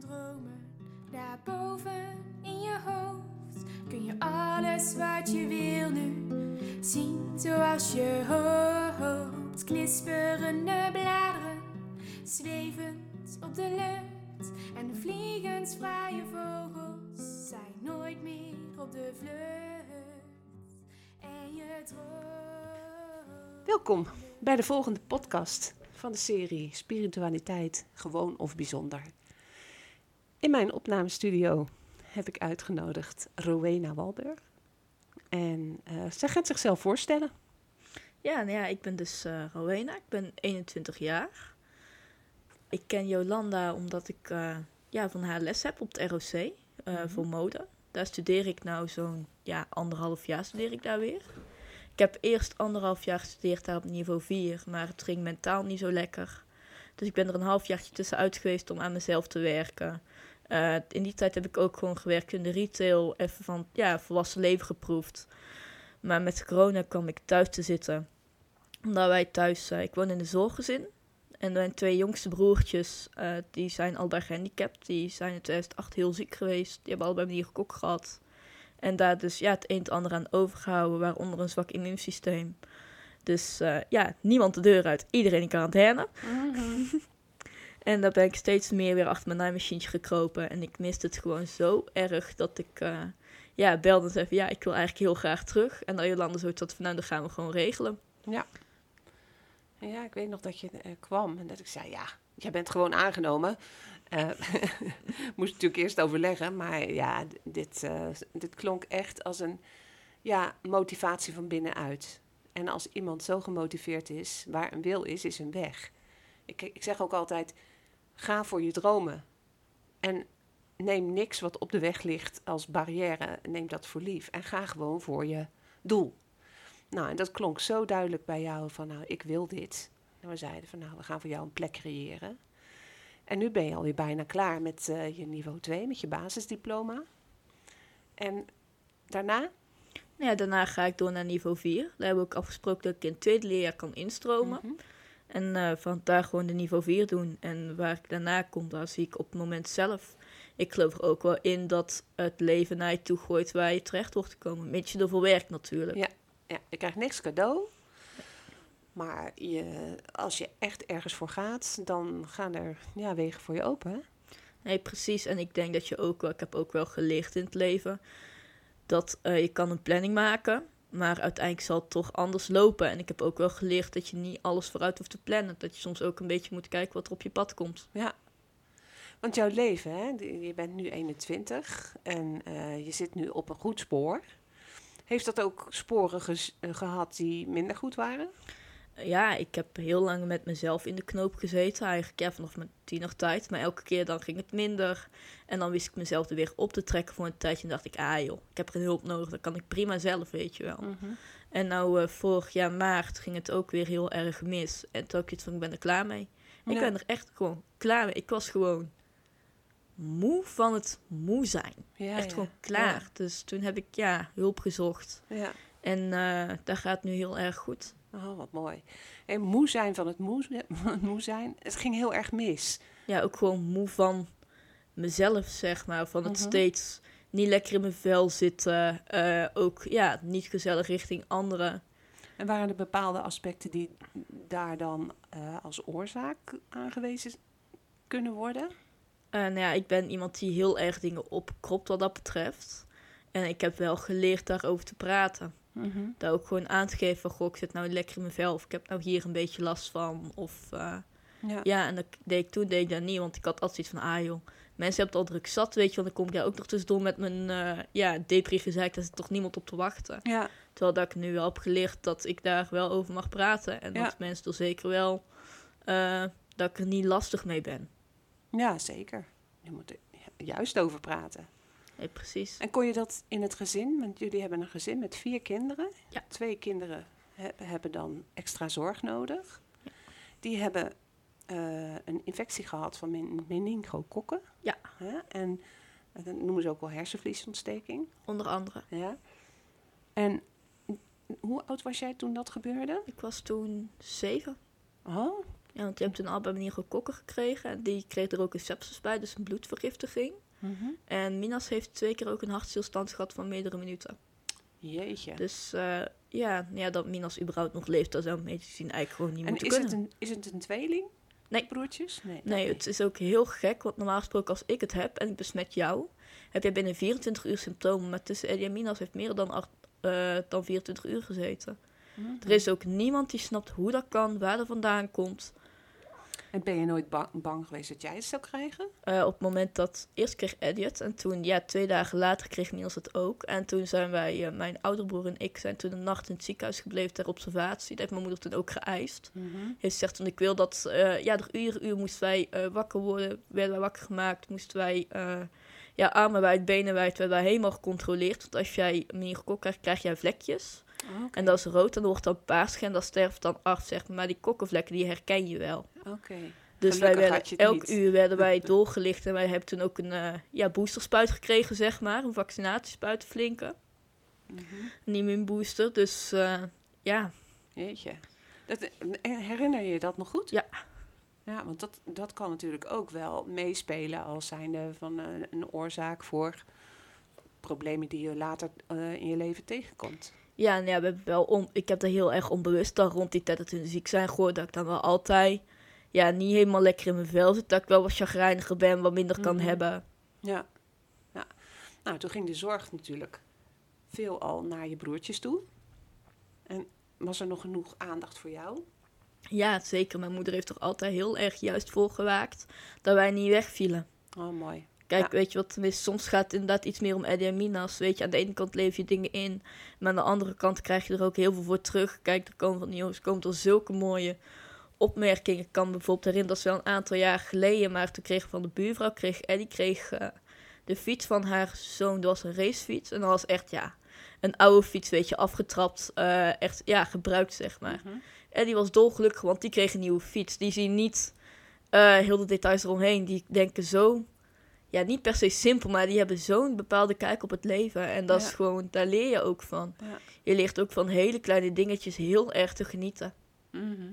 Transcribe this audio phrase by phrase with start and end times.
[0.00, 0.60] Dromen,
[1.10, 6.26] daarboven in je hoofd kun je alles wat je wil nu
[6.80, 9.64] zien zoals je hoopt.
[9.64, 11.62] Knisperende bladeren,
[12.22, 20.78] zwevend op de lucht en de vliegensvrije vogels zijn nooit meer op de vlucht.
[21.20, 23.66] En je droomt.
[23.66, 24.06] Welkom
[24.38, 29.02] bij de volgende podcast van de serie Spiritualiteit Gewoon of Bijzonder.
[30.40, 31.68] In mijn opnamestudio
[32.04, 34.38] heb ik uitgenodigd Rowena Walburg.
[35.28, 37.30] En eh, zij gaat zichzelf voorstellen.
[38.20, 39.96] Ja, nou ja, ik ben dus eh, Rowena.
[39.96, 41.54] Ik ben 21 jaar.
[42.68, 44.56] Ik ken Jolanda omdat ik eh,
[44.88, 46.52] ja, van haar les heb op het ROC
[46.84, 47.08] Mhm.
[47.08, 47.66] voor mode.
[47.90, 51.22] Daar studeer ik nou zo'n ja, anderhalf jaar studeer ik daar weer.
[51.92, 55.78] Ik heb eerst anderhalf jaar gestudeerd daar op niveau 4, maar het ging mentaal niet
[55.78, 56.44] zo lekker.
[56.94, 60.02] Dus ik ben er een halfjaartje tussenuit geweest om aan mezelf te werken.
[60.50, 63.98] Eh, in die tijd heb ik ook gewoon gewerkt in de retail, even van ja,
[63.98, 65.26] volwassen leven geproefd.
[66.00, 68.08] Maar met corona kwam ik thuis te zitten.
[68.84, 70.86] Omdat wij thuis, eh, ik woon in een zorggezin.
[71.38, 74.86] En mijn twee jongste broertjes, eh, die zijn allebei gehandicapt.
[74.86, 76.80] Die zijn in 2008 heel ziek geweest.
[76.82, 78.20] Die hebben allebei een kok gehad.
[78.78, 82.56] En daar dus ja, het een en het ander aan overgehouden, waaronder een zwak immuunsysteem.
[83.22, 86.08] Dus ja, niemand de deur uit, iedereen in quarantaine.
[87.82, 90.50] En daar ben ik steeds meer weer achter mijn naaimachientje gekropen.
[90.50, 93.02] En ik miste het gewoon zo erg dat ik eh,
[93.54, 95.82] ja, belde en zei van, ja, ik wil eigenlijk heel graag terug.
[95.82, 97.98] En dan Jolanda zoiets had van, nou, dan gaan we gewoon regelen.
[98.24, 98.46] Ja.
[99.78, 102.04] Ja, ik weet nog dat je eh, kwam en dat ik zei, ja,
[102.34, 103.56] jij bent gewoon aangenomen.
[104.08, 104.28] Eh
[105.36, 107.90] moest natuurlijk eerst overleggen, maar ja, dit,
[108.32, 109.60] dit klonk echt als een
[110.20, 112.20] ja, motivatie van binnenuit.
[112.52, 115.90] En als iemand zo gemotiveerd is, waar een wil is, is een weg.
[116.44, 117.54] Ik, ik zeg ook altijd,
[118.20, 119.24] ga voor je dromen.
[120.00, 120.26] En
[120.76, 124.28] neem niks wat op de weg ligt als barrière, neem dat voor lief.
[124.28, 125.46] En ga gewoon voor je
[125.80, 126.14] doel.
[126.88, 129.90] Nou, en dat klonk zo duidelijk bij jou van, nou, ik wil dit.
[130.20, 132.38] En we zeiden van, nou, we gaan voor jou een plek creëren.
[133.24, 137.02] En nu ben je alweer bijna klaar met eh, je niveau 2, met je basisdiploma.
[138.14, 138.46] En
[139.06, 139.38] daarna?
[139.38, 141.82] Nou Ja, daarna ga ik door naar niveau 4.
[141.82, 144.60] Daar hebben we ook afgesproken dat ik in het tweede leerjaar kan instromen.
[144.62, 144.72] Mhm.
[145.32, 147.36] En eh, van daar gewoon de niveau 4 doen.
[147.40, 150.16] En waar ik daarna kom, daar zie ik op het moment zelf.
[150.56, 153.82] Ik geloof er ook wel in dat het leven naar je toe gooit waar je
[153.82, 154.70] terecht wordt te komen.
[154.70, 155.96] Mits je ervoor werkt natuurlijk.
[155.96, 156.08] Ja.
[156.50, 157.68] Ja, je krijgt niks cadeau.
[158.92, 163.62] Maar je, als je echt ergens voor gaat, dan gaan er ja, wegen voor je
[163.62, 163.90] open.
[163.90, 163.98] Hè?
[164.62, 165.26] Nee, precies.
[165.26, 168.00] En ik denk dat je ook wel, ik heb ook wel geleerd in het leven,
[168.86, 172.88] dat eh, je kan een planning maken, maar uiteindelijk zal het toch anders lopen.
[172.88, 175.54] En ik heb ook wel geleerd dat je niet alles vooruit hoeft te plannen.
[175.58, 177.88] Dat je soms ook een beetje moet kijken wat er op je pad komt.
[177.92, 178.14] Ja.
[179.20, 180.06] Want jouw leven, hè,
[180.46, 184.20] je bent nu 21 en eh, je zit nu op een goed spoor.
[185.04, 188.28] Heeft dat ook sporen eh, gehad die minder goed waren?
[189.04, 191.86] Ja, ik heb heel lang met mezelf in de knoop gezeten.
[191.86, 193.50] Eigenlijk ja, vanaf mijn tienertijd.
[193.50, 195.08] Maar elke keer dan ging het minder.
[195.46, 197.62] En dan wist ik mezelf er weer op te trekken voor een tijdje.
[197.62, 199.28] En dacht ik, ah joh, ik heb geen hulp nodig.
[199.28, 200.78] Dat kan ik prima zelf, weet je wel.
[201.48, 204.84] En nou, eh, vorig jaar maart ging het ook weer heel erg mis.
[204.90, 206.28] En toen had ik iets van, ik ben er klaar mee.
[206.64, 208.14] Ik ben er echt gewoon klaar mee.
[208.14, 208.90] Ik was gewoon
[209.94, 211.74] moe van het moe zijn.
[211.94, 212.30] Ja, echt ja.
[212.30, 213.08] gewoon klaar.
[213.12, 215.22] Dus toen heb ik, ja, hulp gezocht.
[215.80, 217.94] En eh daar gaat het nu heel erg goed.
[218.14, 218.82] Oh, wat mooi.
[219.26, 220.64] En moe zijn van het moe,
[221.00, 222.80] moe zijn, het ging heel erg mis.
[223.04, 224.28] ja, ook gewoon moe van
[224.94, 226.06] mezelf, zeg maar.
[226.06, 226.42] Van het Mhm.
[226.42, 229.06] steeds niet lekker in mijn vel zitten.
[229.06, 231.82] eh, ook ja, niet gezellig richting anderen.
[232.36, 233.90] En waren er bepaalde aspecten die,
[234.48, 236.36] daar dan eh, als oorzaak
[236.68, 237.32] aangewezen
[238.06, 238.68] kunnen worden?
[239.30, 242.86] Eh, nou ja, ik ben iemand die heel erg dingen opkropt wat dat betreft.
[243.30, 245.54] En ik heb wel geleerd daarover te praten.
[246.18, 248.54] Daar ook gewoon aan te geven van, goh, ik zit nou lekker in mijn vel.
[248.54, 250.32] Of ik heb nou hier een beetje last van.
[250.34, 250.96] Of eh,
[251.46, 251.60] Ja.
[251.62, 253.18] ja, en dat deed ik toen deed ik dat niet.
[253.18, 254.40] Want ik had altijd iets van, ah joh,
[254.74, 255.94] mensen hebben het al druk zat, weet je.
[256.02, 258.94] Want dan kom ik daar ook nog tussendoor met mijn, eh ja, depri gezeik.
[258.94, 260.20] Daar zit toch niemand op te wachten.
[260.22, 260.48] Ja.
[260.72, 263.80] Terwijl dat ik nu wel heb geleerd dat ik daar wel over mag praten.
[263.82, 264.04] En Ja.
[264.04, 265.24] dat mensen er zeker wel,
[265.84, 266.24] eh,
[266.56, 267.88] dat ik er niet lastig mee ben.
[268.50, 269.24] ja, zeker.
[269.60, 269.96] Je moet er
[270.36, 271.46] juist over praten.
[272.00, 272.56] Nee, precies.
[272.58, 274.00] En kon je dat in het gezin?
[274.00, 275.90] Want jullie hebben een gezin met vier kinderen.
[276.08, 276.24] Ja.
[276.28, 279.60] Twee kinderen he- hebben dan extra zorg nodig.
[280.40, 280.92] Die hebben
[281.46, 284.40] eh, een infectie gehad van men- meningokokken.
[284.60, 284.76] Ja.
[284.96, 285.18] Hè?
[285.28, 285.60] En
[286.12, 288.06] eh, dat noemen ze ook wel hersenvliesontsteking.
[288.24, 288.82] Onder andere.
[288.88, 289.16] Ja.
[290.12, 290.42] En
[291.40, 293.02] hoe oud was jij toen dat gebeurde?
[293.06, 294.56] Ik was toen zeven.
[295.04, 297.70] Oh, Ja, want je hebt toen al bij meneer kokken gekregen.
[297.70, 300.32] En die kreeg er ook een sepsis bij, dus een bloedvergiftiging.
[301.04, 304.18] En Minas heeft twee keer ook een hartstilstand gehad van meerdere minuten.
[304.78, 305.34] jeetje.
[305.34, 309.32] Dus eh, ja, ja, dat Minas überhaupt nog leeft, dat zou medisch gezien eigenlijk gewoon
[309.32, 309.90] niet en moeten is kunnen.
[309.90, 311.04] het, een, is het een tweeling?
[311.48, 311.66] Nee.
[311.66, 312.20] Broertjes?
[312.22, 312.40] Nee.
[312.44, 315.36] Nee, het is ook heel gek, want normaal gesproken als ik het heb en ik
[315.36, 316.06] besmet jou,
[316.50, 318.10] heb jij binnen 24 uur symptomen.
[318.10, 319.68] Maar tussen Eddie en Minas heeft meer dan, acht,
[320.00, 321.78] eh, dan 24 uur gezeten.
[322.14, 322.28] Mhm.
[322.44, 325.52] Er is ook niemand die snapt hoe dat kan, waar dat vandaan komt.
[326.50, 328.88] En ben je nooit bang, bang geweest dat jij het zou krijgen?
[329.00, 332.48] Eh, op het moment dat eerst kreeg Eddie het en toen, ja, twee dagen later
[332.48, 333.42] kreeg Niels het ook.
[333.42, 336.34] En toen zijn wij, eh, mijn ouder broer en ik, zijn toen een nacht in
[336.34, 337.88] het ziekenhuis gebleven ter observatie.
[337.88, 339.30] Dat heeft mijn moeder toen ook geëist.
[339.78, 343.42] Heeft gezegd, toen ik wil dat, eh, ja, door uren uur moesten wij wakker worden,
[343.46, 345.08] werden wij wakker gemaakt, moesten wij,
[345.94, 348.40] ja, armen wijd, benen wijd, werden wij helemaal gecontroleerd.
[348.40, 350.82] Want als jij meningokok krijgt, krijg jij vlekjes.
[351.24, 351.38] Oké.
[351.38, 354.08] En dat is rood en dat wordt dan paars en dat sterft dan af, zeg
[354.08, 354.16] maar.
[354.16, 355.86] Maar die kokkenvlekken, die herken je wel.
[356.06, 356.34] Oké.
[356.78, 357.90] Dus Gelukkig wij werden, elk niet.
[357.90, 362.00] uur werden wij doorgelicht en wij hebben toen ook een eh, ja, boosterspuit gekregen, zeg
[362.00, 362.24] maar.
[362.24, 363.74] Een vaccinatiespuit, flinke.
[364.46, 364.64] Mhm.
[365.04, 365.92] Een immuunbooster.
[365.92, 366.62] Dus eh,
[367.02, 367.30] ja,
[367.74, 368.12] Jeetje.
[368.66, 368.78] Dat,
[369.22, 370.50] eh, herinner je dat nog goed?
[370.50, 370.66] Ja.
[371.44, 375.18] Ja, want dat, dat kan natuurlijk ook wel meespelen als zijnde van
[375.50, 376.64] een oorzaak voor
[377.60, 378.70] problemen die je later
[379.18, 380.32] in je leven tegenkomt.
[380.60, 383.58] Ja, we hebben wel on, ik heb er heel erg onbewust dan rond die tijd
[383.58, 384.54] dat hun ziek zijn gehoord.
[384.54, 385.60] Dat ik dan wel altijd
[386.10, 387.68] ja, niet helemaal lekker in mijn vel zit.
[387.68, 389.64] Dat ik wel wat chagrijniger ben, wat minder kan Mhm.
[389.64, 390.04] hebben.
[390.40, 390.66] Ja.
[391.34, 391.46] ja.
[392.04, 393.40] Nou, toen ging de zorg natuurlijk
[394.08, 395.60] veelal naar je broertjes toe.
[396.66, 396.86] En
[397.16, 398.80] was er nog genoeg aandacht voor jou?
[399.40, 400.18] Ja, zeker.
[400.18, 402.66] Mijn moeder heeft er altijd heel erg juist voor gewaakt
[403.02, 404.06] dat wij niet wegvielen.
[404.38, 404.86] Oh, mooi.
[405.10, 405.38] Kijk, Ja.
[405.38, 407.98] weet je wat, tenminste, soms gaat het inderdaad iets meer om Eddie en Minas.
[407.98, 409.62] Weet je, aan de ene kant leef je dingen in,
[409.98, 412.18] maar aan de andere kant krijg je er ook heel veel voor terug.
[412.22, 414.36] Kijk, er komen van die jongens komt er zulke mooie
[414.96, 415.60] opmerkingen.
[415.60, 418.62] Ik kan bijvoorbeeld herinneren, dat is wel een aantal jaar geleden, maar toen kreeg van
[418.62, 420.28] de buurvrouw, kreeg Eddie kreeg, eh,
[420.84, 423.10] de fiets van haar zoon, dat was een racefiets.
[423.10, 423.94] En dat was echt, ja,
[424.40, 428.00] een oude fiets, weet je, afgetrapt, eh, echt, ja, gebruikt, zeg maar.
[428.04, 428.14] Mhm.
[428.50, 430.56] Eddie was dolgelukkig, want die kreeg een nieuwe fiets.
[430.56, 431.34] Die zien niet
[431.90, 433.24] eh, heel de details eromheen.
[433.24, 434.24] Die denken zo,
[434.90, 438.06] ja, niet per se simpel, maar die hebben zo'n bepaalde kijk op het leven.
[438.06, 438.46] En dat Ja.
[438.46, 439.94] is gewoon, daar leer je ook van.
[440.00, 440.18] Ja.
[440.42, 443.34] Je leert ook van hele kleine dingetjes heel erg te genieten.
[443.70, 444.12] Mhm.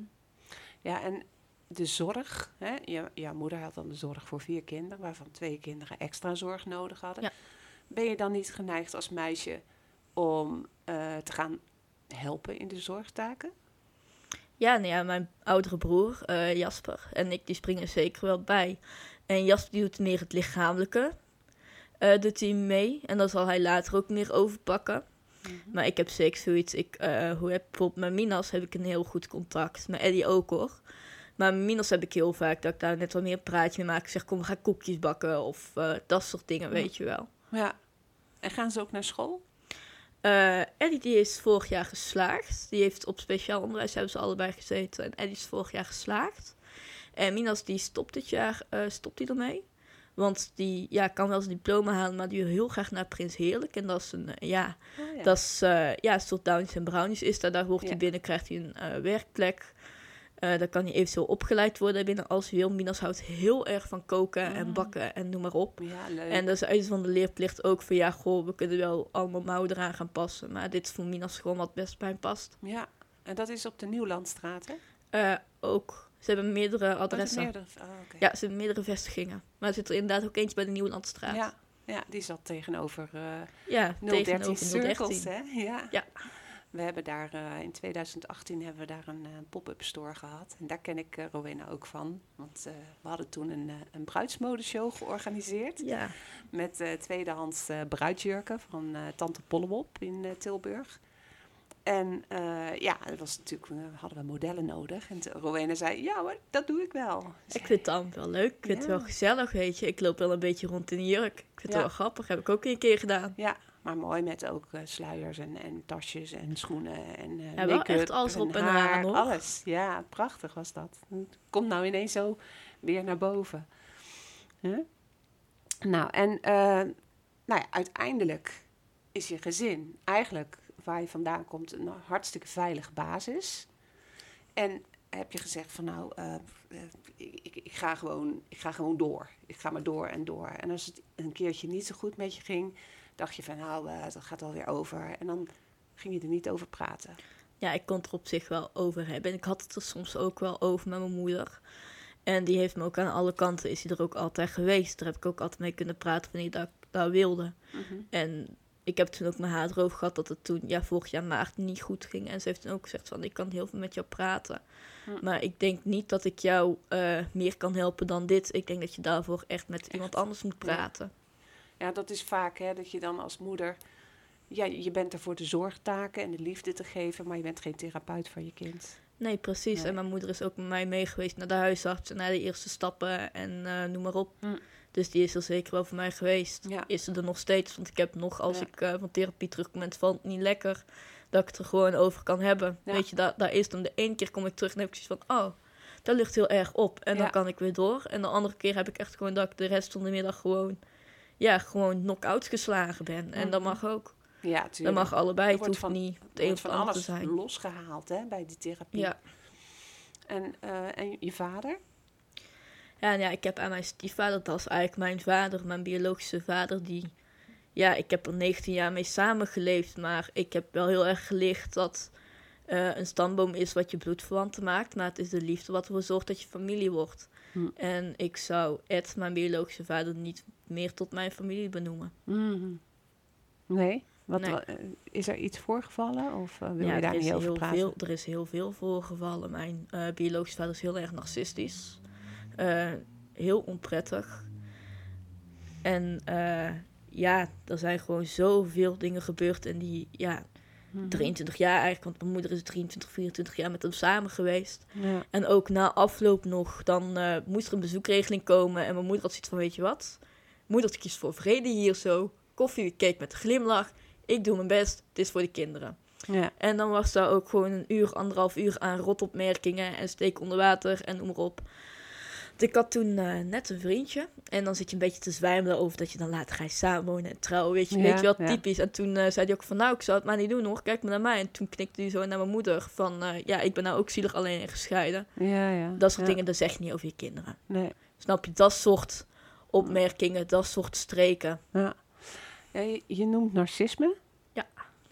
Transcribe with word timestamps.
Ja, 0.81 1.01
en 1.01 1.23
de 1.67 1.85
zorg. 1.85 2.53
Hè? 2.57 2.75
Je, 2.85 3.09
jouw 3.13 3.33
moeder 3.33 3.59
had 3.59 3.73
dan 3.73 3.87
de 3.89 3.95
zorg 3.95 4.27
voor 4.27 4.41
vier 4.41 4.63
kinderen, 4.63 4.99
waarvan 5.03 5.31
twee 5.31 5.59
kinderen 5.59 5.97
extra 5.97 6.35
zorg 6.35 6.65
nodig 6.65 7.01
hadden. 7.01 7.23
Ja. 7.23 7.31
Ben 7.87 8.03
je 8.03 8.15
dan 8.15 8.31
niet 8.31 8.53
geneigd 8.53 8.93
als 8.93 9.09
meisje 9.09 9.61
om 10.13 10.65
eh, 10.83 11.17
te 11.17 11.31
gaan 11.31 11.59
helpen 12.15 12.57
in 12.57 12.67
de 12.67 12.79
zorgtaken? 12.79 13.49
Ja, 14.55 14.73
nou 14.77 14.87
ja, 14.87 15.03
mijn 15.03 15.29
oudere 15.43 15.77
broer, 15.77 16.21
eh, 16.25 16.55
Jasper, 16.55 17.09
en 17.13 17.31
ik, 17.31 17.45
die 17.45 17.55
springen 17.55 17.87
zeker 17.87 18.25
wel 18.25 18.41
bij. 18.41 18.79
En 19.27 19.45
Jasper 19.45 19.71
die 19.71 19.81
doet 19.81 19.99
meer 19.99 20.19
het 20.19 20.33
lichamelijke. 20.33 21.13
eh, 21.97 22.19
doet 22.19 22.39
hij 22.39 22.53
mee. 22.53 23.01
En 23.05 23.17
dan 23.17 23.29
zal 23.29 23.45
hij 23.45 23.61
later 23.61 23.95
ook 23.95 24.09
meer 24.09 24.33
overpakken. 24.33 25.03
Maar 25.71 25.85
ik 25.85 25.97
heb 25.97 26.09
zeker 26.09 26.39
zoiets. 26.41 26.73
Ik, 26.73 26.95
eh, 26.95 27.31
hoe 27.37 27.51
heb 27.51 27.63
bijvoorbeeld 27.71 27.99
met 27.99 28.13
Minas 28.13 28.51
heb 28.51 28.63
ik 28.63 28.73
een 28.73 28.83
heel 28.85 29.03
goed 29.03 29.27
contact. 29.27 29.87
Met 29.87 29.99
Eddie 29.99 30.25
ook 30.27 30.49
hoor. 30.49 30.81
Maar 31.35 31.53
met 31.53 31.63
Minas 31.63 31.89
heb 31.89 32.03
ik 32.03 32.13
heel 32.13 32.33
vaak 32.33 32.61
dat 32.61 32.73
ik 32.73 32.79
daar 32.79 32.97
net 32.97 33.13
wat 33.13 33.23
meer 33.23 33.33
een 33.33 33.43
praatje 33.43 33.83
mee 33.83 33.93
maak. 33.93 34.03
Ik 34.03 34.09
zeg, 34.09 34.25
kom, 34.25 34.37
we 34.37 34.43
gaan 34.43 34.61
koekjes 34.61 34.99
bakken. 34.99 35.41
Of 35.41 35.71
eh, 35.75 35.93
dat 36.07 36.23
soort 36.23 36.47
dingen, 36.47 36.67
Ja. 36.67 36.73
weet 36.73 36.95
je 36.95 37.03
wel. 37.03 37.27
Ja. 37.51 37.79
En 38.39 38.51
gaan 38.51 38.71
ze 38.71 38.79
ook 38.81 38.91
naar 38.91 39.03
school? 39.03 39.45
Eddie 40.77 40.99
die 40.99 41.15
is 41.19 41.39
vorig 41.39 41.69
jaar 41.69 41.85
geslaagd. 41.85 42.67
Die 42.69 42.81
heeft 42.81 43.05
op 43.05 43.19
speciaal 43.19 43.61
onderwijs 43.61 43.93
hebben 43.93 44.11
ze 44.11 44.17
allebei 44.19 44.51
gezeten. 44.51 45.03
En 45.05 45.15
Eddie 45.15 45.35
is 45.35 45.45
vorig 45.45 45.71
jaar 45.71 45.85
geslaagd. 45.85 46.55
En 47.17 47.33
Minas 47.33 47.63
die 47.63 47.77
stopt 47.77 48.13
dit 48.13 48.29
jaar 48.29 48.61
eh, 48.69 48.81
stopt 48.87 49.19
hij 49.19 49.27
ermee. 49.27 49.63
Want 50.13 50.51
die 50.55 50.87
ja, 50.89 51.07
kan 51.07 51.29
wel 51.29 51.41
zijn 51.41 51.55
diploma 51.55 51.93
halen, 51.93 52.15
maar 52.15 52.29
die 52.29 52.43
wil 52.43 52.51
heel 52.53 52.67
graag 52.67 52.91
naar 52.91 53.05
Prins 53.05 53.35
Heerlijk. 53.35 53.75
En 53.75 53.87
dat 53.87 54.01
is 54.01 54.11
een, 54.11 54.35
eh, 54.35 54.49
ja, 54.49 54.77
Oh, 54.99 55.15
ja. 55.17 55.23
dat 55.23 55.37
is 55.37 55.61
eh, 55.61 55.95
ja, 55.95 56.13
een 56.13 56.21
soort 56.21 56.45
Downies 56.45 56.75
en 56.75 56.83
Brownies 56.83 57.21
is 57.23 57.39
daar. 57.39 57.51
Daar 57.51 57.65
hoort 57.65 57.81
Ja. 57.81 57.87
hij 57.87 57.97
binnen, 57.97 58.21
krijgt 58.21 58.47
hij 58.47 58.57
een 58.73 59.01
werkplek. 59.01 59.73
Daar 60.39 60.67
kan 60.67 60.83
hij 60.83 60.93
eventueel 60.93 61.25
opgeleid 61.25 61.77
worden 61.77 62.05
binnen 62.05 62.27
als 62.27 62.49
hij 62.49 62.59
wil. 62.59 62.69
Minas 62.71 62.99
houdt 62.99 63.21
heel 63.21 63.65
erg 63.67 63.87
van 63.87 64.05
koken 64.05 64.53
en 64.53 64.67
Ah. 64.67 64.73
bakken 64.73 65.15
en 65.15 65.29
noem 65.29 65.41
maar 65.41 65.53
op. 65.53 65.79
ja, 65.83 66.13
leuk. 66.13 66.31
En 66.31 66.45
dat 66.45 66.55
is 66.55 66.63
uit 66.63 66.87
van 66.87 67.01
de 67.01 67.07
leerplicht 67.09 67.63
ook 67.63 67.81
van 67.81 67.95
ja, 67.95 68.11
goh, 68.11 68.45
we 68.45 68.55
kunnen 68.55 68.77
wel 68.77 69.09
allemaal 69.11 69.41
mouwen 69.41 69.71
eraan 69.71 69.93
gaan 69.93 70.11
passen. 70.11 70.51
Maar 70.51 70.69
dit 70.69 70.85
is 70.85 70.91
voor 70.91 71.05
Minas 71.05 71.39
gewoon 71.39 71.57
wat 71.57 71.73
best 71.73 71.97
bij 71.97 72.09
hem 72.09 72.17
past. 72.19 72.57
Ja, 72.61 72.87
en 73.23 73.35
dat 73.35 73.49
is 73.49 73.65
op 73.65 73.79
de 73.79 73.85
Nieuwlandstraat, 73.85 74.67
hè? 75.09 75.35
Ook, 75.59 76.06
ze 76.19 76.31
hebben 76.33 76.51
meerdere 76.51 76.93
Oh, 76.93 76.99
adressen. 76.99 77.43
meerdere- 77.43 77.65
oh. 77.81 78.19
Ja, 78.19 78.29
ze 78.35 78.39
hebben 78.39 78.57
meerdere 78.57 78.83
vestigingen. 78.83 79.43
Maar 79.57 79.69
er 79.69 79.75
zit 79.75 79.89
er 79.89 79.95
inderdaad 79.95 80.27
ook 80.27 80.35
eentje 80.37 80.55
bij 80.55 80.65
de 80.65 80.71
Nieuwlandstraat. 80.71 81.35
ja. 81.35 81.53
Ja, 81.85 82.03
die 82.09 82.21
zat 82.21 82.39
tegenover 82.43 83.09
eh 83.13 83.21
ja 83.67 83.95
013 83.99 84.23
tegenover 84.23 84.65
Circles, 84.65 85.21
013. 85.23 85.31
hè? 85.31 85.61
Ja. 85.61 85.87
Ja. 85.91 86.03
We 86.69 86.81
hebben 86.81 87.03
daar 87.03 87.33
eh, 87.33 87.61
in 87.61 87.71
2018 87.71 88.61
hebben 88.63 88.81
we 88.81 88.87
daar 88.87 89.03
een 89.07 89.25
eh, 89.25 89.31
pop-up 89.49 89.83
store 89.83 90.15
gehad. 90.15 90.55
En 90.59 90.67
daar 90.67 90.77
ken 90.77 90.97
ik 90.97 91.17
Rowena 91.31 91.67
ook 91.67 91.85
van. 91.85 92.21
Want 92.35 92.67
we 93.01 93.07
hadden 93.07 93.29
toen 93.29 93.49
een, 93.49 93.71
een 93.91 94.03
bruidsmodeshow 94.03 94.91
georganiseerd. 94.95 95.79
Ja, 95.85 96.09
Met 96.49 96.79
eh, 96.81 96.93
tweedehands 96.93 97.69
eh, 97.69 97.81
bruidsjurken 97.89 98.59
van 98.59 98.95
Tante 99.15 99.41
Pollewop 99.47 99.97
in 99.99 100.25
Tilburg. 100.37 100.99
En 101.87 102.23
eh, 102.27 102.75
ja, 102.75 102.97
dat 103.05 103.19
was 103.19 103.37
natuurlijk, 103.37 103.69
we 103.71 103.75
hadden 103.95 104.17
we 104.17 104.23
modellen 104.23 104.65
nodig. 104.65 105.09
En 105.09 105.21
Rowena 105.31 105.75
zei, 105.75 106.03
ja 106.03 106.21
hoor, 106.21 106.37
dat 106.49 106.67
doe 106.67 106.81
ik 106.81 106.91
wel. 106.93 107.33
ik 107.47 107.65
vind 107.65 107.69
het 107.69 107.85
dan 107.85 108.11
wel 108.15 108.29
leuk. 108.29 108.51
Ik 108.51 108.65
vind 108.65 108.77
het 108.77 108.87
wel 108.87 108.99
gezellig, 108.99 109.51
weet 109.51 109.79
je. 109.79 109.87
Ik 109.87 109.99
loop 109.99 110.19
wel 110.19 110.31
een 110.31 110.39
beetje 110.39 110.67
rond 110.67 110.91
in 110.91 110.97
een 110.97 111.05
jurk. 111.05 111.39
Ik 111.39 111.59
vind 111.59 111.73
het 111.73 111.81
wel 111.81 111.89
grappig. 111.89 112.27
Heb 112.27 112.39
ik 112.39 112.49
ook 112.49 112.65
een 112.65 112.77
keer 112.77 112.99
gedaan. 112.99 113.33
Ja, 113.35 113.57
maar 113.81 113.97
mooi 113.97 114.21
met 114.21 114.45
ook 114.45 114.67
eh, 114.71 114.81
sluiers 114.83 115.37
en, 115.37 115.61
en 115.61 115.83
tasjes 115.85 116.31
en 116.31 116.55
schoenen 116.55 117.17
en 117.17 117.39
eh 117.39 117.55
Ja, 117.55 117.65
wel 117.65 117.81
echt 117.81 118.09
alles 118.09 118.33
en 118.33 118.39
erop 118.39 118.55
en 118.55 118.63
haar. 118.63 119.05
Alles, 119.05 119.61
ja, 119.65 120.05
prachtig 120.09 120.53
was 120.53 120.73
dat. 120.73 120.99
Het 121.09 121.37
komt 121.49 121.67
nou 121.67 121.85
ineens 121.85 122.11
zo 122.11 122.37
weer 122.79 123.03
naar 123.03 123.17
boven. 123.17 123.67
Huh? 124.59 124.79
Nou, 125.79 126.09
en 126.11 126.41
eh, 126.41 126.53
nou 127.45 127.61
ja, 127.61 127.65
uiteindelijk 127.69 128.63
is 129.11 129.27
je 129.27 129.37
gezin 129.37 129.99
eigenlijk 130.03 130.57
waar 130.87 131.01
je 131.01 131.07
vandaan 131.07 131.45
komt 131.45 131.73
een 131.73 131.87
hartstikke 131.87 132.47
veilige 132.47 132.91
basis. 132.91 133.67
En 134.53 134.83
heb 135.09 135.31
je 135.31 135.37
gezegd 135.37 135.71
van 135.71 135.83
nou, 135.83 136.11
eh, 136.15 136.35
eh, 136.35 136.41
ik, 137.15 137.55
ik, 137.55 137.73
ga 137.73 137.95
gewoon, 137.95 138.41
ik 138.47 138.57
ga 138.57 138.71
gewoon 138.71 138.97
door. 138.97 139.29
Ik 139.45 139.57
ga 139.57 139.69
maar 139.69 139.83
door 139.83 140.07
en 140.07 140.25
door. 140.25 140.47
En 140.47 140.71
als 140.71 140.85
het 140.85 141.01
een 141.15 141.31
keertje 141.31 141.67
niet 141.67 141.85
zo 141.85 141.95
goed 141.95 142.17
met 142.17 142.35
je 142.35 142.41
ging, 142.41 142.77
dacht 143.15 143.35
je 143.35 143.43
van 143.43 143.57
nou, 143.57 143.89
eh, 143.89 144.03
dat 144.03 144.23
gaat 144.23 144.41
alweer 144.41 144.67
over. 144.67 145.15
En 145.19 145.27
dan 145.27 145.47
ging 145.95 146.13
je 146.13 146.19
er 146.19 146.27
niet 146.27 146.49
over 146.49 146.67
praten. 146.67 147.15
Ja, 147.57 147.73
ik 147.73 147.85
kon 147.85 147.97
het 147.97 148.05
er 148.05 148.13
op 148.13 148.27
zich 148.27 148.47
wel 148.47 148.69
over 148.73 149.07
hebben. 149.07 149.31
En 149.31 149.37
ik 149.37 149.43
had 149.43 149.61
het 149.61 149.75
er 149.75 149.81
soms 149.81 150.15
ook 150.15 150.39
wel 150.39 150.61
over 150.61 150.89
met 150.89 150.99
mijn 150.99 151.11
moeder. 151.11 151.61
En 152.23 152.43
die 152.43 152.57
heeft 152.57 152.75
me 152.75 152.83
ook 152.83 152.97
aan 152.97 153.13
alle 153.13 153.33
kanten, 153.33 153.69
is 153.69 153.83
hij 153.83 153.95
er 153.95 154.03
ook 154.03 154.15
altijd 154.15 154.49
geweest. 154.49 154.99
Daar 154.99 155.07
heb 155.07 155.17
ik 155.17 155.25
ook 155.25 155.41
altijd 155.41 155.59
mee 155.59 155.71
kunnen 155.71 155.97
praten 155.97 156.31
wanneer 156.31 156.49
ik 156.49 156.55
dat, 156.55 156.69
dat 156.89 157.11
wilde. 157.11 157.53
En 158.09 158.57
ik 158.87 158.97
heb 158.97 159.07
toen 159.07 159.27
ook 159.27 159.37
met 159.37 159.49
haar 159.49 159.69
erover 159.69 159.97
gehad 159.97 160.15
dat 160.15 160.27
het 160.27 160.43
toen, 160.43 160.61
ja, 160.67 160.83
vorig 160.83 161.11
jaar 161.11 161.23
maart 161.23 161.57
niet 161.57 161.81
goed 161.81 162.05
ging. 162.05 162.29
En 162.29 162.41
ze 162.41 162.47
heeft 162.47 162.61
toen 162.61 162.71
ook 162.71 162.83
gezegd 162.83 163.07
van, 163.07 163.23
ik 163.23 163.33
kan 163.33 163.49
heel 163.49 163.67
veel 163.67 163.79
met 163.79 163.93
jou 163.93 164.05
praten. 164.05 164.61
Maar 165.21 165.43
ik 165.43 165.59
denk 165.59 165.79
niet 165.83 166.09
dat 166.09 166.23
ik 166.23 166.39
jou 166.39 166.77
eh, 166.87 167.19
meer 167.31 167.57
kan 167.57 167.75
helpen 167.75 168.07
dan 168.07 168.25
dit. 168.25 168.55
Ik 168.55 168.67
denk 168.67 168.79
dat 168.79 168.95
je 168.95 169.01
daarvoor 169.01 169.43
echt 169.47 169.67
met 169.67 169.87
iemand 169.87 170.15
anders 170.15 170.43
moet 170.43 170.57
praten. 170.57 171.11
Ja, 171.77 171.91
dat 171.91 172.09
is 172.09 172.23
vaak 172.23 172.57
hè, 172.57 172.73
dat 172.73 172.91
je 172.91 172.99
dan 172.99 173.19
als 173.19 173.37
moeder... 173.37 173.77
Ja, 174.47 174.65
je 174.65 174.91
bent 174.91 175.13
er 175.13 175.19
voor 175.19 175.35
de 175.35 175.45
zorgtaken 175.45 176.23
en 176.23 176.31
de 176.31 176.39
liefde 176.39 176.73
te 176.73 176.83
geven, 176.83 177.27
maar 177.27 177.37
je 177.37 177.43
bent 177.43 177.61
geen 177.61 177.75
therapeut 177.75 178.29
voor 178.29 178.41
je 178.41 178.53
kind. 178.53 178.99
Nee, 179.17 179.37
precies. 179.37 179.77
Nee. 179.77 179.87
En 179.87 179.93
mijn 179.93 180.07
moeder 180.07 180.29
is 180.29 180.41
ook 180.41 180.55
met 180.55 180.67
mij 180.67 180.85
mee 180.85 181.05
geweest 181.05 181.37
naar 181.37 181.47
de 181.47 181.53
huisarts 181.53 182.09
en 182.09 182.17
naar 182.17 182.29
de 182.29 182.41
eerste 182.41 182.69
stappen 182.69 183.33
en 183.33 183.65
eh, 183.65 183.85
noem 183.85 184.03
maar 184.03 184.15
op. 184.15 184.29
Hm. 184.39 184.55
Dus 184.91 185.09
die 185.09 185.23
is 185.23 185.35
er 185.35 185.41
zeker 185.41 185.71
wel 185.73 185.85
voor 185.85 185.95
mij 185.95 186.11
geweest. 186.11 186.65
Ja. 186.69 186.83
Is 186.87 187.03
ze 187.03 187.11
er 187.11 187.23
nog 187.23 187.37
steeds? 187.37 187.75
Want 187.75 187.87
ik 187.87 187.97
heb 187.97 188.15
nog, 188.15 188.41
als 188.41 188.59
Ja. 188.59 188.65
ik 188.65 188.81
eh, 188.81 188.93
van 188.99 189.11
therapie 189.11 189.47
terugkom 189.47 189.81
en 189.81 189.87
het 189.87 189.97
valt 189.97 190.23
niet 190.23 190.41
lekker, 190.41 190.83
dat 191.29 191.41
ik 191.41 191.47
het 191.47 191.57
er 191.57 191.65
gewoon 191.65 191.93
over 191.95 192.23
kan 192.23 192.39
hebben. 192.41 192.79
Ja. 192.83 192.93
Weet 192.93 193.09
je, 193.09 193.15
daar, 193.15 193.33
daar 193.37 193.53
is 193.53 193.69
dan 193.69 193.81
de 193.83 193.91
ene 193.95 194.15
keer 194.15 194.31
kom 194.31 194.45
ik 194.45 194.55
terug 194.55 194.73
en 194.73 194.79
heb 194.79 194.89
ik 194.89 194.95
zoiets 194.95 195.25
van, 195.27 195.37
oh, 195.37 195.53
dat 196.03 196.15
ligt 196.15 196.35
heel 196.35 196.47
erg 196.49 196.73
op. 196.73 196.99
En 196.99 197.17
dan 197.17 197.29
kan 197.29 197.47
ik 197.47 197.59
weer 197.59 197.73
door. 197.73 198.01
En 198.03 198.21
de 198.21 198.27
andere 198.27 198.55
keer 198.55 198.75
heb 198.75 198.87
ik 198.87 198.97
echt 198.97 199.15
gewoon 199.17 199.33
dat 199.33 199.51
ik 199.51 199.57
de 199.57 199.65
rest 199.65 199.91
van 199.91 200.03
de 200.03 200.09
middag 200.09 200.39
gewoon, 200.39 200.79
ja, 201.37 201.57
gewoon 201.57 202.01
knock-out 202.01 202.47
geslagen 202.47 203.05
ben. 203.05 203.33
En 203.33 203.49
dat 203.49 203.59
Mhm. 203.61 203.69
mag 203.69 203.85
ook. 203.85 204.15
Ja, 204.41 204.61
Dat 204.61 204.73
tuurlijk. 204.73 204.97
mag 204.97 205.13
allebei. 205.13 205.51
Het 205.57 205.65
hoeft 205.65 205.79
van- 205.79 205.91
niet 205.91 206.17
het 206.29 206.39
een 206.39 206.57
van 206.57 206.69
ander 206.71 206.85
te 206.85 206.91
alles 206.93 207.05
zijn. 207.05 207.25
losgehaald 207.27 208.09
hè, 208.09 208.25
bij 208.29 208.45
die 208.45 208.57
therapie. 208.57 208.99
Ja. 208.99 209.19
En, 210.27 210.55
eh, 210.59 210.97
en 210.97 211.17
je 211.19 211.31
vader? 211.31 211.77
Ja, 212.99 213.13
en 213.13 213.19
ja, 213.19 213.29
ik 213.29 213.43
heb 213.43 213.59
aan 213.59 213.69
mijn 213.69 213.83
stiefvader, 213.83 214.43
dat 214.43 214.59
is 214.59 214.67
eigenlijk 214.67 214.99
mijn 214.99 215.19
vader, 215.21 215.65
mijn 215.65 215.83
biologische 215.83 216.41
vader, 216.41 216.83
die... 216.83 217.03
Ja, 217.73 217.93
ik 217.95 218.09
heb 218.09 218.27
er 218.27 218.33
19 218.33 218.73
jaar 218.73 218.91
mee 218.91 219.03
samengeleefd, 219.03 219.97
maar 219.97 220.29
ik 220.33 220.53
heb 220.53 220.65
wel 220.71 220.87
heel 220.87 221.07
erg 221.07 221.27
geleerd 221.27 221.73
dat 221.73 222.11
eh, 222.65 222.95
een 222.95 223.07
stamboom 223.07 223.53
is 223.53 223.73
wat 223.73 223.91
je 223.91 223.97
bloedverwanten 223.97 224.63
maakt, 224.63 224.95
maar 224.95 225.05
het 225.05 225.19
is 225.19 225.29
de 225.29 225.41
liefde 225.41 225.71
wat 225.71 225.85
ervoor 225.85 226.01
zorgt 226.01 226.27
dat 226.27 226.41
je 226.41 226.47
familie 226.47 226.91
wordt. 226.91 227.29
Hm. 227.51 227.67
En 227.75 228.13
ik 228.15 228.37
zou 228.37 228.79
Ed, 228.87 229.15
mijn 229.15 229.33
biologische 229.33 229.85
vader, 229.85 230.15
niet 230.15 230.43
meer 230.63 230.93
tot 230.93 231.11
mijn 231.11 231.31
familie 231.31 231.69
benoemen. 231.69 232.11
Mhm. 232.23 232.71
Nee? 233.65 234.03
Wat, 234.25 234.41
Nee. 234.41 234.55
eh, 234.59 234.75
is 235.03 235.27
er 235.27 235.35
iets 235.35 235.59
voorgevallen 235.59 236.33
of 236.33 236.61
eh, 236.61 236.71
wil 236.71 236.87
ja, 236.87 236.95
je 236.95 237.01
daar 237.01 237.17
niet 237.17 237.33
over 237.33 237.41
heel 237.47 237.53
praten? 237.53 237.77
veel, 237.77 237.93
er 237.97 238.09
is 238.09 238.25
heel 238.25 238.45
veel 238.45 238.71
voorgevallen. 238.71 239.51
Mijn 239.51 239.87
biologische 240.15 240.57
vader 240.57 240.73
is 240.73 240.81
heel 240.81 240.97
erg 240.99 241.11
narcistisch. 241.11 241.99
Eh, 242.57 242.91
heel 243.33 243.59
onprettig. 243.59 244.45
En 245.81 246.21
eh, 246.25 246.69
ja, 247.09 247.49
er 247.65 247.77
zijn 247.77 247.99
gewoon 247.99 248.25
zoveel 248.25 248.97
dingen 248.97 249.21
gebeurd. 249.21 249.65
En 249.65 249.77
die, 249.77 250.07
ja, 250.11 250.45
Mhm. 250.91 251.07
23 251.07 251.55
jaar 251.55 251.75
eigenlijk. 251.75 252.03
Want 252.03 252.19
mijn 252.19 252.31
moeder 252.31 252.51
is 252.51 252.63
23, 252.63 253.11
24 253.11 253.55
jaar 253.55 253.71
met 253.71 253.81
hem 253.81 253.91
samen 253.91 254.29
geweest. 254.29 254.85
Ja. 254.91 255.23
En 255.29 255.45
ook 255.45 255.69
na 255.69 255.93
afloop 255.93 256.45
nog, 256.45 256.83
dan 256.83 257.17
eh, 257.17 257.35
moest 257.45 257.67
er 257.67 257.73
een 257.73 257.79
bezoekregeling 257.79 258.43
komen. 258.43 258.85
En 258.85 258.93
mijn 258.93 259.05
moeder 259.05 259.21
had 259.21 259.31
zoiets 259.31 259.49
van, 259.49 259.57
weet 259.57 259.75
je 259.75 259.81
wat? 259.81 260.19
Moeder 260.65 260.97
kiest 260.97 261.17
voor 261.17 261.33
vrede 261.33 261.69
hier 261.69 261.95
zo. 261.95 262.31
Koffie, 262.53 262.95
cake 262.97 263.15
met 263.19 263.33
glimlach. 263.33 263.91
Ik 264.25 264.43
doe 264.43 264.55
mijn 264.55 264.67
best, 264.67 265.03
het 265.09 265.19
is 265.19 265.31
voor 265.31 265.41
de 265.41 265.47
kinderen. 265.47 265.97
Ja. 266.17 266.51
En 266.57 266.77
dan 266.77 266.89
was 266.89 267.11
daar 267.11 267.29
ook 267.29 267.49
gewoon 267.49 267.71
een 267.71 267.85
uur, 267.87 268.13
anderhalf 268.13 268.57
uur 268.57 268.79
aan 268.79 268.99
rotopmerkingen 268.99 269.97
en 269.97 270.09
steek 270.09 270.39
onder 270.41 270.57
water 270.57 271.01
en 271.01 271.17
noem 271.17 271.27
maar 271.27 271.35
op. 271.35 271.61
Ik 272.61 272.75
had 272.75 272.91
toen 272.91 273.17
eh, 273.17 273.39
net 273.39 273.69
een 273.69 273.79
vriendje. 273.79 274.27
En 274.49 274.63
dan 274.63 274.75
zit 274.75 274.89
je 274.89 274.93
een 274.93 275.01
beetje 275.01 275.19
te 275.19 275.31
zwijmelen 275.31 275.77
over 275.77 275.97
dat 275.97 276.11
je 276.11 276.17
dan 276.17 276.29
later 276.29 276.55
ga 276.55 276.63
je 276.63 276.69
samenwonen 276.69 277.31
en 277.31 277.39
trouwen. 277.39 277.73
Weet 277.73 277.89
je, 277.89 277.97
Ja, 277.97 278.03
weet 278.03 278.19
je 278.19 278.35
ja. 278.37 278.49
typisch. 278.49 278.79
En 278.79 278.91
toen 278.91 279.17
eh, 279.17 279.31
zei 279.31 279.45
hij 279.45 279.55
ook 279.55 279.63
van 279.63 279.77
nou, 279.77 279.95
ik 279.95 280.01
zou 280.01 280.17
het 280.17 280.27
maar 280.27 280.37
niet 280.37 280.49
doen 280.49 280.65
hoor. 280.65 280.81
Kijk 280.81 281.01
maar 281.01 281.11
naar 281.11 281.21
mij. 281.21 281.39
En 281.39 281.51
toen 281.51 281.69
knikte 281.69 282.01
hij 282.01 282.09
zo 282.09 282.25
naar 282.25 282.37
mijn 282.37 282.49
moeder 282.49 282.87
van 282.91 283.23
eh, 283.23 283.43
ja, 283.45 283.61
ik 283.61 283.73
ben 283.73 283.83
nou 283.83 283.97
ook 283.97 284.09
zielig 284.09 284.33
alleen 284.33 284.61
en 284.61 284.67
gescheiden. 284.67 285.27
Ja, 285.33 285.69
ja. 285.69 285.93
Dat 285.97 286.11
soort 286.11 286.27
ja. 286.27 286.31
dingen, 286.31 286.45
dat 286.45 286.55
zeg 286.55 286.71
je 286.71 286.83
niet 286.83 286.93
over 286.93 287.05
je 287.05 287.15
kinderen. 287.15 287.55
Nee. 287.65 287.91
Snap 288.17 288.45
je? 288.45 288.51
Dat 288.53 288.73
soort 288.73 289.25
opmerkingen, 289.69 290.47
dat 290.47 290.65
soort 290.65 290.95
streken. 290.95 291.59
Ja. 291.73 291.95
Je 293.05 293.25
noemt 293.25 293.53
narcisme. 293.53 294.15
Ja. 294.51 294.65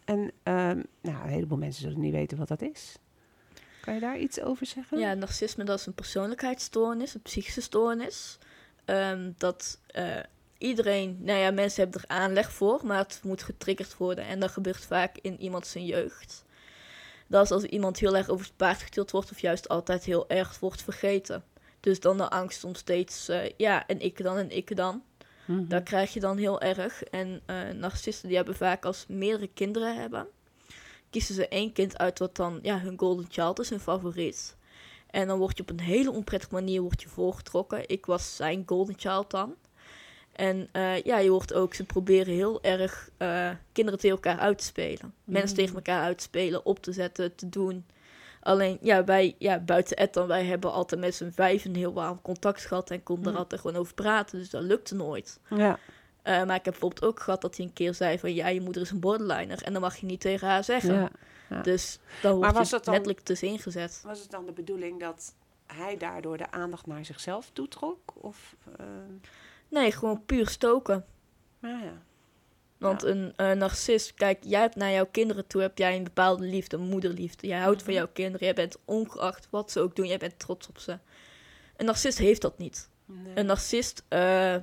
En 0.06 0.32
ehm, 0.44 0.82
nou, 1.02 1.24
een 1.24 1.30
heleboel 1.30 1.58
mensen 1.58 1.82
zullen 1.82 2.00
niet 2.00 2.14
weten 2.14 2.38
wat 2.38 2.48
dat 2.48 2.62
is. 2.62 2.98
Kan 3.86 3.94
je 3.94 4.00
daar 4.00 4.18
iets 4.18 4.42
over 4.42 4.66
zeggen? 4.66 5.00
Ja, 5.00 5.14
narcisme 5.14 5.64
dat 5.64 5.80
is 5.80 5.86
een 5.86 5.94
persoonlijkheidsstoornis, 5.94 7.14
een 7.14 7.22
psychische 7.22 7.62
stoornis. 7.62 8.38
Ehm, 8.86 9.32
dat 9.38 9.80
eh, 9.88 10.20
iedereen, 10.58 11.18
nou 11.22 11.40
ja, 11.40 11.52
mensen 11.52 11.84
hebben 11.84 12.02
er 12.02 12.08
aanleg 12.08 12.52
voor, 12.52 12.82
maar 12.84 12.98
het 12.98 13.20
moet 13.24 13.44
getriggerd 13.44 13.98
worden. 13.98 14.26
En 14.26 14.40
dat 14.40 14.52
gebeurt 14.52 14.86
vaak 14.86 15.18
in 15.22 15.42
iemand 15.42 15.68
zijn 15.68 15.86
jeugd. 15.86 16.46
Dat 17.28 17.44
is 17.44 17.52
als 17.52 17.64
iemand 17.64 18.00
heel 18.00 18.16
erg 18.16 18.30
over 18.30 18.46
het 18.46 18.58
paard 18.58 18.82
getild 18.82 19.12
wordt 19.12 19.32
of 19.32 19.40
juist 19.40 19.70
altijd 19.70 20.04
heel 20.04 20.30
erg 20.30 20.60
wordt 20.60 20.84
vergeten. 20.84 21.44
Dus 21.80 22.00
dan 22.00 22.18
de 22.18 22.30
angst 22.30 22.64
om 22.64 22.76
steeds, 22.76 23.28
eh, 23.28 23.50
ja, 23.58 23.88
en 23.88 24.00
ik 24.00 24.24
dan 24.24 24.38
en 24.38 24.50
ik 24.50 24.76
dan. 24.76 25.04
Mhm. 25.46 25.68
Dat 25.68 25.84
krijg 25.84 26.14
je 26.14 26.20
dan 26.20 26.38
heel 26.38 26.62
erg. 26.62 27.04
En 27.04 27.42
eh, 27.46 27.70
narcisten 27.70 28.28
die 28.28 28.38
hebben 28.38 28.56
vaak 28.56 28.86
als 28.86 29.06
meerdere 29.08 29.50
kinderen 29.54 29.96
hebben, 29.96 30.28
kiezen 31.16 31.36
ze 31.36 31.48
één 31.48 31.74
kind 31.74 31.98
uit 31.98 32.20
wat 32.20 32.36
dan 32.36 32.60
ja, 32.62 32.80
hun 32.80 33.00
golden 33.00 33.26
child 33.30 33.60
is, 33.60 33.70
hun 33.70 33.80
favoriet. 33.80 34.56
En 35.10 35.28
dan 35.28 35.38
word 35.40 35.58
je 35.58 35.64
op 35.64 35.70
een 35.70 35.80
hele 35.80 36.12
onprettige 36.12 36.54
manier 36.54 36.82
wordt 36.82 37.02
je 37.02 37.10
voorgetrokken. 37.10 37.90
Ik 37.90 38.06
was 38.06 38.36
zijn 38.36 38.64
golden 38.66 38.96
child 38.98 39.32
dan. 39.32 39.56
En 40.32 40.70
eh, 40.72 41.02
ja, 41.02 41.18
je 41.18 41.30
hoort 41.30 41.54
ook, 41.54 41.74
ze 41.74 41.84
proberen 41.84 42.34
heel 42.34 42.64
erg 42.64 43.10
eh, 43.18 43.50
kinderen 43.72 44.00
tegen 44.00 44.16
elkaar 44.16 44.40
uit 44.40 44.58
te 44.58 44.64
spelen. 44.64 45.14
Mensen 45.24 45.50
Mm. 45.50 45.56
tegen 45.56 45.76
elkaar 45.76 46.02
uit 46.04 46.18
te 46.18 46.24
spelen, 46.24 46.66
op 46.66 46.80
te 46.80 46.92
zetten, 46.92 47.36
te 47.36 47.50
doen. 47.50 47.86
Alleen, 48.42 48.78
ja, 48.82 49.04
wij, 49.04 49.36
ja, 49.38 49.60
buiten 49.60 49.98
Ed 49.98 50.14
dan, 50.14 50.28
wij 50.28 50.46
hebben 50.46 50.72
altijd 50.72 51.02
met 51.02 51.16
z'n 51.16 51.32
vijf 51.32 51.66
een 51.66 51.76
heel 51.76 51.94
warm 51.94 52.22
contact 52.22 52.66
gehad 52.66 52.92
en 52.92 53.04
konden 53.04 53.26
Mm. 53.28 53.32
er 53.34 53.38
altijd 53.38 53.62
gewoon 53.62 53.76
over 53.78 53.94
praten. 53.94 54.40
Dus 54.40 54.50
dat 54.50 54.64
lukte 54.64 54.96
nooit. 54.96 55.40
Ja. 55.50 55.80
Eh, 56.26 56.44
maar 56.44 56.56
ik 56.56 56.66
heb 56.66 56.74
bijvoorbeeld 56.74 57.04
ook 57.04 57.20
gehad 57.20 57.42
dat 57.42 57.58
hij 57.58 57.66
een 57.66 57.74
keer 57.74 57.94
zei 57.94 58.20
van... 58.20 58.34
ja, 58.34 58.48
je 58.48 58.62
moeder 58.62 58.82
is 58.82 58.90
een 58.92 59.00
borderliner 59.00 59.62
en 59.64 59.74
dat 59.74 59.82
mag 59.82 59.96
je 59.96 60.06
niet 60.06 60.20
tegen 60.22 60.48
haar 60.48 60.64
zeggen. 60.64 60.94
ja. 60.94 61.10
ja. 61.50 61.62
Dus 61.62 62.00
dan 62.22 62.32
Maar 62.32 62.40
wordt 62.40 62.58
was 62.58 62.70
je 62.70 62.76
dat 62.76 62.86
dan- 62.86 62.94
letterlijk 62.94 63.26
tussenin 63.26 63.60
gezet. 63.60 64.02
Was 64.06 64.20
het 64.20 64.32
dan 64.32 64.46
de 64.46 64.52
bedoeling 64.52 65.00
dat 65.00 65.34
hij 65.66 65.98
daardoor 65.98 66.38
de 66.38 66.52
aandacht 66.52 66.86
naar 66.86 67.06
zichzelf 67.06 67.50
toetrok? 67.54 68.00
Of, 68.16 68.56
eh, 68.78 68.86
Nee, 69.70 69.92
gewoon 69.92 70.26
puur 70.26 70.48
stoken. 70.50 71.06
nou 71.60 71.84
ja. 71.84 72.02
Want 72.78 73.02
Ja. 73.02 73.08
een 73.08 73.34
eh, 73.36 73.52
narcist, 73.52 74.14
kijk, 74.14 74.38
jij 74.44 74.60
hebt 74.62 74.76
naar 74.76 74.92
jouw 74.92 75.08
kinderen 75.12 75.48
toe... 75.48 75.62
heb 75.62 75.78
jij 75.78 75.96
een 75.96 76.04
bepaalde 76.04 76.46
liefde, 76.46 76.78
een 76.78 76.84
moederliefde. 76.90 77.48
Jij 77.48 77.60
houdt 77.60 77.84
van 77.84 77.94
Mhm. 77.94 78.02
jouw 78.02 78.12
kinderen, 78.14 78.46
jij 78.46 78.56
bent 78.56 78.78
ongeacht 78.86 79.48
wat 79.50 79.72
ze 79.72 79.80
ook 79.80 79.96
doen... 79.96 80.08
jij 80.08 80.18
bent 80.18 80.40
trots 80.40 80.68
op 80.68 80.78
ze. 80.78 80.98
Een 81.78 81.86
narcist 81.86 82.18
heeft 82.18 82.42
dat 82.42 82.58
niet. 82.58 82.90
Nee. 83.06 83.36
Een 83.36 83.46
narcist, 83.46 84.04
eh, 84.08 84.56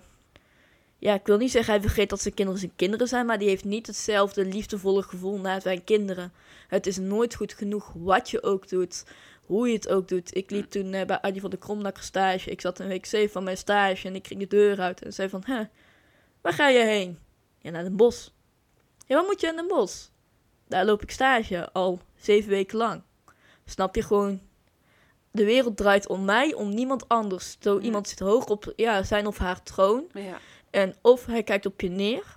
Ja, 1.02 1.14
ik 1.14 1.26
wil 1.26 1.36
niet 1.36 1.50
zeggen 1.50 1.72
hij 1.72 1.82
vergeet 1.82 2.10
dat 2.10 2.20
zijn 2.20 2.34
kinderen 2.34 2.60
zijn 2.60 2.76
kinderen 2.76 3.08
zijn, 3.08 3.26
maar 3.26 3.38
die 3.38 3.48
heeft 3.48 3.64
niet 3.64 3.86
hetzelfde 3.86 4.44
liefdevolle 4.44 5.02
gevoel 5.02 5.38
naar 5.38 5.60
zijn 5.60 5.84
kinderen. 5.84 6.32
Het 6.68 6.86
is 6.86 6.96
nooit 6.96 7.34
goed 7.34 7.52
genoeg 7.52 7.92
wat 7.96 8.30
je 8.30 8.42
ook 8.42 8.68
doet, 8.68 9.04
hoe 9.46 9.68
je 9.68 9.74
het 9.74 9.88
ook 9.88 10.08
doet. 10.08 10.36
Ik 10.36 10.50
liep 10.50 10.70
toen 10.70 10.92
eh, 10.92 11.06
bij 11.06 11.20
Adje 11.20 11.40
van 11.40 11.50
de 11.50 11.56
Kromnakker 11.56 12.02
stage. 12.02 12.50
Ik 12.50 12.60
zat 12.60 12.80
in 12.80 12.86
week 12.86 13.06
7 13.06 13.30
van 13.30 13.44
mijn 13.44 13.56
stage 13.56 14.08
en 14.08 14.14
ik 14.14 14.26
ging 14.26 14.40
de 14.40 14.46
deur 14.46 14.80
uit 14.80 15.02
en 15.02 15.12
zei 15.12 15.28
van, 15.28 15.42
hè, 15.46 15.62
waar 16.40 16.52
ga 16.52 16.68
je 16.68 16.84
heen? 16.84 17.18
Ja, 17.58 17.70
naar 17.70 17.82
Den 17.82 17.96
bos. 17.96 18.32
Ja, 19.06 19.16
wat 19.16 19.26
moet 19.26 19.40
je 19.40 19.46
in 19.46 19.56
Den 19.56 19.68
bos? 19.68 20.10
Daar 20.68 20.84
loop 20.84 21.02
ik 21.02 21.10
stage 21.10 21.72
al 21.72 22.00
zeven 22.16 22.50
weken 22.50 22.78
lang. 22.78 23.02
Snap 23.64 23.94
je 23.94 24.02
gewoon? 24.02 24.40
De 25.30 25.44
wereld 25.44 25.76
draait 25.76 26.08
om 26.08 26.24
mij, 26.24 26.54
om 26.54 26.74
niemand 26.74 27.08
anders. 27.08 27.56
Zo 27.60 27.74
Ja. 27.74 27.80
iemand 27.80 28.08
zit 28.08 28.18
hoog 28.18 28.44
op 28.44 28.72
ja, 28.76 29.02
zijn 29.02 29.26
of 29.26 29.38
haar 29.38 29.62
troon. 29.62 30.04
Ja. 30.12 30.38
En 30.72 30.96
of 31.00 31.26
hij 31.26 31.42
kijkt 31.42 31.66
op 31.66 31.80
je 31.80 31.88
neer, 31.88 32.34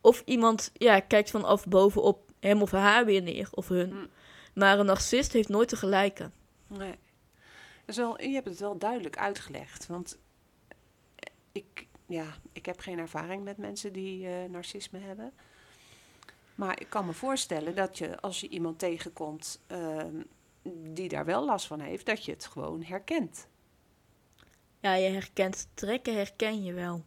of 0.00 0.22
iemand 0.24 0.70
ja, 0.74 1.00
kijkt 1.00 1.30
vanaf 1.30 1.66
bovenop 1.66 2.30
hem 2.40 2.62
of 2.62 2.70
haar 2.70 3.04
weer 3.04 3.22
neer, 3.22 3.48
of 3.50 3.68
hun. 3.68 3.90
Hm. 3.90 4.06
Maar 4.54 4.78
een 4.78 4.86
narcist 4.86 5.32
heeft 5.32 5.48
nooit 5.48 5.68
te 5.68 5.76
gelijke. 5.76 6.30
Nee. 6.66 6.94
Is 7.84 7.96
wel, 7.96 8.22
je 8.22 8.34
hebt 8.34 8.48
het 8.48 8.60
wel 8.60 8.78
duidelijk 8.78 9.16
uitgelegd. 9.16 9.86
Want 9.86 10.18
ik, 11.52 11.86
ja, 12.06 12.26
ik 12.52 12.66
heb 12.66 12.80
geen 12.80 12.98
ervaring 12.98 13.44
met 13.44 13.56
mensen 13.56 13.92
die 13.92 14.26
eh, 14.26 14.50
narcisme 14.50 14.98
hebben. 14.98 15.32
Maar 16.54 16.80
ik 16.80 16.86
kan 16.88 17.06
me 17.06 17.12
voorstellen 17.12 17.74
dat 17.74 17.98
je, 17.98 18.20
als 18.20 18.40
je 18.40 18.48
iemand 18.48 18.78
tegenkomt 18.78 19.60
ehm, 19.66 20.22
die 20.92 21.08
daar 21.08 21.24
wel 21.24 21.44
last 21.44 21.66
van 21.66 21.80
heeft, 21.80 22.06
dat 22.06 22.24
je 22.24 22.32
het 22.32 22.46
gewoon 22.46 22.82
herkent. 22.82 23.48
Ja, 24.80 24.94
je 24.94 25.08
herkent 25.08 25.68
trekken, 25.74 26.14
herken 26.14 26.62
je 26.62 26.72
wel. 26.72 27.04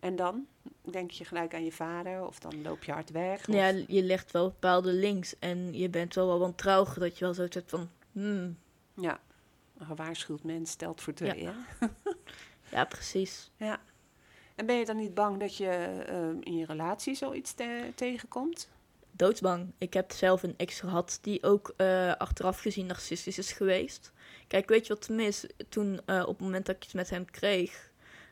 En 0.00 0.16
dan 0.16 0.46
denk 0.90 1.10
je 1.10 1.24
gelijk 1.24 1.54
aan 1.54 1.64
je 1.64 1.72
vader 1.72 2.26
of 2.26 2.38
dan 2.38 2.62
loop 2.62 2.84
je 2.84 2.92
hard 2.92 3.10
weg. 3.10 3.48
of- 3.48 3.54
Ja, 3.54 3.66
je 3.86 4.02
legt 4.02 4.30
wel 4.30 4.44
bepaalde 4.48 4.92
links 4.92 5.38
en 5.38 5.72
je 5.74 5.88
bent 5.88 6.14
wel 6.14 6.26
wel 6.26 6.38
wantrouwig 6.38 6.94
dat 6.94 7.18
je 7.18 7.24
wel 7.24 7.34
zoiets 7.34 7.54
hebt 7.54 7.70
van... 7.70 7.90
Hmm, 8.12 8.58
ja. 8.94 9.20
Een 9.78 9.86
gewaarschuwd 9.86 10.42
mens 10.44 10.70
stelt 10.70 11.00
voor 11.00 11.12
twee. 11.12 11.42
Ja. 11.42 11.54
hè? 11.78 11.86
ja, 12.76 12.84
precies. 12.84 13.50
Ja. 13.56 13.80
En 14.54 14.66
ben 14.66 14.76
je 14.76 14.84
dan 14.84 14.96
niet 14.96 15.14
bang 15.14 15.40
dat 15.40 15.56
je 15.56 15.68
ehm, 16.06 16.36
in 16.40 16.56
je 16.56 16.66
relatie 16.66 17.14
zoiets 17.14 17.52
te- 17.52 17.92
tegenkomt? 17.94 18.68
Doodsbang. 19.10 19.72
Ik 19.78 19.94
heb 19.94 20.12
zelf 20.12 20.42
een 20.42 20.54
ex 20.56 20.80
gehad 20.80 21.18
die 21.22 21.42
ook 21.42 21.72
eh, 21.76 22.14
achteraf 22.14 22.60
gezien 22.60 22.86
narcistisch 22.86 23.38
is 23.38 23.52
geweest. 23.52 24.12
Kijk, 24.46 24.68
weet 24.68 24.86
je 24.86 24.94
wat 24.94 25.08
mis? 25.08 25.46
Toen 25.68 26.00
eh, 26.06 26.20
op 26.22 26.28
het 26.28 26.40
moment 26.40 26.66
dat 26.66 26.76
ik 26.76 26.84
iets 26.84 26.92
met 26.92 27.10
hem 27.10 27.24
kreeg, 27.30 27.90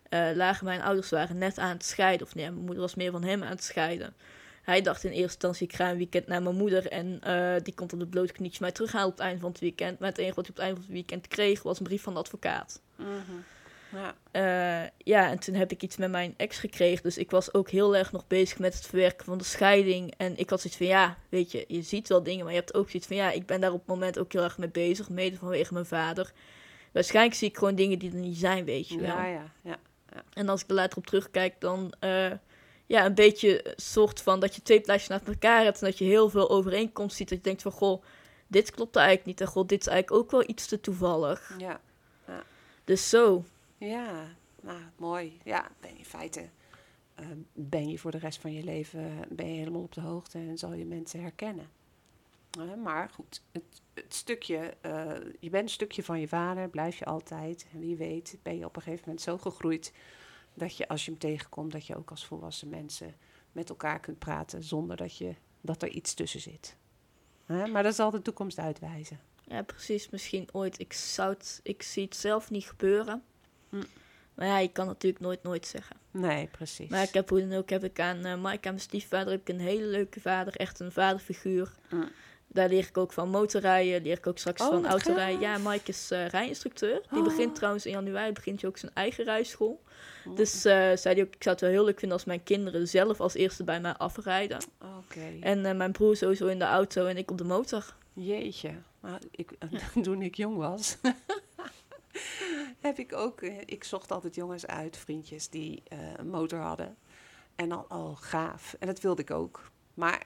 eh, 0.08 0.28
lagen 0.34 0.64
mijn 0.64 0.82
ouders 0.82 1.10
waren 1.10 1.38
net 1.38 1.58
aan 1.58 1.72
het 1.72 1.84
scheiden. 1.84 2.26
Of 2.26 2.34
nee, 2.34 2.50
mijn 2.50 2.64
moeder 2.64 2.80
was 2.80 2.94
meer 2.94 3.10
van 3.10 3.24
hem 3.24 3.42
aan 3.42 3.50
het 3.50 3.64
scheiden. 3.64 4.14
Hij 4.62 4.82
dacht 4.82 5.04
in 5.04 5.10
eerste 5.10 5.22
instantie, 5.22 5.66
ik 5.66 5.74
ga 5.74 5.90
een 5.90 5.96
weekend 5.96 6.26
naar 6.26 6.42
mijn 6.42 6.56
moeder. 6.56 6.88
En 6.88 7.20
eh, 7.22 7.54
die 7.62 7.74
komt 7.74 7.92
op 7.92 7.98
de 7.98 8.06
blote 8.06 8.32
knietjes 8.32 8.58
mij 8.58 8.72
terughalen 8.72 9.06
op 9.06 9.12
het 9.12 9.26
einde 9.26 9.40
van 9.40 9.50
het 9.50 9.60
weekend. 9.60 9.98
Maar 9.98 10.08
het 10.08 10.18
enige 10.18 10.34
wat 10.34 10.46
hij 10.46 10.54
op 10.54 10.56
het 10.56 10.64
einde 10.64 10.80
van 10.80 10.84
het 10.84 10.94
weekend 10.94 11.28
kreeg, 11.28 11.62
was 11.62 11.78
een 11.78 11.84
brief 11.84 12.02
van 12.02 12.12
de 12.12 12.18
advocaat. 12.18 12.80
Mhm. 12.96 13.10
Ja. 13.92 14.14
Eh, 14.30 14.90
ja, 14.98 15.30
en 15.30 15.38
toen 15.38 15.54
heb 15.54 15.70
ik 15.70 15.82
iets 15.82 15.96
met 15.96 16.10
mijn 16.10 16.34
ex 16.36 16.58
gekregen. 16.58 17.02
Dus 17.02 17.18
ik 17.18 17.30
was 17.30 17.54
ook 17.54 17.70
heel 17.70 17.96
erg 17.96 18.12
nog 18.12 18.26
bezig 18.26 18.58
met 18.58 18.74
het 18.74 18.86
verwerken 18.86 19.24
van 19.24 19.38
de 19.38 19.44
scheiding. 19.44 20.14
En 20.16 20.36
ik 20.36 20.50
had 20.50 20.60
zoiets 20.60 20.78
van, 20.78 20.86
ja, 20.86 21.18
weet 21.28 21.52
je, 21.52 21.64
je 21.68 21.82
ziet 21.82 22.08
wel 22.08 22.22
dingen, 22.22 22.44
maar 22.44 22.52
je 22.52 22.58
hebt 22.58 22.74
ook 22.74 22.90
zoiets 22.90 23.08
van, 23.08 23.16
ja, 23.16 23.30
ik 23.30 23.46
ben 23.46 23.60
daar 23.60 23.72
op 23.72 23.78
het 23.78 23.88
moment 23.88 24.18
ook 24.18 24.32
heel 24.32 24.42
erg 24.42 24.58
mee 24.58 24.68
bezig, 24.68 25.08
mede 25.08 25.36
vanwege 25.36 25.72
mijn 25.72 25.86
vader. 25.86 26.32
Waarschijnlijk 26.92 27.36
zie 27.36 27.48
ik 27.48 27.58
gewoon 27.58 27.74
dingen 27.74 27.98
die 27.98 28.10
er 28.10 28.16
niet 28.16 28.36
zijn, 28.36 28.64
weet 28.64 28.88
je 28.88 29.00
wel. 29.00 29.16
Ja, 29.16 29.26
ja, 29.26 29.52
ja. 29.62 29.78
En 30.32 30.48
als 30.48 30.62
ik 30.62 30.68
er 30.68 30.74
later 30.74 30.98
op 30.98 31.06
terugkijk, 31.06 31.60
dan, 31.60 31.92
eh, 32.00 32.32
ja, 32.86 33.04
een 33.06 33.14
beetje 33.14 33.74
soort 33.76 34.20
van 34.22 34.40
dat 34.40 34.54
je 34.54 34.62
twee 34.62 34.80
plaatjes 34.80 35.08
naast 35.08 35.28
elkaar 35.28 35.64
hebt 35.64 35.80
en 35.80 35.86
dat 35.86 35.98
je 35.98 36.04
heel 36.04 36.30
veel 36.30 36.50
overeenkomst 36.50 37.16
ziet. 37.16 37.28
Dat 37.28 37.38
je 37.38 37.44
denkt 37.44 37.62
van, 37.62 37.72
goh, 37.72 38.02
dit 38.46 38.70
klopt 38.70 38.96
eigenlijk 38.96 39.26
niet. 39.26 39.40
En 39.40 39.46
goh, 39.46 39.66
dit 39.66 39.80
is 39.80 39.86
eigenlijk 39.86 40.22
ook 40.22 40.30
wel 40.30 40.48
iets 40.48 40.66
te 40.66 40.80
toevallig. 40.80 41.54
Ja, 41.58 41.80
Dus 42.84 43.08
zo. 43.08 43.44
ja. 43.78 44.34
Nou, 44.60 44.80
mooi. 44.96 45.38
Ja, 45.44 45.68
ben 45.80 45.90
je 45.90 45.98
in 45.98 46.04
feite... 46.04 46.48
eh, 47.14 47.26
ben 47.52 47.88
je 47.88 47.98
voor 47.98 48.10
de 48.10 48.18
rest 48.18 48.40
van 48.40 48.52
je 48.52 48.64
leven 48.64 49.24
ben 49.28 49.52
je 49.52 49.58
helemaal 49.58 49.82
op 49.82 49.94
de 49.94 50.00
hoogte 50.00 50.38
en 50.38 50.58
zal 50.58 50.72
je 50.72 50.84
mensen 50.84 51.20
herkennen. 51.22 51.68
Maar 52.82 53.08
goed, 53.08 53.42
het, 53.52 53.82
het 53.94 54.14
stukje, 54.14 54.76
eh, 54.80 55.12
je 55.40 55.50
bent 55.50 55.62
een 55.62 55.68
stukje 55.68 56.02
van 56.02 56.20
je 56.20 56.28
vader, 56.28 56.68
blijf 56.68 56.98
je 56.98 57.04
altijd. 57.04 57.66
En 57.72 57.80
wie 57.80 57.96
weet 57.96 58.38
ben 58.42 58.58
je 58.58 58.64
op 58.64 58.76
een 58.76 58.82
gegeven 58.82 59.04
moment 59.06 59.24
zo 59.24 59.38
gegroeid 59.38 59.92
dat 60.54 60.76
je 60.76 60.88
als 60.88 61.04
je 61.04 61.10
hem 61.10 61.20
tegenkomt, 61.20 61.72
dat 61.72 61.86
je 61.86 61.96
ook 61.96 62.10
als 62.10 62.26
volwassen 62.26 62.68
mensen 62.68 63.14
met 63.52 63.68
elkaar 63.68 64.00
kunt 64.00 64.18
praten 64.18 64.62
zonder 64.62 64.96
dat, 64.96 65.16
je, 65.16 65.34
dat 65.60 65.82
er 65.82 65.88
iets 65.88 66.14
tussen 66.14 66.40
zit. 66.40 66.76
Hè, 67.44 67.66
maar 67.66 67.82
dat 67.82 67.94
zal 67.94 68.10
de 68.10 68.22
toekomst 68.22 68.58
uitwijzen. 68.58 69.20
Ja, 69.44 69.62
precies. 69.62 70.10
Misschien 70.10 70.48
ooit. 70.52 70.78
Ik, 70.78 70.92
zou 70.92 71.30
het, 71.30 71.60
ik 71.62 71.82
zie 71.82 72.04
het 72.04 72.16
zelf 72.16 72.50
niet 72.50 72.68
gebeuren. 72.68 73.22
Hm. 73.68 73.82
Maar 74.34 74.46
ja, 74.46 74.58
je 74.58 74.72
kan 74.72 74.86
natuurlijk 74.86 75.22
nooit 75.22 75.42
nooit 75.42 75.66
zeggen. 75.66 75.96
Nee, 76.10 76.46
precies. 76.46 76.88
Maar 76.88 77.02
ik 77.02 77.14
heb 77.14 77.28
hoe 77.28 77.48
dan 77.48 77.58
ook 77.58 77.70
heb 77.70 77.84
ik 77.84 78.00
aan 78.00 78.26
uh, 78.26 78.34
Mike, 78.34 78.68
aan 78.68 78.74
mijn 78.74 78.80
stiefvader, 78.80 79.32
heb 79.32 79.40
ik 79.40 79.48
een 79.48 79.60
hele 79.60 79.86
leuke 79.86 80.20
vader. 80.20 80.56
Echt 80.56 80.80
een 80.80 80.92
vaderfiguur. 80.92 81.74
Mm. 81.90 82.08
Daar 82.56 82.68
leer 82.68 82.86
ik 82.88 82.96
ook 82.98 83.12
van 83.12 83.28
motorrijden. 83.28 84.02
Leer 84.02 84.16
ik 84.16 84.26
ook 84.26 84.38
straks 84.38 84.60
Oh, 84.62 84.68
van 84.68 84.86
autorijden. 84.86 85.40
Ja, 85.40 85.58
Mike 85.58 85.90
is 85.90 86.12
uh, 86.12 86.26
rijinstructeur. 86.28 87.02
Die 87.10 87.18
Oh. 87.18 87.24
begint 87.24 87.54
trouwens 87.54 87.86
in 87.86 87.92
januari 87.92 88.32
begint 88.32 88.60
hij 88.60 88.70
ook 88.70 88.76
zijn 88.78 88.92
eigen 88.94 89.24
rijschool. 89.24 89.82
Oh, 90.26 90.36
Dus 90.36 90.64
eh, 90.64 90.72
zei 90.96 91.14
hij 91.14 91.22
ook, 91.22 91.34
ik 91.34 91.42
zou 91.42 91.54
het 91.54 91.60
wel 91.60 91.70
heel 91.70 91.84
leuk 91.84 91.98
vinden 91.98 92.16
als 92.16 92.26
mijn 92.26 92.42
kinderen 92.42 92.88
zelf 92.88 93.20
als 93.20 93.34
eerste 93.34 93.64
bij 93.64 93.80
mij 93.80 93.92
afrijden. 93.94 94.58
En 95.40 95.66
eh, 95.66 95.74
mijn 95.76 95.92
broer 95.92 96.16
sowieso 96.16 96.46
in 96.46 96.58
de 96.58 96.64
auto 96.64 97.06
en 97.06 97.16
ik 97.16 97.30
op 97.30 97.38
de 97.38 97.44
motor. 97.44 97.94
Jeetje. 98.12 98.70
Nou, 99.00 99.18
ik, 99.30 99.52
toen 100.02 100.22
ik 100.22 100.34
jong 100.36 100.56
was, 100.56 100.96
heb 102.80 102.98
ik 102.98 103.12
ook... 103.12 103.40
eh, 103.42 103.60
Ik 103.64 103.84
zocht 103.84 104.10
altijd 104.12 104.34
jongens 104.34 104.66
uit, 104.66 104.96
vriendjes, 104.96 105.48
die 105.48 105.82
eh, 105.88 105.98
een 106.16 106.28
motor 106.28 106.58
hadden. 106.58 106.96
En 107.56 107.72
al, 107.72 107.84
al 107.88 108.14
gaaf. 108.14 108.76
En 108.78 108.86
dat 108.86 109.00
wilde 109.00 109.22
ik 109.22 109.30
ook. 109.30 109.70
Maar 109.94 110.22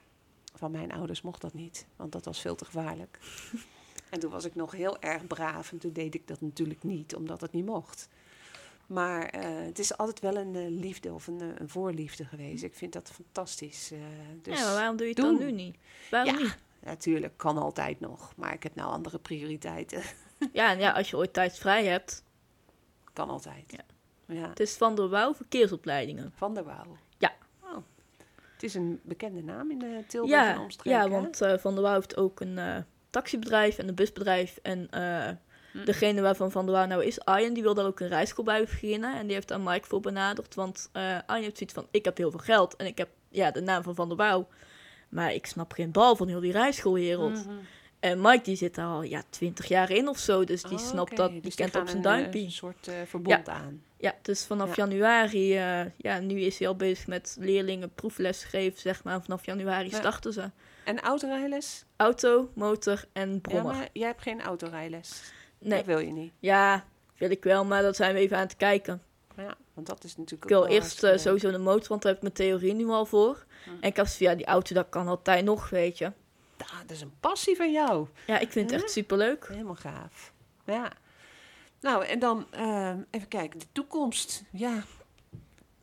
van 0.61 0.71
mijn 0.71 0.93
ouders 0.93 1.23
mocht 1.23 1.41
dat 1.41 1.55
niet, 1.55 1.87
want 1.97 2.13
dat 2.13 2.25
was 2.25 2.41
veel 2.41 2.55
te 2.55 2.65
gevaarlijk. 2.65 3.19
en 4.11 4.21
toen 4.21 4.31
was 4.31 4.45
ik 4.45 4.55
nog 4.55 4.73
heel 4.73 5.01
erg 5.01 5.27
braaf 5.27 5.73
en 5.73 5.79
toen 5.79 5.93
deed 5.93 6.15
ik 6.15 6.27
dat 6.29 6.41
natuurlijk 6.41 6.83
niet, 6.83 7.15
omdat 7.15 7.41
het 7.41 7.53
niet 7.53 7.65
mocht. 7.67 8.09
Maar 8.87 9.23
eh, 9.27 9.65
het 9.67 9.79
is 9.79 9.97
altijd 9.97 10.21
wel 10.21 10.37
een 10.37 10.55
eh, 10.57 10.69
liefde 10.69 11.13
of 11.13 11.27
een, 11.27 11.41
eh, 11.41 11.47
een 11.57 11.69
voorliefde 11.69 12.25
geweest. 12.25 12.63
Ik 12.63 12.75
vind 12.75 12.93
dat 12.93 13.11
fantastisch. 13.13 13.93
dus 14.43 14.59
ja, 14.59 14.65
maar 14.65 14.75
waarom 14.75 14.97
doe 14.97 15.07
je 15.07 15.13
het 15.13 15.23
doen. 15.23 15.37
dan 15.39 15.47
nu 15.47 15.53
niet? 15.53 15.77
Waarom 16.11 16.35
Ja. 16.35 16.41
niet? 16.43 16.57
natuurlijk, 16.81 17.33
kan 17.37 17.59
altijd 17.59 18.01
nog. 18.01 18.33
Maar 18.37 18.53
ik 18.53 18.63
heb 18.63 18.75
nou 18.75 18.91
andere 18.93 19.19
prioriteiten. 19.19 20.03
Ja, 20.53 20.71
en 20.71 20.79
ja, 20.79 20.93
als 20.93 21.11
je 21.11 21.17
ooit 21.17 21.33
tijd 21.33 21.59
vrij 21.59 21.85
hebt. 21.87 22.23
kan 23.13 23.29
altijd. 23.31 23.65
Ja. 23.67 23.85
ja. 24.35 24.49
Het 24.49 24.61
is 24.61 24.77
Van 24.77 24.95
der 24.95 25.09
Wouw 25.09 25.35
Verkeersopleidingen. 25.35 26.33
Van 26.37 26.55
der 26.55 26.65
Wouw. 26.65 26.97
Het 28.61 28.69
is 28.69 28.75
een 28.75 29.01
bekende 29.03 29.43
naam 29.43 29.71
in 29.71 29.79
de 29.79 30.05
Tilburg 30.07 30.41
en 30.41 30.55
Ja, 30.55 30.61
omstreken. 30.61 31.01
ja, 31.01 31.09
want 31.09 31.41
eh, 31.41 31.59
Van 31.59 31.75
der 31.75 31.83
Wouw 31.83 31.95
heeft 31.95 32.17
ook 32.17 32.41
een 32.41 32.59
eh, 32.59 32.77
taxibedrijf 33.11 33.79
en 33.79 33.89
een 33.89 33.95
busbedrijf. 33.95 34.59
En 34.63 34.87
eh, 34.91 35.29
Hm. 35.73 35.85
degene 35.85 36.21
waarvan 36.21 36.51
Van 36.51 36.65
der 36.67 36.75
Wouw 36.75 36.87
nou 36.87 37.05
is, 37.05 37.25
Arjen, 37.25 37.55
die 37.55 37.63
wil 37.63 37.75
daar 37.75 37.87
ook 37.87 38.01
een 38.01 38.09
rijschool 38.09 38.45
bij 38.45 38.61
beginnen. 38.61 39.17
En 39.19 39.25
die 39.27 39.35
heeft 39.35 39.49
daar 39.49 39.61
Mike 39.61 39.87
voor 39.87 40.01
benaderd. 40.01 40.55
Want 40.55 40.89
eh 40.93 41.19
Arjen 41.27 41.45
heeft 41.45 41.57
zoiets 41.57 41.75
van, 41.75 41.87
ik 41.91 42.05
heb 42.05 42.17
heel 42.17 42.31
veel 42.31 42.41
geld 42.41 42.77
en 42.77 42.87
ik 42.87 42.99
heb 42.99 43.09
ja, 43.29 43.51
de 43.51 43.61
naam 43.61 43.83
van 43.83 43.95
Van 43.95 44.09
der 44.09 44.17
Wouw. 44.17 44.49
Maar 45.09 45.35
ik 45.35 45.47
snap 45.47 45.73
geen 45.73 45.91
bal 45.93 46.17
van 46.17 46.29
heel 46.29 46.41
die 46.41 46.53
rijschoolwereld. 46.53 47.47
Mhm. 47.47 47.55
En 48.01 48.21
Mike 48.21 48.43
die 48.45 48.57
zit 48.57 48.75
daar 48.75 48.87
al 48.87 49.03
ja, 49.03 49.23
20 49.31 49.67
jaar 49.69 49.91
in 49.91 50.09
of 50.09 50.19
zo. 50.19 50.45
Dus 50.45 50.63
die 50.63 50.79
Oh, 50.79 50.85
snapt 50.85 51.17
dat, 51.17 51.31
die 51.31 51.41
Dus 51.41 51.55
kent 51.55 51.71
gaan 51.73 51.81
op 51.83 51.89
zijn 51.89 52.03
eh, 52.05 52.11
duimpje. 52.11 52.41
Een 52.41 52.51
soort 52.51 52.89
eh, 52.89 52.95
verbond 53.07 53.49
aan. 53.49 53.83
Ja, 54.01 54.15
dus 54.23 54.45
vanaf 54.47 54.69
Ja. 54.69 54.75
januari, 54.87 55.57
eh, 55.57 55.81
ja, 55.97 56.19
nu 56.19 56.41
is 56.41 56.59
hij 56.59 56.69
al 56.69 56.77
bezig 56.77 57.07
met 57.07 57.37
leerlingen 57.41 57.95
proefles 57.95 58.45
geven, 58.45 58.81
zeg 58.81 59.05
maar. 59.05 59.23
Vanaf 59.23 59.47
januari 59.47 59.91
Ja. 59.91 59.97
starten 59.99 60.33
ze. 60.33 60.51
En 60.85 61.01
autorijles? 61.01 61.85
Auto, 61.97 62.51
motor 62.55 63.05
en 63.13 63.33
Ja, 63.33 63.39
brommer. 63.39 63.75
maar 63.75 63.89
jij 63.93 64.07
hebt 64.07 64.23
geen 64.23 64.43
autorijles. 64.43 65.33
nee, 65.59 65.77
Dat 65.79 65.87
wil 65.87 65.99
je 65.99 66.13
niet. 66.13 66.33
ja, 66.39 66.85
wil 67.19 67.31
ik 67.31 67.45
wel, 67.45 67.65
maar 67.65 67.83
dat 67.83 67.97
zijn 67.97 68.15
we 68.15 68.21
even 68.21 68.37
aan 68.37 68.43
het 68.43 68.57
kijken. 68.57 69.03
Ja, 69.37 69.55
want 69.75 69.87
dat 69.87 70.05
is 70.05 70.17
natuurlijk 70.17 70.51
Ik 70.51 70.57
wil 70.57 70.67
eerst 70.67 71.03
eh, 71.05 71.17
sowieso 71.19 71.51
de 71.51 71.59
motor, 71.59 71.89
want 71.89 72.03
daar 72.03 72.13
heb 72.13 72.23
ik 72.23 72.35
mijn 72.37 72.49
theorie 72.51 72.75
nu 72.75 72.89
al 72.89 73.07
voor. 73.07 73.45
Hm. 73.65 73.71
En 73.71 73.89
ik 73.89 73.97
had 73.97 74.17
ja, 74.19 74.35
die 74.35 74.47
auto, 74.47 74.75
dat 74.75 74.87
kan 74.89 75.09
altijd 75.09 75.45
nog, 75.45 75.71
weet 75.71 75.99
je. 75.99 76.13
dat 76.57 76.91
is 76.91 77.01
een 77.01 77.13
passie 77.21 77.57
van 77.57 77.73
jou. 77.73 78.07
Ja, 78.27 78.39
ik 78.39 78.53
vind 78.53 78.71
het 78.71 78.79
Ja? 78.79 78.85
echt 78.85 78.95
superleuk. 78.95 79.47
Helemaal 79.49 79.75
gaaf. 79.75 80.33
Ja. 80.65 80.93
Nou, 81.81 82.05
en 82.05 82.19
dan 82.19 82.47
eh, 82.51 82.95
even 83.11 83.29
kijken. 83.29 83.59
De 83.59 83.67
toekomst. 83.73 84.43
Ja. 84.51 84.83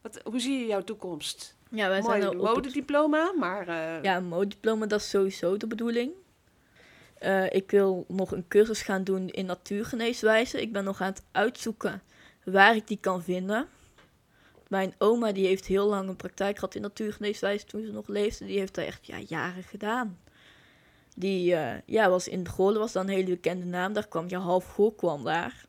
Wat, 0.02 0.20
hoe 0.24 0.40
zie 0.40 0.60
je 0.60 0.66
jouw 0.66 0.84
toekomst? 0.84 1.56
Ja, 1.70 1.90
wij 1.90 2.02
Mooi 2.02 2.22
zijn 2.22 2.34
het 2.34 2.42
modediploma, 2.42 3.34
maar... 3.40 3.68
eh, 3.68 4.04
Ja, 4.04 4.16
een 4.18 4.28
modediploma, 4.28 4.86
dat 4.86 5.00
is 5.00 5.10
sowieso 5.10 5.58
de 5.58 5.68
bedoeling. 5.68 6.12
Eh, 7.18 7.54
ik 7.54 7.72
wil 7.72 8.06
nog 8.08 8.32
een 8.32 8.48
cursus 8.48 8.82
gaan 8.82 9.04
doen 9.04 9.28
in 9.30 9.46
natuurgeneeswijze. 9.46 10.62
Ik 10.62 10.72
ben 10.72 10.84
nog 10.84 11.02
aan 11.02 11.08
het 11.08 11.24
uitzoeken 11.32 12.02
waar 12.44 12.76
ik 12.76 12.88
die 12.88 12.98
kan 13.02 13.24
vinden. 13.24 13.68
mijn 14.68 14.94
oma 14.98 15.32
die 15.32 15.46
heeft 15.48 15.66
heel 15.66 15.88
lang 15.88 16.10
een 16.10 16.16
praktijk 16.16 16.56
gehad 16.56 16.76
in 16.76 16.82
natuurgeneeswijze 16.82 17.66
toen 17.66 17.86
ze 17.86 17.92
nog 17.92 18.08
leefde. 18.08 18.46
Die 18.46 18.60
heeft 18.60 18.76
daar 18.76 18.86
echt 18.86 19.06
ja, 19.08 19.18
jaren 19.20 19.64
gedaan. 19.64 20.20
Die 21.20 21.56
eh, 21.56 21.82
ja, 21.86 22.10
was 22.10 22.28
in 22.28 22.48
Goorlen 22.48 22.80
was 22.80 22.92
dan 22.92 23.08
een 23.08 23.14
hele 23.14 23.30
bekende 23.30 23.66
naam. 23.66 23.94
Daar 23.94 24.08
kwam 24.08 24.30
je 24.30 24.38
half 24.38 24.66
Goor 24.66 24.96
kwam 24.96 25.24
daar. 25.24 25.66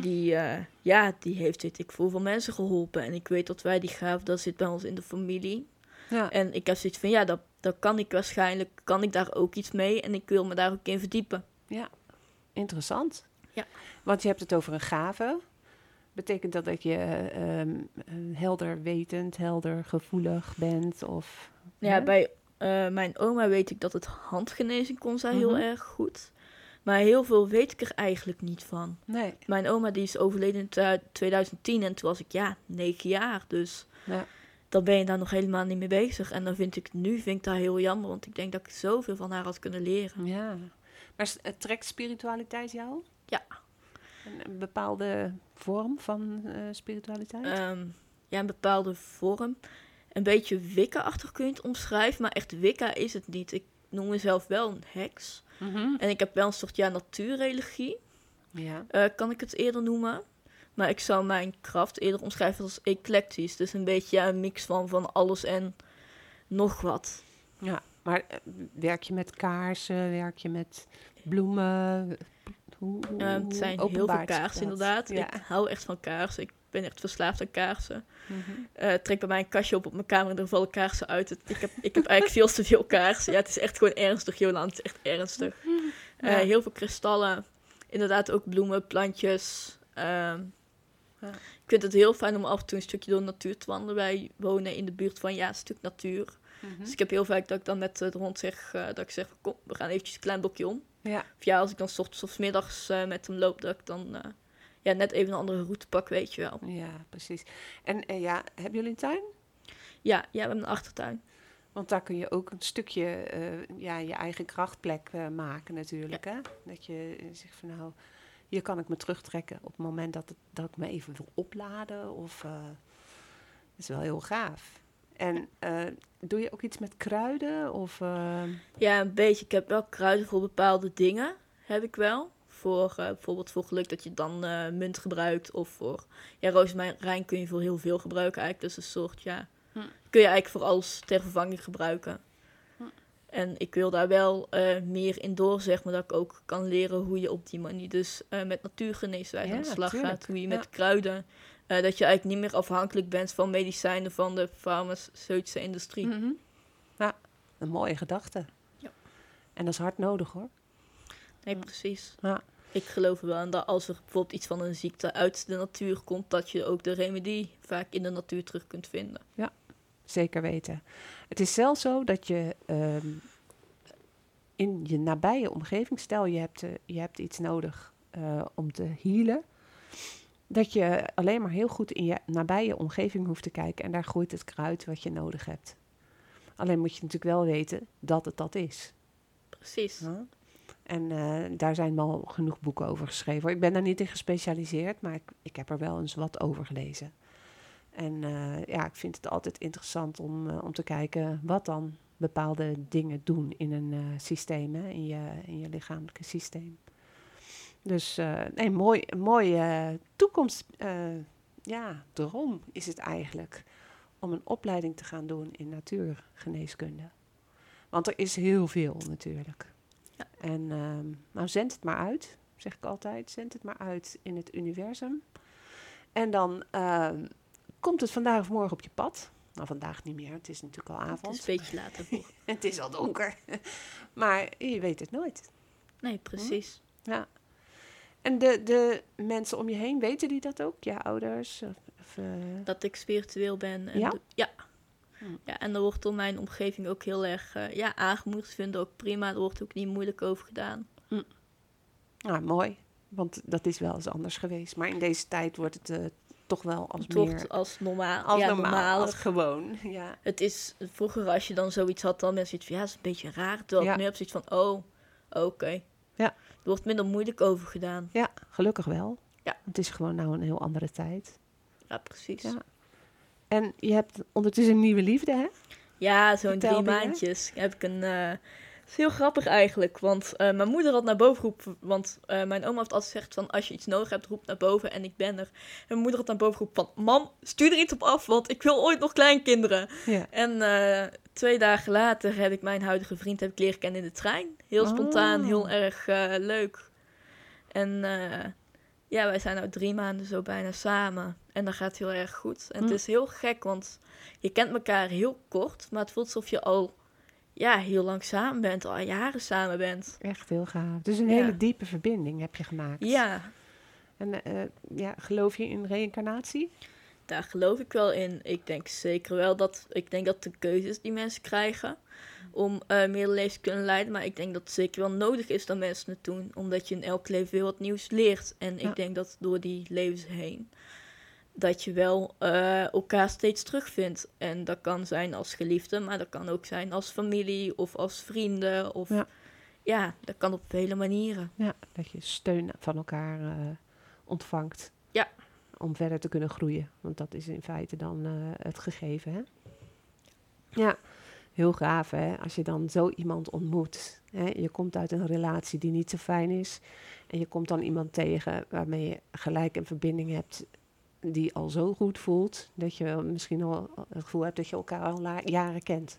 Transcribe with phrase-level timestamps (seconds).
[0.00, 3.02] Die, eh, ja, die heeft weet ik veel mensen geholpen.
[3.02, 5.66] En ik weet dat wij die gaven, dat zit bij ons in de familie.
[6.10, 6.30] Ja.
[6.30, 9.54] En ik heb zoiets van, ja, dat, dat kan ik waarschijnlijk, kan ik daar ook
[9.54, 10.00] iets mee.
[10.02, 11.44] En ik wil me daar ook in verdiepen.
[12.52, 13.26] Interessant.
[13.52, 13.66] Ja.
[14.02, 15.40] Want je hebt het over een gave.
[16.12, 21.02] Betekent dat dat je ehm, eh, helder wetend, helder gevoelig bent?
[21.02, 22.02] Of, Ja, hè?
[22.02, 25.60] bij eh, mijn oma weet ik dat het handgenezing kon zij heel Mhm.
[25.60, 26.30] erg goed.
[26.82, 28.98] Maar heel veel weet ik er eigenlijk niet van.
[29.04, 29.34] Nee.
[29.46, 33.44] Mijn oma die is overleden in twa- 2010 en toen was ik ja, negen jaar.
[33.48, 34.26] Dus Ja.
[34.68, 36.30] dan ben je daar nog helemaal niet mee bezig.
[36.30, 38.68] En dan vind ik nu vind ik dat heel jammer, want ik denk dat ik
[38.70, 40.26] zoveel van haar had kunnen leren.
[40.26, 40.56] Ja.
[41.16, 43.02] Maar eh, trekt spiritualiteit jou?
[43.26, 43.42] Ja.
[44.26, 47.44] Een, een bepaalde vorm van eh, spiritualiteit?
[47.44, 47.84] Ehm,
[48.28, 49.56] ja, een bepaalde vorm.
[50.18, 53.52] Een beetje Wicca-achtig kun je het omschrijven, maar echt Wicca is het niet.
[53.52, 55.42] Ik noem mezelf wel een heks.
[55.58, 55.94] Mhm.
[55.98, 57.96] En ik heb wel een soort ja, natuurreligie.
[58.50, 58.84] Ja.
[58.88, 60.22] eh, kan ik het eerder noemen.
[60.74, 63.56] Maar ik zou mijn kracht eerder omschrijven als eclectisch.
[63.56, 65.76] Dus een beetje ja, een mix van, van alles en
[66.46, 67.22] nog wat.
[67.60, 67.82] ja.
[68.02, 68.38] Maar eh,
[68.72, 70.10] werk je met kaarsen?
[70.10, 70.86] Werk je met
[71.22, 72.18] bloemen?
[72.78, 75.08] Hoe, hoe, Eh, het zijn heel veel kaarsen inderdaad.
[75.08, 75.34] Ja.
[75.34, 76.42] Ik hou echt van kaarsen.
[76.42, 78.04] Ik ben echt verslaafd aan kaarsen.
[78.26, 78.40] Mhm.
[78.72, 81.28] Eh trek bij mij een kastje op op mijn kamer en er vallen kaarsen uit.
[81.28, 83.32] Het- ik, heb, ik heb eigenlijk veel te veel kaarsen.
[83.32, 84.62] Ja, het is echt gewoon ernstig, Jolan.
[84.68, 85.54] Het is echt ernstig.
[86.16, 86.36] Eh, Ja.
[86.38, 87.44] Heel veel kristallen.
[87.88, 89.78] Inderdaad ook bloemen, plantjes.
[89.94, 90.40] Ehm,
[91.20, 91.28] Ja.
[91.28, 93.66] Ik vind het heel fijn om af en toe een stukje door de natuur te
[93.66, 93.94] wandelen.
[93.94, 96.24] Wij wonen in de buurt van ja, een stuk natuur.
[96.60, 96.82] Mhm.
[96.82, 98.98] Dus ik heb heel vaak dat ik dan met eh, de hond zeg, eh, dat
[98.98, 100.82] ik zeg, kom, we gaan eventjes een klein blokje om.
[101.02, 101.18] Ja.
[101.38, 103.74] Of ja, als ik dan 's ochtends of 's middags eh, met hem loop, dat
[103.78, 104.30] ik dan eh,
[104.82, 106.60] ja, net even een andere route pak, weet je wel.
[106.66, 107.42] ja, precies.
[107.84, 109.22] En eh, ja, hebben jullie een tuin?
[110.02, 111.22] Ja, ja, we hebben een achtertuin.
[111.72, 116.24] Want daar kun je ook een stukje eh, ja, je eigen krachtplek eh, maken natuurlijk.
[116.24, 116.40] Hè?
[116.64, 117.92] Dat je zegt van nou,
[118.48, 121.28] hier kan ik me terugtrekken op het moment dat, het, dat ik me even wil
[121.34, 122.12] opladen.
[122.14, 124.80] Of, dat is wel heel gaaf.
[125.16, 125.48] En
[126.20, 127.72] doe je ook iets met kruiden?
[127.72, 127.98] Of,
[128.78, 129.44] Ja, een beetje.
[129.44, 132.30] Ik heb wel kruiden voor bepaalde dingen, heb ik wel.
[132.58, 135.50] Voor eh, bijvoorbeeld voor geluk dat je dan eh, munt gebruikt.
[135.50, 136.04] Of voor,
[136.38, 138.74] ja, rozemarijn kun je voor heel veel gebruiken eigenlijk.
[138.74, 139.78] Dus een soort, ja, Hm.
[140.10, 142.20] kun je eigenlijk voor alles ter vervanging gebruiken.
[142.76, 142.82] Hm.
[143.30, 146.68] En ik wil daar wel eh, meer in door, zeg maar, dat ik ook kan
[146.68, 150.10] leren hoe je op die manier dus eh, met natuurgeneeswijze Ja, aan de slag tuurlijk.
[150.12, 150.26] gaat.
[150.26, 150.56] Hoe je Ja.
[150.56, 151.26] met kruiden,
[151.66, 156.06] eh, dat je eigenlijk niet meer afhankelijk bent van medicijnen van de farmaceutische industrie.
[156.06, 156.30] mhm.
[156.98, 157.16] Ja,
[157.58, 158.44] een mooie gedachte.
[158.76, 158.90] Ja.
[159.52, 160.48] En dat is hard nodig hoor.
[161.48, 162.14] Nee, precies.
[162.20, 162.42] Ja.
[162.72, 165.56] Ik geloof er wel aan dat als er bijvoorbeeld iets van een ziekte uit de
[165.56, 169.22] natuur komt, dat je ook de remedie vaak in de natuur terug kunt vinden.
[170.04, 170.82] Zeker weten.
[171.28, 173.06] Het is zelfs zo dat je ehm,
[174.56, 178.94] in je nabije omgeving, stel je hebt, eh, je hebt iets nodig eh, om te
[179.02, 179.42] healen,
[180.46, 184.04] dat je alleen maar heel goed in je nabije omgeving hoeft te kijken en daar
[184.04, 185.76] groeit het kruid wat je nodig hebt.
[186.56, 188.92] Alleen moet je natuurlijk wel weten dat het dat is.
[189.48, 189.98] Precies.
[189.98, 190.26] Ja.
[190.88, 193.50] En eh, daar zijn wel genoeg boeken over geschreven.
[193.50, 196.66] Ik ben daar niet in gespecialiseerd, maar ik, ik heb er wel eens wat over
[196.66, 197.12] gelezen.
[197.90, 201.96] En eh, ja, ik vind het altijd interessant om, eh, om te kijken wat dan
[202.16, 206.78] bepaalde dingen doen in een systeem, hè, in, je, in je lichamelijke systeem.
[207.82, 208.20] Dus
[208.54, 210.64] nee, mooi, een mooie toekomst.
[211.62, 213.64] ja, droom is het eigenlijk
[214.18, 217.08] om een opleiding te gaan doen in natuurgeneeskunde.
[217.88, 219.76] Want er is heel veel natuurlijk.
[220.40, 223.30] En ehm, nou, zend het maar uit, zeg ik altijd.
[223.30, 225.22] Zend het maar uit in het universum.
[226.12, 227.26] En dan ehm,
[227.80, 229.30] komt het vandaag of morgen op je pad.
[229.52, 230.32] Nou, vandaag niet meer.
[230.32, 231.34] Het is natuurlijk al Het avond.
[231.34, 232.04] is een beetje later.
[232.44, 233.36] Het is al donker.
[234.12, 235.50] maar je weet het nooit.
[236.00, 236.80] Nee, precies.
[237.02, 237.28] Ja.
[238.22, 240.84] En de, de mensen om je heen, weten die dat ook?
[240.84, 241.62] Ja, ouders?
[242.00, 242.24] Of, eh,
[242.64, 243.88] Dat ik spiritueel ben.
[243.88, 244.10] En Ja?
[244.10, 244.48] de- ja.
[245.18, 245.24] Hm.
[245.44, 245.58] ja.
[245.58, 248.54] En er wordt door mijn omgeving ook heel erg eh, ja, aangemoedigd.
[248.54, 249.28] Vinden ook prima.
[249.28, 250.88] Er wordt ook niet moeilijk over gedaan.
[252.18, 252.76] nou, mooi.
[253.08, 254.76] Want dat is wel eens anders geweest.
[254.76, 256.04] Maar in deze tijd wordt het eh,
[256.46, 257.48] toch wel als Het meer...
[257.48, 258.24] als normaal.
[258.24, 259.00] als ja, normaal, normaler.
[259.00, 259.78] als gewoon.
[259.82, 260.18] Ja.
[260.20, 262.96] Het is vroeger als je dan zoiets had, dan mensen zoiets van ja, dat is
[262.96, 263.64] een beetje raar.
[263.64, 263.96] Terwijl Ja.
[263.96, 264.82] nu heb zoiets van oh,
[265.30, 265.82] oké.
[266.14, 266.24] Ja.
[266.34, 268.08] Er wordt minder moeilijk over gedaan.
[268.12, 269.18] ja, gelukkig wel.
[269.42, 269.56] Ja.
[269.64, 271.38] Het is gewoon nou een heel andere tijd.
[271.88, 272.42] Ja, precies.
[272.42, 272.62] Ja.
[273.48, 275.46] Ja, En je hebt ondertussen een nieuwe liefde, hè?
[276.36, 280.50] zo'n Vertel drie maandjes heb ik een eh, Het is heel grappig eigenlijk, want eh,
[280.50, 283.68] mijn moeder had naar boven geroepen, want eh, mijn oma heeft altijd gezegd van als
[283.68, 285.50] je iets nodig hebt, roep naar boven en ik ben er.
[285.52, 288.50] En mijn moeder had naar boven geroepen van, mam, stuur er iets op af, want
[288.50, 289.88] ik wil ooit nog kleinkinderen.
[290.06, 290.26] Ja.
[290.30, 294.06] En eh, twee dagen later heb ik mijn huidige vriend heb ik leren kennen in
[294.06, 294.46] de trein.
[294.68, 295.46] Heel spontaan, Oh.
[295.46, 296.90] heel erg eh, leuk.
[297.72, 298.44] En eh,
[299.08, 301.36] ja, wij zijn nu drie maanden zo bijna samen.
[301.52, 302.70] En dat gaat heel erg goed.
[302.70, 302.84] En Hm.
[302.84, 303.98] het is heel gek, want
[304.40, 306.96] je kent elkaar heel kort, maar het voelt alsof je al
[307.52, 310.16] ja, heel lang samen bent, al jaren samen bent.
[310.20, 311.02] Echt heel gaaf.
[311.02, 311.34] Dus een Ja.
[311.34, 313.04] hele diepe verbinding heb je gemaakt.
[313.04, 313.40] Ja,
[314.16, 314.62] En eh,
[314.96, 316.70] ja, geloof je in reïncarnatie?
[317.28, 318.40] Daar geloof ik wel in.
[318.42, 321.96] Ik denk zeker wel dat, ik denk dat de keuzes die mensen krijgen
[322.50, 325.48] om eh meer levens te kunnen leiden, maar ik denk dat het zeker wel nodig
[325.48, 328.54] is dat mensen het doen, omdat je in elk leven weer wat nieuws leert.
[328.58, 328.88] En Ja.
[328.88, 330.70] ik denk dat door die levens heen,
[331.52, 334.28] dat je wel eh, elkaar steeds terugvindt.
[334.38, 338.22] En dat kan zijn als geliefde, maar dat kan ook zijn als familie of als
[338.22, 338.94] vrienden.
[338.94, 339.26] Of Ja.
[339.82, 341.50] ja, dat kan op vele manieren.
[341.54, 343.56] Ja, dat je steun van elkaar eh,
[344.24, 344.92] ontvangt.
[345.10, 345.28] Ja.
[345.78, 346.90] Om verder te kunnen groeien.
[347.00, 349.40] Want dat is in feite dan eh, het gegeven, hè?
[350.68, 350.98] Ja,
[351.52, 352.36] heel gaaf, hè?
[352.38, 354.20] Als je dan zo iemand ontmoet.
[354.30, 354.44] Hè?
[354.44, 356.80] Je komt uit een relatie die niet zo fijn is.
[357.26, 360.64] En je komt dan iemand tegen waarmee je gelijk een verbinding hebt
[361.20, 362.70] die al zo goed voelt.
[362.74, 366.18] Dat je misschien al het gevoel hebt dat je elkaar al jaren kent.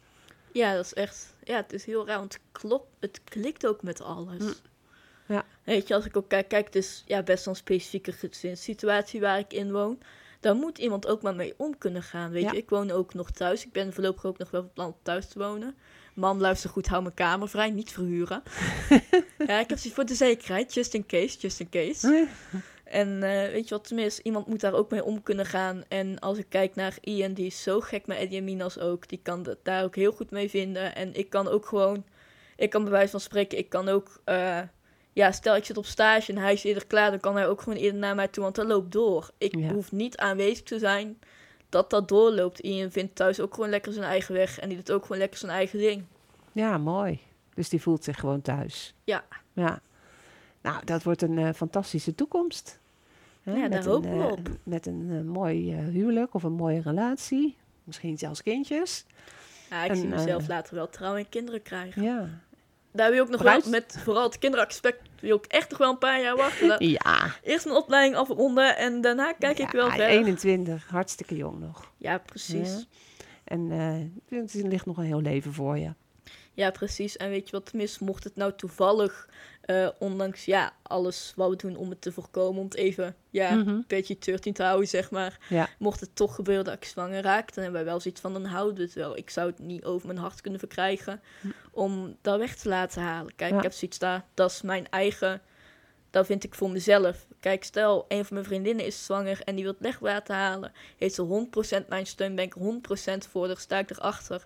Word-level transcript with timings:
Ja, 0.51 0.73
dat 0.75 0.85
is 0.85 0.93
echt. 0.93 1.35
Ja, 1.43 1.55
het 1.55 1.73
is 1.73 1.85
heel 1.85 2.07
raar, 2.07 2.17
want 2.17 2.33
het, 2.33 2.41
klopt, 2.51 2.87
het 2.99 3.23
klikt 3.23 3.67
ook 3.67 3.83
met 3.83 4.01
alles. 4.01 4.43
Mm. 4.43 4.53
Ja. 5.29 5.45
Weet 5.63 5.87
je, 5.87 5.93
als 5.93 6.05
ik 6.05 6.17
ook 6.17 6.29
kijk, 6.29 6.47
kijk, 6.47 6.65
het 6.65 6.75
is 6.75 7.03
ja, 7.05 7.23
best 7.23 7.45
wel 7.45 7.53
een 7.53 7.59
specifieke 7.59 8.11
gezinssituatie 8.11 9.19
waar 9.19 9.39
ik 9.39 9.53
in 9.53 9.71
woon. 9.71 9.99
Daar 10.39 10.55
moet 10.55 10.77
iemand 10.77 11.07
ook 11.07 11.21
maar 11.21 11.35
mee 11.35 11.53
om 11.57 11.77
kunnen 11.77 12.03
gaan. 12.03 12.31
Weet 12.31 12.43
Ja. 12.43 12.51
je, 12.51 12.57
ik 12.57 12.69
woon 12.69 12.91
ook 12.91 13.13
nog 13.13 13.31
thuis. 13.31 13.65
Ik 13.65 13.71
ben 13.71 13.93
voorlopig 13.93 14.25
ook 14.25 14.37
nog 14.37 14.51
wel 14.51 14.61
van 14.61 14.73
plan 14.73 14.87
om 14.87 14.95
thuis 15.01 15.27
te 15.27 15.39
wonen. 15.39 15.75
Man, 16.13 16.39
luister 16.39 16.69
goed, 16.69 16.87
hou 16.87 17.01
mijn 17.01 17.13
kamer 17.13 17.49
vrij, 17.49 17.69
niet 17.69 17.91
verhuren. 17.91 18.43
ja, 19.47 19.59
ik 19.59 19.69
heb 19.69 19.77
zoiets 19.77 19.93
voor 19.93 20.05
de 20.05 20.15
zekerheid, 20.15 20.73
just 20.73 20.93
in 20.93 21.05
case, 21.05 21.37
just 21.39 21.59
in 21.59 21.69
case. 21.69 22.27
En 22.83 23.23
eh, 23.23 23.51
weet 23.51 23.67
je 23.69 23.75
wat, 23.75 23.87
tenminste, 23.87 24.23
iemand 24.23 24.47
moet 24.47 24.59
daar 24.59 24.73
ook 24.73 24.91
mee 24.91 25.03
om 25.03 25.23
kunnen 25.23 25.45
gaan. 25.45 25.83
En 25.87 26.19
als 26.19 26.37
ik 26.37 26.45
kijk 26.49 26.75
naar 26.75 26.97
Ian, 27.01 27.33
die 27.33 27.45
is 27.45 27.63
zo 27.63 27.79
gek 27.79 28.07
met 28.07 28.17
Eddie 28.17 28.37
en 28.37 28.43
Minas 28.43 28.79
ook. 28.79 29.07
Die 29.07 29.19
kan 29.23 29.45
het 29.45 29.57
daar 29.63 29.83
ook 29.83 29.95
heel 29.95 30.11
goed 30.11 30.31
mee 30.31 30.49
vinden. 30.49 30.95
En 30.95 31.13
ik 31.15 31.29
kan 31.29 31.47
ook 31.47 31.65
gewoon, 31.65 32.05
ik 32.55 32.69
kan 32.69 32.81
bij 32.83 32.91
wijze 32.91 33.11
van 33.11 33.19
spreken, 33.19 33.57
ik 33.57 33.69
kan 33.69 33.89
ook, 33.89 34.21
eh, 34.23 34.59
ja, 35.19 35.31
stel 35.31 35.55
ik 35.55 35.65
zit 35.65 35.77
op 35.77 35.85
stage 35.85 36.31
en 36.31 36.37
hij 36.37 36.53
is 36.53 36.63
eerder 36.63 36.85
klaar, 36.87 37.09
dan 37.09 37.19
kan 37.19 37.35
hij 37.35 37.47
ook 37.47 37.61
gewoon 37.61 37.79
eerder 37.79 37.99
naar 37.99 38.15
mij 38.15 38.27
toe, 38.27 38.43
want 38.43 38.55
dat 38.55 38.67
loopt 38.67 38.91
door. 38.91 39.29
Ik 39.37 39.55
Ja. 39.55 39.71
hoef 39.73 39.91
niet 39.91 40.17
aanwezig 40.17 40.63
te 40.63 40.79
zijn 40.79 41.19
dat 41.69 41.89
dat 41.89 42.07
doorloopt. 42.07 42.59
Ian 42.59 42.91
vindt 42.91 43.15
thuis 43.15 43.39
ook 43.39 43.53
gewoon 43.53 43.69
lekker 43.69 43.93
zijn 43.93 44.05
eigen 44.05 44.33
weg 44.33 44.59
en 44.59 44.67
die 44.69 44.77
doet 44.77 44.91
ook 44.91 45.01
gewoon 45.01 45.17
lekker 45.17 45.39
zijn 45.39 45.51
eigen 45.51 45.79
ding. 45.79 46.03
Ja, 46.51 46.77
mooi. 46.77 47.19
Dus 47.53 47.69
die 47.69 47.81
voelt 47.81 48.03
zich 48.03 48.19
gewoon 48.19 48.41
thuis. 48.41 48.93
Ja. 49.03 49.23
Ja. 49.53 49.81
Nou, 50.61 50.85
dat 50.85 51.03
wordt 51.03 51.21
een 51.21 51.37
eh, 51.37 51.53
fantastische 51.53 52.15
toekomst. 52.15 52.79
Hè, 53.43 53.51
Ja, 53.51 53.57
met 53.59 53.71
daar 53.71 53.81
een, 53.85 53.87
hopen 53.87 54.17
we 54.17 54.23
eh, 54.23 54.31
op. 54.31 54.39
Met 54.63 54.85
een 54.85 55.07
eh, 55.11 55.33
mooi 55.33 55.73
huwelijk 55.75 56.33
of 56.33 56.43
een 56.43 56.53
mooie 56.53 56.81
relatie. 56.81 57.55
Misschien 57.83 58.17
zelfs 58.17 58.43
kindjes. 58.43 59.05
Ja, 59.69 59.83
ik 59.83 59.89
En, 59.89 59.95
zie 59.97 60.07
mezelf 60.07 60.47
later 60.47 60.75
wel 60.75 60.89
trouwen 60.89 61.19
en 61.21 61.29
kinderen 61.29 61.61
krijgen. 61.61 62.01
Ja. 62.03 62.29
Daar 62.91 63.11
wil 63.11 63.23
ik 63.23 63.29
nog 63.29 63.41
Prijs? 63.41 63.63
wel, 63.63 63.71
met 63.71 63.97
vooral 64.03 64.23
het 64.23 64.37
kinderaspect, 64.37 65.08
wil 65.21 65.35
ik 65.35 65.45
echt 65.45 65.69
nog 65.69 65.79
wel 65.79 65.89
een 65.89 65.97
paar 65.97 66.21
jaar 66.21 66.35
wachten. 66.35 66.87
Ja. 66.89 67.35
Eerst 67.43 67.65
mijn 67.65 67.77
opleiding 67.77 68.15
afronden 68.15 68.77
en 68.77 69.01
daarna 69.01 69.33
kijk 69.33 69.59
ik 69.59 69.71
wel 69.71 69.89
verder. 69.89 70.07
21, 70.07 70.87
hartstikke 70.87 71.35
jong 71.35 71.59
nog. 71.59 71.91
Ja, 71.97 72.17
precies. 72.17 72.69
Ja. 72.69 72.83
En 73.43 73.71
eh, 73.71 74.61
er 74.61 74.67
ligt 74.67 74.85
nog 74.85 74.97
een 74.97 75.03
heel 75.03 75.21
leven 75.21 75.53
voor 75.53 75.77
je. 75.77 75.93
Ja, 76.53 76.71
precies. 76.71 77.17
En 77.17 77.29
weet 77.29 77.49
je 77.49 77.51
wat 77.51 77.73
mis, 77.73 77.99
mocht 77.99 78.23
het 78.23 78.35
nou 78.35 78.53
toevallig, 78.55 79.29
eh, 79.69 79.89
ondanks 79.99 80.45
ja, 80.45 80.73
alles 80.81 81.33
wat 81.35 81.49
we 81.49 81.55
doen 81.55 81.75
om 81.75 81.89
het 81.89 82.01
te 82.01 82.11
voorkomen, 82.11 82.59
om 82.59 82.65
het 82.65 82.75
even 82.75 83.15
ja, 83.29 83.53
Mhm. 83.55 83.67
een 83.69 83.83
beetje 83.87 84.17
13 84.19 84.53
te 84.53 84.63
houden, 84.63 84.87
zeg 84.87 85.11
maar. 85.11 85.37
Ja. 85.49 85.69
Mocht 85.79 85.99
het 85.99 86.15
toch 86.15 86.35
gebeuren 86.35 86.65
dat 86.65 86.73
ik 86.73 86.83
zwanger 86.85 87.21
raak, 87.21 87.53
dan 87.53 87.63
hebben 87.63 87.81
wij 87.81 87.91
wel 87.91 87.99
zoiets 87.99 88.21
van, 88.21 88.33
dan 88.33 88.45
houden 88.45 88.75
we 88.77 88.81
het 88.83 88.93
wel. 88.93 89.17
Ik 89.17 89.29
zou 89.29 89.49
het 89.49 89.59
niet 89.59 89.83
over 89.85 90.07
mijn 90.07 90.19
hart 90.19 90.41
kunnen 90.41 90.59
verkrijgen 90.59 91.21
om 91.71 92.17
dat 92.21 92.37
weg 92.37 92.55
te 92.55 92.69
laten 92.69 93.01
halen. 93.01 93.35
Kijk, 93.35 93.51
Ja. 93.51 93.57
ik 93.57 93.63
heb 93.63 93.71
zoiets 93.71 93.99
daar, 93.99 94.25
dat 94.33 94.51
is 94.51 94.61
mijn 94.61 94.89
eigen, 94.89 95.41
dat 96.09 96.25
vind 96.25 96.43
ik 96.43 96.55
voor 96.55 96.69
mezelf. 96.69 97.27
Kijk, 97.39 97.63
stel, 97.63 98.05
een 98.07 98.25
van 98.25 98.33
mijn 98.35 98.47
vriendinnen 98.47 98.85
is 98.85 99.05
zwanger 99.05 99.41
en 99.43 99.55
die 99.55 99.63
wil 99.63 99.73
het 99.73 99.81
weg 99.81 99.99
laten 99.99 100.35
halen. 100.35 100.71
Heeft 100.97 101.15
ze 101.15 101.21
100% 101.21 101.87
mijn 101.89 102.05
steun, 102.05 102.35
ben 102.35 102.45
ik 102.45 102.53
100% 102.53 103.27
voor, 103.27 103.47
daar 103.47 103.57
sta 103.57 103.77
ik 103.79 103.89
erachter. 103.89 104.45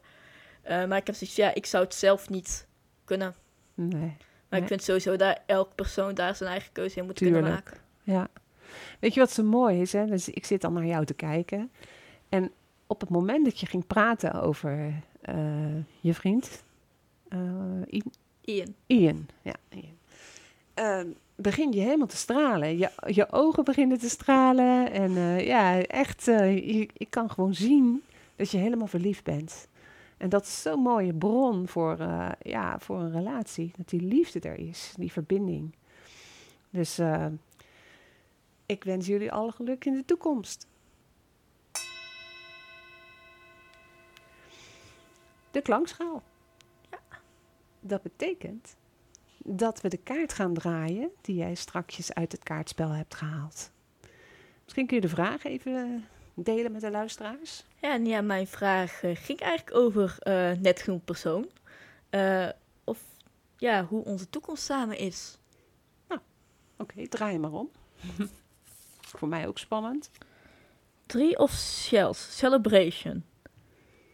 Eh, 0.61 0.85
maar 0.85 0.97
ik 0.97 1.05
heb 1.07 1.15
zoiets, 1.15 1.35
ja, 1.35 1.53
ik 1.53 1.65
zou 1.65 1.83
het 1.83 1.93
zelf 1.95 2.29
niet 2.29 2.67
kunnen. 3.05 3.35
Nee. 3.73 4.17
Maar 4.53 4.61
Nee. 4.61 4.71
ik 4.71 4.75
vind 4.77 4.83
sowieso 5.03 5.15
dat 5.25 5.39
elk 5.45 5.75
persoon 5.75 6.13
daar 6.13 6.35
zijn 6.35 6.49
eigen 6.49 6.71
keuze 6.71 6.99
in 6.99 7.05
moet 7.05 7.17
kunnen 7.19 7.43
maken. 7.43 7.77
Ja. 8.03 8.27
Weet 8.99 9.13
je 9.13 9.19
wat 9.19 9.31
zo 9.31 9.43
mooi 9.43 9.81
is? 9.81 9.93
Hè? 9.93 10.05
Dus 10.05 10.29
ik 10.29 10.45
zit 10.45 10.61
dan 10.61 10.73
naar 10.73 10.85
jou 10.85 11.05
te 11.05 11.13
kijken. 11.13 11.71
En 12.29 12.51
op 12.87 12.99
het 13.01 13.09
moment 13.09 13.45
dat 13.45 13.59
je 13.59 13.65
ging 13.65 13.87
praten 13.87 14.33
over 14.41 14.93
eh, 15.21 15.35
je 15.99 16.13
vriend, 16.13 16.63
eh, 17.27 17.39
Ian. 18.41 18.75
Ian. 18.87 19.27
Ja, 19.41 19.55
Ian. 19.69 19.97
Ehm, 20.73 21.07
begin 21.35 21.71
je 21.71 21.79
helemaal 21.81 22.07
te 22.07 22.17
stralen. 22.17 22.77
Je, 22.77 22.89
je 23.05 23.31
ogen 23.31 23.63
beginnen 23.63 23.99
te 23.99 24.09
stralen. 24.09 24.91
En 24.91 25.17
eh, 25.17 25.47
ja, 25.47 25.81
echt, 25.81 26.25
je, 26.25 26.87
ik 26.93 27.09
kan 27.09 27.29
gewoon 27.29 27.53
zien 27.53 28.03
dat 28.35 28.51
je 28.51 28.57
helemaal 28.57 28.87
verliefd 28.87 29.23
bent. 29.23 29.67
En 30.17 30.29
dat 30.29 30.43
is 30.43 30.61
zo'n 30.61 30.79
mooie 30.79 31.13
bron 31.13 31.67
voor, 31.67 31.99
eh, 31.99 32.29
ja, 32.41 32.79
voor 32.79 32.99
een 32.99 33.11
relatie. 33.11 33.71
Dat 33.77 33.89
die 33.89 34.01
liefde 34.01 34.39
er 34.39 34.57
is, 34.57 34.93
die 34.97 35.11
verbinding. 35.11 35.75
Dus 36.69 36.97
eh, 36.97 37.25
ik 38.65 38.83
wens 38.83 39.07
jullie 39.07 39.31
alle 39.31 39.51
geluk 39.51 39.85
in 39.85 39.93
de 39.93 40.05
toekomst. 40.05 40.67
De 45.51 45.61
klankschaal. 45.61 46.23
Ja. 46.91 46.99
Dat 47.79 48.01
betekent 48.01 48.75
dat 49.37 49.81
we 49.81 49.87
de 49.89 49.97
kaart 49.97 50.33
gaan 50.33 50.53
draaien 50.53 51.09
die 51.21 51.35
jij 51.35 51.55
strakjes 51.55 52.13
uit 52.13 52.31
het 52.31 52.43
kaartspel 52.43 52.89
hebt 52.89 53.15
gehaald. 53.15 53.71
Misschien 54.63 54.87
kun 54.87 54.95
je 54.95 55.01
de 55.01 55.09
vraag 55.09 55.43
even 55.43 56.05
delen 56.33 56.71
met 56.71 56.81
de 56.81 56.91
luisteraars. 56.91 57.63
Ja, 57.81 57.93
en 57.93 58.05
ja, 58.05 58.21
mijn 58.21 58.47
vraag 58.47 59.03
eh, 59.03 59.15
ging 59.15 59.39
eigenlijk 59.39 59.77
over 59.77 60.15
eh 60.19 60.51
net 60.51 60.81
genoeg 60.81 61.03
persoon. 61.03 61.49
Eh, 62.09 62.49
of 62.83 62.99
ja, 63.57 63.85
hoe 63.85 64.03
onze 64.03 64.29
toekomst 64.29 64.63
samen 64.63 64.97
is. 64.97 65.37
Oké, 66.77 67.07
draai 67.07 67.37
maar 67.39 67.51
om. 67.51 67.69
Voor 69.17 69.27
mij 69.27 69.47
ook 69.47 69.57
spannend. 69.57 70.09
Three 71.05 71.37
of 71.37 71.51
Shells, 71.51 72.37
Celebration. 72.37 73.25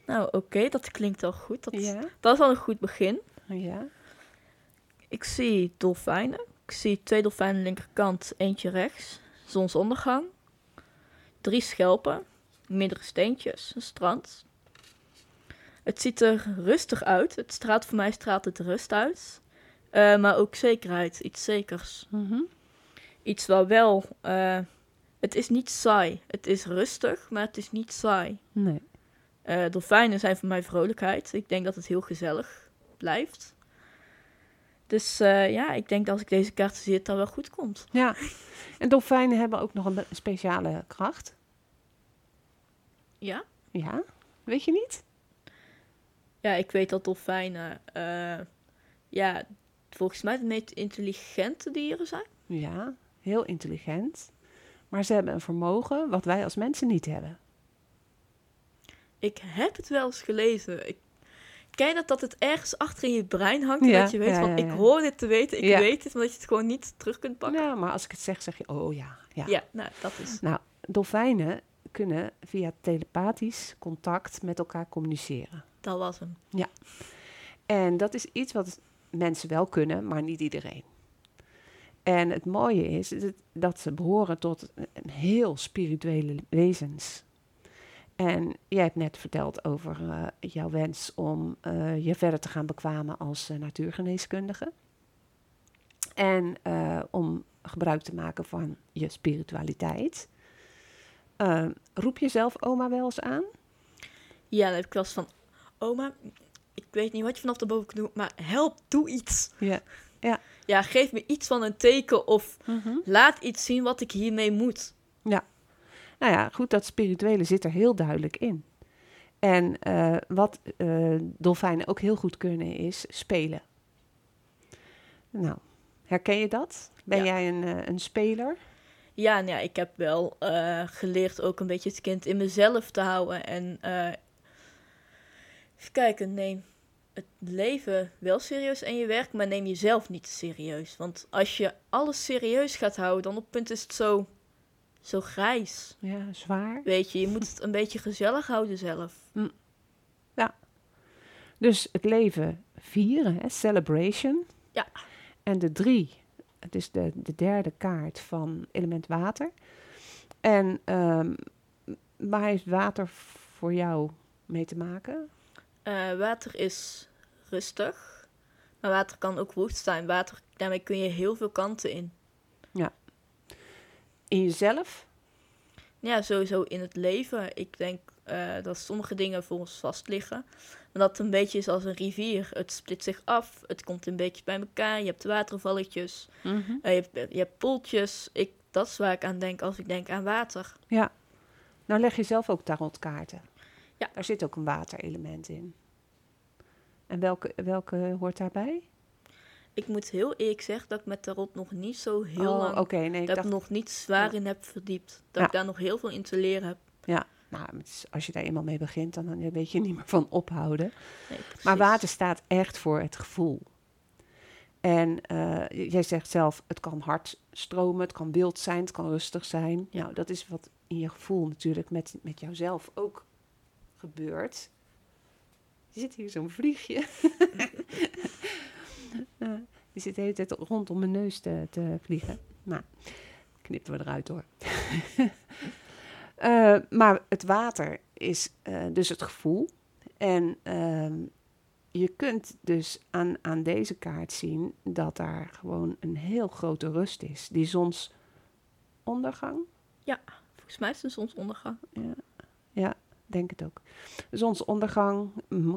Nou, 0.06 0.28
oké, 0.32 0.70
dat 0.70 0.92
klinkt 0.92 1.24
al 1.24 1.32
goed. 1.32 1.64
Dat, 1.64 1.74
Ja, 1.74 2.02
dat 2.20 2.34
is 2.34 2.40
al 2.40 2.50
een 2.50 2.56
goed 2.56 2.80
begin. 2.80 3.20
ja. 3.46 3.88
Ik 5.08 5.24
zie 5.24 5.74
dolfijnen. 5.78 6.46
Ik 6.66 6.72
zie 6.72 7.04
twee 7.04 7.22
dolfijnen 7.22 7.62
linkerkant, 7.62 8.34
eentje 8.38 8.70
rechts. 8.70 9.20
Zonsondergang. 9.46 10.26
Drie 11.42 11.62
schelpen. 11.62 12.24
Meerdere 12.68 13.04
steentjes. 13.04 13.72
Een 13.76 13.82
strand. 13.82 14.46
Het 15.84 16.02
ziet 16.02 16.22
er 16.22 16.54
rustig 16.58 17.04
uit. 17.04 17.36
Het 17.36 17.54
straalt 17.54 17.86
voor 17.86 17.96
mij 17.96 18.12
straalt 18.12 18.46
het 18.46 18.60
rust 18.60 18.94
uit. 18.94 19.42
Eh, 19.90 20.18
maar 20.18 20.38
ook 20.38 20.56
zekerheid. 20.56 21.20
Iets 21.20 21.44
zekers. 21.44 22.06
Mhm. 22.10 22.42
Iets 23.24 23.46
wat 23.46 23.68
wel... 23.68 24.04
eh, 24.22 24.60
het 25.20 25.36
is 25.36 25.50
niet 25.50 25.70
saai. 25.70 26.22
Het 26.28 26.48
is 26.48 26.66
rustig, 26.66 27.30
maar 27.30 27.46
het 27.46 27.58
is 27.58 27.72
niet 27.72 27.94
saai. 27.94 28.38
Nee. 28.52 28.82
Eh, 29.42 29.66
dolfijnen 29.70 30.20
zijn 30.20 30.38
voor 30.38 30.48
mij 30.48 30.64
vrolijkheid. 30.64 31.34
Ik 31.34 31.50
denk 31.50 31.66
dat 31.66 31.76
het 31.76 31.88
heel 31.88 32.02
gezellig 32.02 32.70
blijft. 32.98 33.54
Dus 34.90 35.20
eh, 35.20 35.52
ja, 35.52 35.74
ik 35.74 35.90
denk 35.90 36.06
dat 36.06 36.14
als 36.14 36.22
ik 36.22 36.30
deze 36.30 36.52
kaart 36.52 36.76
zie, 36.76 36.94
het 36.94 37.06
dan 37.06 37.16
wel 37.16 37.28
goed 37.28 37.50
komt. 37.50 37.86
Ja. 37.92 38.16
En 38.80 38.90
dolfijnen 38.90 39.40
hebben 39.40 39.60
ook 39.60 39.74
nog 39.74 39.86
een 39.86 40.04
speciale 40.12 40.84
kracht. 40.88 41.36
Ja? 43.18 43.44
Ja, 43.72 44.04
weet 44.44 44.64
je 44.64 44.72
niet? 44.72 45.04
Ja, 46.40 46.54
ik 46.54 46.72
weet 46.72 46.90
dat 46.90 47.04
dolfijnen, 47.04 47.82
eh, 47.94 48.46
ja, 49.10 49.44
volgens 49.90 50.22
mij 50.22 50.38
de 50.38 50.46
meest 50.46 50.72
intelligente 50.72 51.72
dieren 51.72 52.08
zijn. 52.08 52.28
Ja, 52.46 52.94
heel 53.22 53.46
intelligent. 53.46 54.32
Maar 54.90 55.04
ze 55.04 55.14
hebben 55.14 55.34
een 55.34 55.42
vermogen 55.42 56.10
wat 56.10 56.26
wij 56.26 56.44
als 56.44 56.56
mensen 56.56 56.88
niet 56.88 57.06
hebben. 57.06 57.40
Ik 59.20 59.40
heb 59.44 59.76
het 59.76 59.88
wel 59.90 60.06
eens 60.06 60.22
gelezen. 60.22 60.88
Ik 60.88 60.98
ken 61.86 61.96
dat 61.96 62.08
dat 62.08 62.22
het 62.22 62.36
ergens 62.38 62.78
achter 62.78 63.04
in 63.10 63.14
je 63.14 63.26
brein 63.26 63.64
hangt. 63.64 63.86
Ja, 63.86 64.02
dat 64.02 64.12
je 64.12 64.18
weet 64.18 64.30
ja, 64.30 64.40
van, 64.40 64.50
ja, 64.50 64.56
ik 64.56 64.66
ja. 64.66 64.76
hoor 64.76 65.02
dit 65.02 65.18
te 65.18 65.28
weten, 65.28 65.58
ik 65.58 65.64
Ja. 65.64 65.80
weet 65.80 66.04
het, 66.04 66.14
maar 66.14 66.22
dat 66.24 66.32
je 66.32 66.38
het 66.40 66.48
gewoon 66.48 66.66
niet 66.66 66.94
terug 66.98 67.20
kunt 67.20 67.38
pakken. 67.38 67.62
Ja, 67.62 67.76
maar 67.76 67.92
als 67.92 68.04
ik 68.04 68.12
het 68.12 68.20
zeg, 68.20 68.42
zeg 68.42 68.58
je, 68.58 68.68
oh 68.68 68.94
ja. 68.94 69.18
ja. 69.34 69.46
Ja, 69.48 69.64
nou, 69.72 69.90
dat 70.02 70.12
is... 70.22 70.40
Nou, 70.42 70.58
dolfijnen 70.82 71.62
kunnen 71.92 72.32
via 72.42 72.72
telepathisch 72.82 73.76
contact 73.80 74.42
met 74.44 74.60
elkaar 74.60 74.90
communiceren. 74.90 75.64
Dat 75.82 75.98
was 75.98 76.20
hem. 76.20 76.36
En 77.66 77.98
dat 77.98 78.14
is 78.14 78.26
iets 78.26 78.52
wat 78.54 78.80
mensen 79.10 79.50
wel 79.50 79.66
kunnen, 79.66 80.08
maar 80.08 80.24
niet 80.24 80.40
iedereen. 80.40 80.84
En 82.04 82.30
het 82.30 82.46
mooie 82.46 82.90
is 82.90 83.10
dat- 83.10 83.34
dat 83.54 83.80
ze 83.80 83.92
behoren 83.92 84.38
tot 84.40 84.70
een 84.76 85.10
heel 85.10 85.58
spirituele 85.58 86.36
wezens. 86.50 87.24
En 88.20 88.56
jij 88.68 88.84
hebt 88.84 88.96
net 88.96 89.18
verteld 89.18 89.66
over 89.66 90.10
eh, 90.10 90.28
jouw 90.40 90.70
wens 90.70 91.12
om 91.16 91.58
eh, 91.62 92.06
je 92.06 92.16
verder 92.16 92.40
te 92.40 92.50
gaan 92.50 92.66
bekwamen 92.66 93.18
als 93.18 93.50
eh, 93.50 93.58
natuurgeneeskundige. 93.58 94.72
En 96.16 96.56
om 97.12 97.44
gebruik 97.62 98.02
te 98.02 98.14
maken 98.14 98.46
van 98.46 98.78
je 98.92 99.10
spiritualiteit. 99.10 100.30
Roep 101.94 102.18
je 102.18 102.28
zelf 102.28 102.64
oma 102.64 102.90
wel 102.90 103.04
eens 103.04 103.20
aan? 103.20 103.44
Ja, 104.48 104.66
dan 104.66 104.76
heb 104.76 104.86
ik 104.86 104.94
wel 104.94 105.04
eens 105.04 105.14
van, 105.14 105.28
oma, 105.78 106.14
ik 106.74 106.88
weet 106.92 107.14
niet 107.14 107.24
wat 107.24 107.36
je 107.36 107.42
vanaf 107.42 107.58
de 107.58 107.66
boven 107.66 107.86
kunt 107.86 108.00
doen, 108.00 108.12
maar 108.14 108.32
help, 108.36 108.78
doe 108.88 109.10
iets. 109.10 109.52
Ja. 109.60 110.40
Ja, 110.66 110.82
geef 110.82 111.12
me 111.12 111.24
iets 111.28 111.48
van 111.48 111.64
een 111.64 111.78
teken 111.78 112.28
of 112.28 112.58
laat 113.06 113.44
iets 113.44 113.66
zien 113.66 113.84
wat 113.84 114.02
ik 114.02 114.12
hiermee 114.12 114.52
moet. 114.52 114.94
Nou 116.20 116.34
ja, 116.34 116.50
goed, 116.50 116.70
dat 116.70 116.86
spirituele 116.86 117.44
zit 117.44 117.64
er 117.64 117.72
heel 117.72 117.96
duidelijk 117.96 118.38
in. 118.38 118.64
En 119.40 119.80
eh, 119.80 120.18
wat 120.28 120.60
eh, 120.78 121.16
dolfijnen 121.20 121.88
ook 121.88 122.00
heel 122.00 122.16
goed 122.16 122.38
kunnen 122.38 122.76
is 122.76 123.06
spelen. 123.08 123.62
Nou, 125.30 125.58
herken 126.06 126.38
je 126.38 126.48
dat? 126.48 126.92
Ben 127.04 127.18
Ja. 127.18 127.24
jij 127.24 127.48
een, 127.48 127.64
eh, 127.64 127.86
een 127.86 128.00
speler? 128.00 128.58
Ja, 129.14 129.36
nou 129.36 129.50
ja, 129.50 129.60
ik 129.60 129.76
heb 129.76 129.92
wel 129.96 130.38
geleerd 130.86 131.42
ook 131.42 131.60
een 131.60 131.68
beetje 131.68 131.90
het 131.90 132.02
kind 132.02 132.26
in 132.26 132.38
mezelf 132.38 132.92
te 132.92 133.02
houden. 133.02 133.46
En 133.46 133.80
even 135.78 135.92
kijken, 135.92 136.34
neem 136.34 136.64
het 137.14 137.26
leven 137.40 138.12
wel 138.20 138.40
serieus 138.40 138.82
en 138.82 138.98
je 138.98 139.06
werk, 139.06 139.34
maar 139.34 139.48
neem 139.48 139.66
jezelf 139.66 140.10
niet 140.10 140.28
serieus. 140.28 140.98
Want 140.98 141.28
als 141.30 141.58
je 141.58 141.74
alles 141.90 142.26
serieus 142.26 142.76
gaat 142.76 142.96
houden, 142.96 143.24
dan 143.24 143.36
op 143.36 143.42
het 143.42 143.52
punt 143.52 143.70
is 143.70 143.82
het 143.82 143.94
zo, 143.94 144.28
zo 145.02 145.22
grijs. 145.22 145.98
Ja, 146.00 146.34
zwaar. 146.34 146.82
Weet 146.84 147.12
je, 147.12 147.20
je 147.20 147.28
moet 147.28 147.50
het 147.50 147.62
een 147.62 147.72
beetje 147.72 148.00
gezellig 148.00 148.48
houden 148.48 148.78
zelf. 148.78 149.14
Dus 151.60 151.90
het 151.92 152.04
leven 152.04 152.64
vieren, 152.78 153.36
hè, 153.36 153.50
celebration. 153.50 154.46
Ja. 154.72 154.88
En 155.44 155.60
de 155.60 155.72
drie, 155.72 156.14
het 156.60 156.76
is 156.76 156.92
de, 156.92 157.12
de 157.16 157.36
derde 157.36 157.72
kaart 157.78 158.20
van 158.20 158.68
element 158.72 159.08
water. 159.08 159.52
En 160.42 160.80
ehm, 160.84 161.34
waar 162.16 162.44
heeft 162.44 162.66
water 162.66 163.08
voor 163.58 163.74
jou 163.74 164.10
mee 164.46 164.66
te 164.66 164.78
maken? 164.78 165.30
Eh, 165.84 166.14
water 166.18 166.56
is 166.56 167.08
rustig, 167.50 168.28
maar 168.80 168.92
water 168.92 169.18
kan 169.18 169.38
ook 169.38 169.54
woest 169.54 169.78
zijn. 169.78 170.06
Water, 170.06 170.42
daarmee 170.58 170.80
kun 170.80 170.98
je 170.98 171.10
heel 171.10 171.36
veel 171.36 171.50
kanten 171.50 171.92
in. 171.92 172.12
In 174.30 174.44
jezelf? 174.44 175.08
Ja, 176.00 176.22
sowieso 176.22 176.62
in 176.62 176.82
het 176.82 176.96
leven. 176.96 177.56
Ik 177.56 177.78
denk 177.78 178.00
eh, 178.24 178.54
dat 178.64 178.78
sommige 178.78 179.16
dingen 179.16 179.44
voor 179.44 179.60
ons 179.60 179.80
vast 179.80 180.08
liggen. 180.08 180.46
Maar 180.92 181.02
dat 181.02 181.10
het 181.10 181.20
een 181.20 181.30
beetje 181.30 181.58
is 181.58 181.68
als 181.68 181.84
een 181.86 181.94
rivier. 181.94 182.50
Het 182.54 182.72
split 182.72 183.04
zich 183.04 183.22
af, 183.26 183.62
het 183.68 183.84
komt 183.84 184.08
een 184.08 184.16
beetje 184.16 184.44
bij 184.44 184.60
elkaar. 184.60 185.00
Je 185.00 185.06
hebt 185.06 185.24
watervalletjes, 185.24 186.28
eh, 186.44 186.52
je, 186.82 187.08
hebt, 187.12 187.32
je 187.32 187.38
hebt 187.38 187.58
poeltjes. 187.58 188.30
Ik, 188.34 188.52
dat 188.72 188.88
is 188.88 188.98
waar 188.98 189.12
ik 189.12 189.26
aan 189.26 189.40
denk 189.40 189.62
als 189.62 189.80
ik 189.80 189.88
denk 189.88 190.10
aan 190.10 190.24
water. 190.24 190.74
Ja. 190.88 191.12
Nou 191.86 192.02
leg 192.02 192.16
je 192.16 192.24
zelf 192.24 192.50
ook 192.50 192.62
tarotkaarten. 192.62 193.42
Ja. 193.98 194.10
Daar 194.14 194.24
zit 194.24 194.44
ook 194.44 194.56
een 194.56 194.64
waterelement 194.64 195.50
in. 195.50 195.74
En 197.08 197.20
welke, 197.20 197.54
welke 197.56 198.16
hoort 198.20 198.38
daarbij? 198.38 198.82
Ik 199.80 199.88
moet 199.88 200.10
heel 200.10 200.34
eerlijk 200.36 200.62
zeggen 200.62 200.90
dat 200.90 201.00
ik 201.00 201.06
met 201.06 201.24
tarot 201.24 201.56
nog 201.56 201.72
niet 201.72 201.98
zo 201.98 202.24
heel 202.24 202.52
oh, 202.54 202.58
lang... 202.58 202.78
oké. 202.78 202.98
nee, 202.98 203.22
ik 203.22 203.28
dat 203.28 203.36
dacht, 203.36 203.48
ik 203.48 203.54
nog 203.54 203.70
niet 203.70 203.90
zwaar 203.90 204.32
Ja. 204.32 204.40
in 204.40 204.46
heb 204.46 204.66
verdiept. 204.66 205.24
Dat 205.32 205.42
Ja. 205.42 205.46
ik 205.46 205.52
daar 205.52 205.66
nog 205.66 205.78
heel 205.78 205.98
veel 205.98 206.10
in 206.10 206.22
te 206.22 206.38
leren 206.38 206.68
heb. 206.68 206.78
nou, 207.50 207.78
het 207.78 207.88
is- 207.88 208.06
als 208.10 208.26
je 208.26 208.32
daar 208.32 208.44
eenmaal 208.44 208.64
mee 208.64 208.78
begint, 208.78 209.14
dan, 209.14 209.52
weet 209.52 209.72
je 209.72 209.80
niet 209.80 209.96
meer 209.96 210.04
van 210.08 210.28
ophouden. 210.30 210.92
Nee. 211.30 211.40
Maar 211.64 211.78
water 211.78 212.08
staat 212.08 212.42
echt 212.48 212.78
voor 212.78 213.00
het 213.02 213.16
gevoel. 213.16 213.62
En 214.82 215.22
eh, 215.22 215.90
jij 215.90 216.04
zegt 216.04 216.30
zelf, 216.30 216.64
het 216.68 216.80
kan 216.80 217.00
hard 217.02 217.40
stromen, 217.52 218.02
het 218.02 218.12
kan 218.12 218.32
wild 218.32 218.60
zijn, 218.60 218.80
het 218.80 218.92
kan 218.92 219.10
rustig 219.10 219.46
zijn. 219.46 219.88
Ja. 219.90 220.02
Nou, 220.02 220.14
dat 220.14 220.30
is 220.30 220.48
wat 220.48 220.70
in 220.88 221.00
je 221.00 221.10
gevoel 221.10 221.48
natuurlijk 221.48 221.90
met, 221.90 222.16
met 222.22 222.40
jouzelf 222.40 222.92
ook 222.94 223.26
gebeurt. 223.98 224.70
Je 225.90 226.00
zit 226.00 226.16
hier 226.16 226.30
zo'n 226.30 226.50
vliegje. 226.50 227.04
Eh, 229.38 229.50
die 229.94 230.02
zit 230.02 230.16
de 230.16 230.22
hele 230.22 230.34
tijd 230.34 230.52
rondom 230.52 231.00
mijn 231.00 231.12
neus 231.12 231.40
te, 231.40 231.68
te 231.70 231.98
vliegen. 232.02 232.40
Nou, 232.64 232.82
knippen 233.62 233.92
we 233.94 234.00
eruit 234.00 234.28
hoor. 234.28 234.44
Eh, 236.36 236.78
maar 236.90 237.22
het 237.30 237.44
water 237.44 238.00
is 238.14 238.54
eh, 238.62 238.86
dus 238.94 239.10
het 239.10 239.22
gevoel. 239.22 239.70
En 240.18 240.58
ehm, 240.64 241.14
je 241.92 242.08
kunt 242.08 242.58
dus 242.62 243.00
aan, 243.10 243.36
aan 243.42 243.64
deze 243.64 243.96
kaart 243.96 244.32
zien 244.34 244.74
dat 244.84 245.18
daar 245.18 245.50
gewoon 245.52 245.98
een 246.00 246.18
heel 246.18 246.48
grote 246.48 246.92
rust 246.92 247.24
is. 247.24 247.48
Die 247.52 247.66
zonsondergang, 247.66 249.58
Volgens 250.56 250.78
mij 250.78 250.90
is 250.90 250.96
het 250.96 251.06
een 251.06 251.12
zonsondergang. 251.12 251.78
denk 253.26 253.50
het 253.50 253.64
ook. 253.64 253.82
Zonsondergang, 254.32 255.30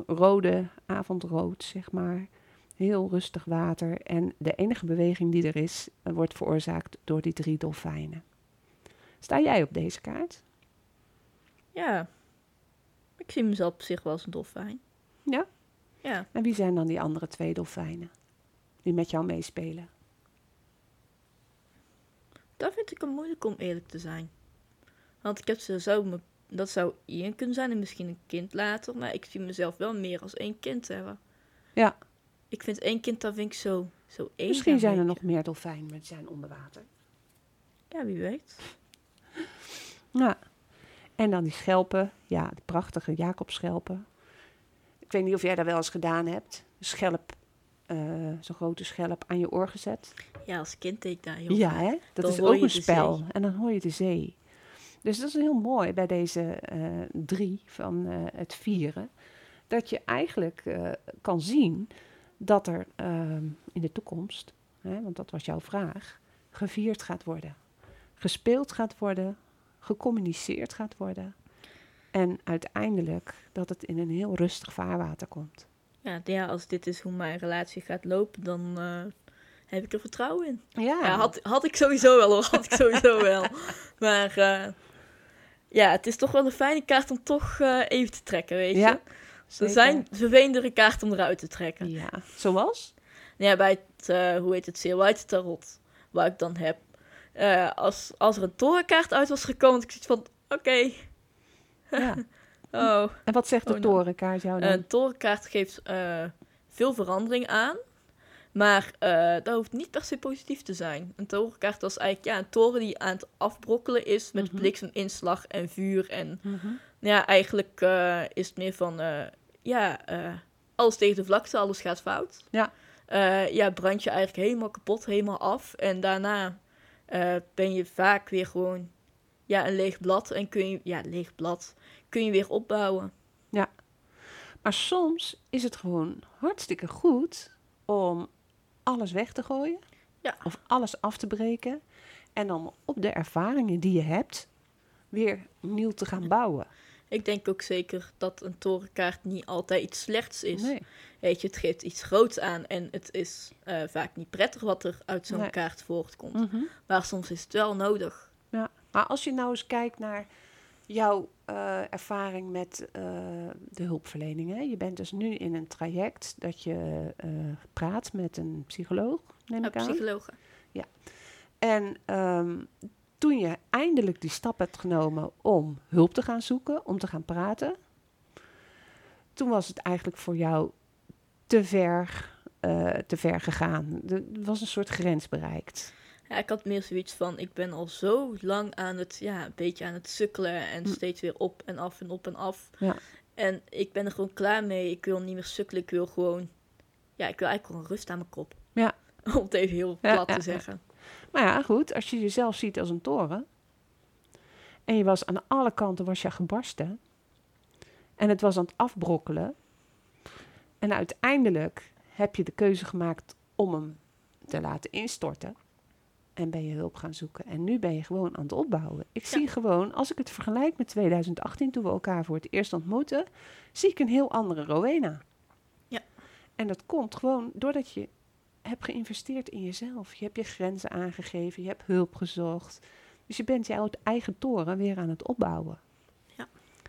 rode, 0.06 0.66
avondrood, 0.86 1.62
zeg 1.64 1.92
maar. 1.92 2.28
Heel 2.76 3.08
rustig 3.10 3.44
water. 3.44 4.00
En 4.00 4.34
de 4.38 4.54
enige 4.54 4.86
beweging 4.86 5.32
die 5.32 5.46
er 5.46 5.56
is, 5.56 5.88
eh, 6.02 6.12
wordt 6.12 6.34
veroorzaakt 6.34 6.98
door 7.04 7.20
die 7.20 7.32
drie 7.32 7.58
dolfijnen. 7.58 8.24
Sta 9.20 9.40
jij 9.40 9.62
op 9.62 9.72
deze 9.72 10.00
kaart? 10.00 10.42
Ja. 11.70 12.08
Ik 13.16 13.30
zie 13.30 13.44
mezelf 13.44 13.72
op 13.72 13.82
zich 13.82 14.02
wel 14.02 14.12
als 14.12 14.24
een 14.24 14.30
dolfijn. 14.30 14.80
Ja? 15.22 15.46
Ja. 16.00 16.26
En 16.32 16.42
wie 16.42 16.54
zijn 16.54 16.74
dan 16.74 16.86
die 16.86 17.00
andere 17.00 17.28
twee 17.28 17.54
dolfijnen? 17.54 18.10
Die 18.82 18.92
met 18.92 19.10
jou 19.10 19.24
meespelen? 19.24 19.88
Dat 22.56 22.74
vind 22.74 22.90
ik 22.90 23.00
hem 23.00 23.10
moeilijk 23.10 23.44
om 23.44 23.54
eerlijk 23.58 23.86
te 23.86 23.98
zijn. 23.98 24.30
Want 25.20 25.38
ik 25.38 25.46
heb 25.46 25.58
ze 25.58 25.80
zo 25.80 26.02
me, 26.02 26.20
dat 26.48 26.70
zou 26.70 26.94
Ian 27.04 27.34
kunnen 27.34 27.54
zijn 27.54 27.70
en 27.70 27.78
misschien 27.78 28.08
een 28.08 28.20
kind 28.26 28.54
later, 28.54 28.96
maar 28.96 29.14
ik 29.14 29.24
zie 29.24 29.40
mezelf 29.40 29.76
wel 29.76 29.94
meer 29.94 30.22
als 30.22 30.34
één 30.34 30.58
kind 30.58 30.88
hebben. 30.88 31.18
Ja. 31.74 31.96
Ik 32.52 32.62
vind 32.62 32.78
één 32.78 33.00
kind, 33.00 33.20
dat 33.20 33.34
vind 33.34 33.52
ik 33.52 33.58
zo, 33.58 33.88
zo 34.06 34.22
eenzaam. 34.22 34.46
Misschien 34.48 34.78
zijn 34.78 34.98
er 34.98 35.04
nog 35.04 35.22
meer 35.22 35.42
dolfijnen, 35.42 35.86
maar 35.90 35.98
die 35.98 36.06
zijn 36.06 36.28
onder 36.28 36.48
water. 36.48 36.82
Ja, 37.88 38.04
wie 38.04 38.18
weet. 38.18 38.58
Ja. 40.10 40.38
En 41.14 41.30
dan 41.30 41.42
die 41.42 41.52
schelpen. 41.52 42.12
Ja, 42.26 42.50
de 42.54 42.62
prachtige 42.64 43.14
Jacobschelpen. 43.14 44.06
Ik 44.98 45.12
weet 45.12 45.24
niet 45.24 45.34
of 45.34 45.42
jij 45.42 45.54
dat 45.54 45.64
wel 45.64 45.76
eens 45.76 45.88
gedaan 45.88 46.26
hebt. 46.26 46.64
Een 46.78 46.84
schelp, 46.84 47.32
eh, 47.86 47.96
zo'n 48.40 48.56
grote 48.56 48.84
schelp 48.84 49.24
aan 49.26 49.38
je 49.38 49.50
oor 49.50 49.68
gezet. 49.68 50.14
Ja, 50.46 50.58
als 50.58 50.78
kind 50.78 51.02
deed 51.02 51.12
ik 51.12 51.22
daar 51.22 51.36
heel 51.36 51.56
ja, 51.56 51.70
vaak. 51.70 51.80
hè? 51.80 51.98
Dat 52.12 52.24
Dan 52.24 52.32
is 52.32 52.40
ook 52.40 52.62
een 52.62 52.70
spel. 52.70 53.14
zee. 53.16 53.26
En 53.32 53.42
dan 53.42 53.52
hoor 53.54 53.72
je 53.72 53.80
de 53.80 53.90
zee. 53.90 54.36
Dus 55.00 55.18
dat 55.18 55.28
is 55.28 55.34
heel 55.34 55.54
mooi 55.60 55.92
bij 55.92 56.06
deze 56.06 56.42
eh, 56.52 56.80
drie 57.12 57.62
van 57.64 58.06
eh, 58.06 58.16
het 58.34 58.54
vieren. 58.54 59.10
Dat 59.66 59.90
je 59.90 60.00
eigenlijk 60.04 60.62
kan 61.20 61.40
zien 61.40 61.88
dat 62.44 62.66
er 62.66 62.86
ehm, 62.96 63.44
in 63.72 63.80
de 63.80 63.92
toekomst, 63.92 64.52
hè, 64.80 65.02
want 65.02 65.16
dat 65.16 65.30
was 65.30 65.44
jouw 65.44 65.60
vraag, 65.60 66.20
gevierd 66.50 67.02
gaat 67.02 67.24
worden. 67.24 67.56
Gespeeld 68.14 68.72
gaat 68.72 68.98
worden, 68.98 69.36
gecommuniceerd 69.78 70.74
gaat 70.74 70.96
worden. 70.96 71.34
En 72.10 72.38
uiteindelijk 72.44 73.34
dat 73.52 73.68
het 73.68 73.84
in 73.84 73.98
een 73.98 74.10
heel 74.10 74.34
rustig 74.36 74.72
vaarwater 74.72 75.26
komt. 75.26 75.66
ja, 76.00 76.20
ja, 76.24 76.46
als 76.46 76.66
dit 76.66 76.86
is 76.86 77.00
hoe 77.00 77.12
mijn 77.12 77.38
relatie 77.38 77.82
gaat 77.82 78.04
lopen, 78.04 78.44
dan 78.44 78.74
eh, 78.78 79.02
heb 79.66 79.84
ik 79.84 79.92
er 79.92 80.00
vertrouwen 80.00 80.46
in. 80.46 80.60
Ja, 80.68 80.98
Ja, 81.02 81.16
had, 81.16 81.40
had 81.42 81.64
ik 81.64 81.76
sowieso 81.76 82.16
wel 82.16 82.30
hoor, 82.30 82.48
had 82.50 82.64
ik 82.64 82.72
sowieso 82.72 83.22
wel. 83.32 83.44
Maar 83.98 84.36
eh, 84.36 84.72
ja, 85.68 85.90
het 85.90 86.06
is 86.06 86.16
toch 86.16 86.30
wel 86.30 86.44
een 86.44 86.52
fijne 86.52 86.84
kaart 86.84 87.10
om 87.10 87.22
toch 87.22 87.60
eh, 87.60 87.80
even 87.88 88.12
te 88.12 88.22
trekken, 88.22 88.56
weet 88.56 88.74
je. 88.74 88.80
Ja, 88.80 89.00
er 89.60 89.68
zeker. 89.68 89.72
zijn 89.82 90.06
vervelendere 90.10 90.70
kaarten 90.70 91.06
om 91.08 91.12
eruit 91.14 91.38
te 91.38 91.48
trekken. 91.48 91.90
Ja, 91.90 92.08
zoals? 92.36 92.94
Ja, 93.36 93.56
bij 93.56 93.70
het, 93.70 94.08
eh, 94.08 94.36
hoe 94.36 94.52
heet 94.52 94.66
het, 94.66 94.78
Seal 94.78 94.98
White 94.98 95.24
Tarot, 95.24 95.80
waar 96.10 96.26
ik 96.26 96.38
dan 96.38 96.56
heb. 96.56 96.76
eh, 97.32 97.70
als, 97.70 98.12
als 98.18 98.36
er 98.36 98.42
een 98.42 98.54
torenkaart 98.54 99.12
uit 99.12 99.28
was 99.28 99.44
gekomen, 99.44 99.82
ik 99.82 99.90
zoiets 99.90 100.06
van, 100.06 100.26
oké, 100.58 100.90
Ja. 101.90 102.14
oh. 102.70 103.10
En 103.24 103.32
wat 103.32 103.48
zegt 103.48 103.66
de 103.66 103.72
Oh, 103.74 103.78
nou. 103.80 103.94
torenkaart 103.94 104.42
jou 104.42 104.60
dan? 104.60 104.70
Een 104.70 104.86
torenkaart 104.86 105.46
geeft 105.46 105.82
eh, 105.82 106.24
veel 106.68 106.94
verandering 106.94 107.46
aan. 107.46 107.76
Maar 108.52 108.90
dat 109.42 109.54
hoeft 109.54 109.72
niet 109.72 109.90
per 109.90 110.04
se 110.04 110.18
positief 110.18 110.62
te 110.62 110.74
zijn. 110.74 111.12
Een 111.16 111.26
torenkaart 111.26 111.82
is 111.82 111.96
eigenlijk 111.96 112.34
ja, 112.36 112.42
een 112.44 112.50
toren 112.50 112.80
die 112.80 112.98
aan 112.98 113.12
het 113.12 113.26
afbrokkelen 113.36 114.04
is 114.06 114.32
met 114.32 114.46
Mhm. 114.52 114.56
blikseminslag 114.60 115.46
en 115.46 115.68
vuur. 115.68 116.10
En 116.10 116.40
Mhm. 116.42 116.66
ja, 116.98 117.26
eigenlijk 117.26 117.80
is 118.32 118.48
het 118.48 118.56
meer 118.56 118.72
van, 118.72 119.00
ja, 119.62 120.06
eh, 120.06 120.34
alles 120.74 120.96
tegen 120.96 121.16
de 121.16 121.24
vlakte, 121.24 121.58
alles 121.58 121.80
gaat 121.80 122.02
fout. 122.02 122.44
Ja. 122.50 122.72
Eh, 123.06 123.54
ja, 123.54 123.70
brand 123.70 124.02
je 124.02 124.10
eigenlijk 124.10 124.48
helemaal 124.48 124.70
kapot, 124.70 125.04
helemaal 125.04 125.38
af. 125.38 125.74
En 125.74 126.00
daarna 126.00 126.58
eh, 127.04 127.36
ben 127.54 127.74
je 127.74 127.86
vaak 127.86 128.28
weer 128.28 128.46
gewoon, 128.46 128.90
ja, 129.44 129.66
een 129.66 129.76
leeg 129.76 130.00
blad. 130.00 130.30
En 130.30 130.48
kun 130.48 130.68
je, 130.68 130.80
ja, 130.84 131.00
leeg 131.04 131.34
blad, 131.34 131.74
kun 132.08 132.24
je 132.24 132.30
weer 132.30 132.48
opbouwen. 132.48 133.12
Maar 134.62 134.72
soms 134.72 135.42
is 135.50 135.62
het 135.62 135.76
gewoon 135.76 136.22
hartstikke 136.38 136.88
goed 136.88 137.50
om 137.84 138.28
alles 138.82 139.12
weg 139.12 139.32
te 139.32 139.42
gooien. 139.42 139.78
Ja. 140.20 140.36
Of 140.44 140.58
alles 140.66 141.00
af 141.00 141.16
te 141.16 141.26
breken. 141.26 141.80
En 142.32 142.46
dan 142.46 142.74
op 142.84 143.02
de 143.02 143.08
ervaringen 143.08 143.80
die 143.80 143.92
je 143.92 144.02
hebt, 144.02 144.48
weer 145.08 145.46
nieuw 145.60 145.90
te 145.90 146.06
gaan 146.06 146.28
bouwen. 146.28 146.66
Ik 147.12 147.24
denk 147.24 147.48
ook 147.48 147.62
zeker 147.62 148.12
dat 148.18 148.42
een 148.42 148.58
torenkaart 148.58 149.24
niet 149.24 149.46
altijd 149.46 149.82
iets 149.82 150.00
slechts 150.00 150.44
is. 150.44 150.62
Nee. 150.62 150.82
Weet 151.20 151.40
je, 151.40 151.46
het 151.46 151.56
geeft 151.56 151.82
iets 151.82 152.02
groots 152.02 152.40
aan 152.40 152.66
en 152.66 152.88
het 152.90 153.08
is 153.10 153.50
eh, 153.62 153.82
vaak 153.88 154.16
niet 154.16 154.30
prettig 154.30 154.62
wat 154.62 154.84
er 154.84 154.98
uit 155.04 155.26
zo'n 155.26 155.38
Nee. 155.38 155.50
kaart 155.50 155.82
voortkomt. 155.82 156.32
Mhm. 156.34 156.62
Maar 156.86 157.04
soms 157.04 157.30
is 157.30 157.42
het 157.42 157.52
wel 157.52 157.76
nodig. 157.76 158.32
Ja. 158.48 158.70
Maar 158.90 159.06
als 159.06 159.24
je 159.24 159.32
nou 159.32 159.50
eens 159.50 159.66
kijkt 159.66 159.98
naar 159.98 160.26
jouw 160.86 161.28
eh, 161.44 161.92
ervaring 161.92 162.50
met 162.50 162.88
eh, 162.92 163.02
de 163.70 163.82
hulpverlening. 163.82 164.54
Hè? 164.54 164.60
Je 164.60 164.76
bent 164.76 164.96
dus 164.96 165.12
nu 165.12 165.34
in 165.34 165.54
een 165.54 165.66
traject 165.66 166.34
dat 166.38 166.62
je 166.62 167.06
praat 167.72 168.12
met 168.12 168.36
een 168.36 168.64
psycholoog, 168.66 169.20
neem 169.46 169.62
Ja, 169.62 169.68
ik 169.68 169.76
aan. 169.76 169.86
psychologen. 169.86 170.34
En 171.58 171.96
ehm, 172.04 172.58
toen 173.22 173.38
je 173.38 173.56
eindelijk 173.70 174.20
die 174.20 174.30
stap 174.30 174.58
hebt 174.58 174.78
genomen 174.78 175.30
om 175.42 175.78
hulp 175.88 176.14
te 176.14 176.22
gaan 176.22 176.42
zoeken, 176.42 176.86
om 176.86 176.98
te 176.98 177.06
gaan 177.06 177.24
praten, 177.24 177.76
toen 179.32 179.48
was 179.48 179.68
het 179.68 179.78
eigenlijk 179.78 180.16
voor 180.16 180.36
jou 180.36 180.70
te 181.46 181.64
ver, 181.64 182.30
eh, 182.60 182.88
te 182.88 183.16
ver 183.16 183.40
gegaan. 183.40 184.00
Er 184.08 184.22
was 184.44 184.60
een 184.60 184.66
soort 184.66 184.88
grens 184.88 185.28
bereikt. 185.28 185.92
Ja, 186.28 186.36
ik 186.38 186.48
had 186.48 186.64
meer 186.64 186.82
zoiets 186.82 187.12
van, 187.12 187.38
ik 187.38 187.52
ben 187.52 187.72
al 187.72 187.86
zo 187.86 188.34
lang 188.40 188.74
aan 188.74 188.96
het, 188.96 189.16
ja, 189.20 189.44
een 189.44 189.52
beetje 189.54 189.84
aan 189.84 189.94
het 189.94 190.08
sukkelen 190.08 190.68
en 190.68 190.84
Hm. 190.84 190.90
steeds 190.92 191.20
weer 191.20 191.34
op 191.36 191.62
en 191.64 191.78
af 191.78 192.00
en 192.00 192.10
op 192.10 192.26
en 192.26 192.34
af. 192.36 192.70
Ja. 192.78 192.96
En 193.34 193.62
ik 193.68 193.92
ben 193.92 194.04
er 194.04 194.12
gewoon 194.12 194.32
klaar 194.32 194.64
mee. 194.64 194.90
Ik 194.90 195.04
wil 195.04 195.20
niet 195.20 195.34
meer 195.34 195.44
sukkelen. 195.44 195.82
Ik 195.82 195.90
wil 195.90 196.06
gewoon, 196.06 196.48
ja, 197.14 197.28
ik 197.28 197.38
wil 197.38 197.48
eigenlijk 197.48 197.66
gewoon 197.66 197.86
rust 197.86 198.10
aan 198.10 198.18
mijn 198.18 198.30
kop. 198.30 198.54
Ja. 198.72 198.94
Om 199.36 199.42
het 199.42 199.54
even 199.54 199.76
heel 199.76 199.98
plat 200.00 200.28
ja, 200.28 200.34
te 200.34 200.42
zeggen. 200.42 200.80
Maar 201.32 201.42
ja, 201.42 201.62
goed, 201.62 201.94
als 201.94 202.10
je 202.10 202.20
jezelf 202.20 202.56
ziet 202.56 202.80
als 202.80 202.90
een 202.90 203.00
toren 203.00 203.46
en 204.84 204.96
je 204.96 205.04
was 205.04 205.26
aan 205.26 205.48
alle 205.48 205.70
kanten 205.70 206.04
was 206.04 206.22
je 206.22 206.30
gebarsten 206.30 206.98
en 208.14 208.28
het 208.28 208.40
was 208.40 208.56
aan 208.58 208.64
het 208.64 208.74
afbrokkelen 208.76 209.54
en 210.78 210.92
uiteindelijk 210.92 211.92
heb 212.08 212.36
je 212.36 212.42
de 212.44 212.50
keuze 212.52 212.84
gemaakt 212.84 213.34
om 213.54 213.72
hem 213.74 213.98
te 214.46 214.60
laten 214.60 214.90
instorten 214.90 215.56
en 216.34 216.50
ben 216.50 216.64
je 216.64 216.74
hulp 216.74 216.94
gaan 216.94 217.14
zoeken 217.14 217.44
en 217.44 217.64
nu 217.64 217.78
ben 217.78 217.94
je 217.94 218.04
gewoon 218.04 218.36
aan 218.36 218.42
het 218.42 218.52
opbouwen. 218.52 219.04
Ik 219.12 219.22
Ja. 219.22 219.28
zie 219.28 219.48
gewoon, 219.48 219.92
als 219.94 220.10
ik 220.12 220.18
het 220.18 220.30
vergelijk 220.30 220.76
met 220.76 220.88
2018 220.88 221.70
toen 221.70 221.82
we 221.82 221.88
elkaar 221.88 222.24
voor 222.24 222.36
het 222.36 222.52
eerst 222.52 222.72
ontmoetten, 222.72 223.24
zie 223.72 223.90
ik 223.90 223.98
een 223.98 224.08
heel 224.08 224.30
andere 224.30 224.64
Rowena. 224.64 225.20
Ja. 225.88 226.00
En 226.54 226.66
dat 226.66 226.86
komt 226.86 227.14
gewoon 227.14 227.50
doordat 227.54 227.90
je 227.90 228.08
hebt 228.62 228.84
geïnvesteerd 228.84 229.48
in 229.48 229.62
jezelf. 229.62 230.14
Je 230.14 230.24
hebt 230.24 230.36
je 230.36 230.42
grenzen 230.42 230.90
aangegeven, 230.90 231.62
je 231.62 231.68
hebt 231.68 231.86
hulp 231.86 232.14
gezocht. 232.14 232.86
Dus 233.26 233.36
je 233.36 233.44
bent 233.44 233.66
jouw 233.66 233.88
eigen 234.02 234.38
toren 234.38 234.76
weer 234.76 234.98
aan 234.98 235.08
het 235.08 235.28
opbouwen. 235.28 235.80
Ja. 236.36 236.48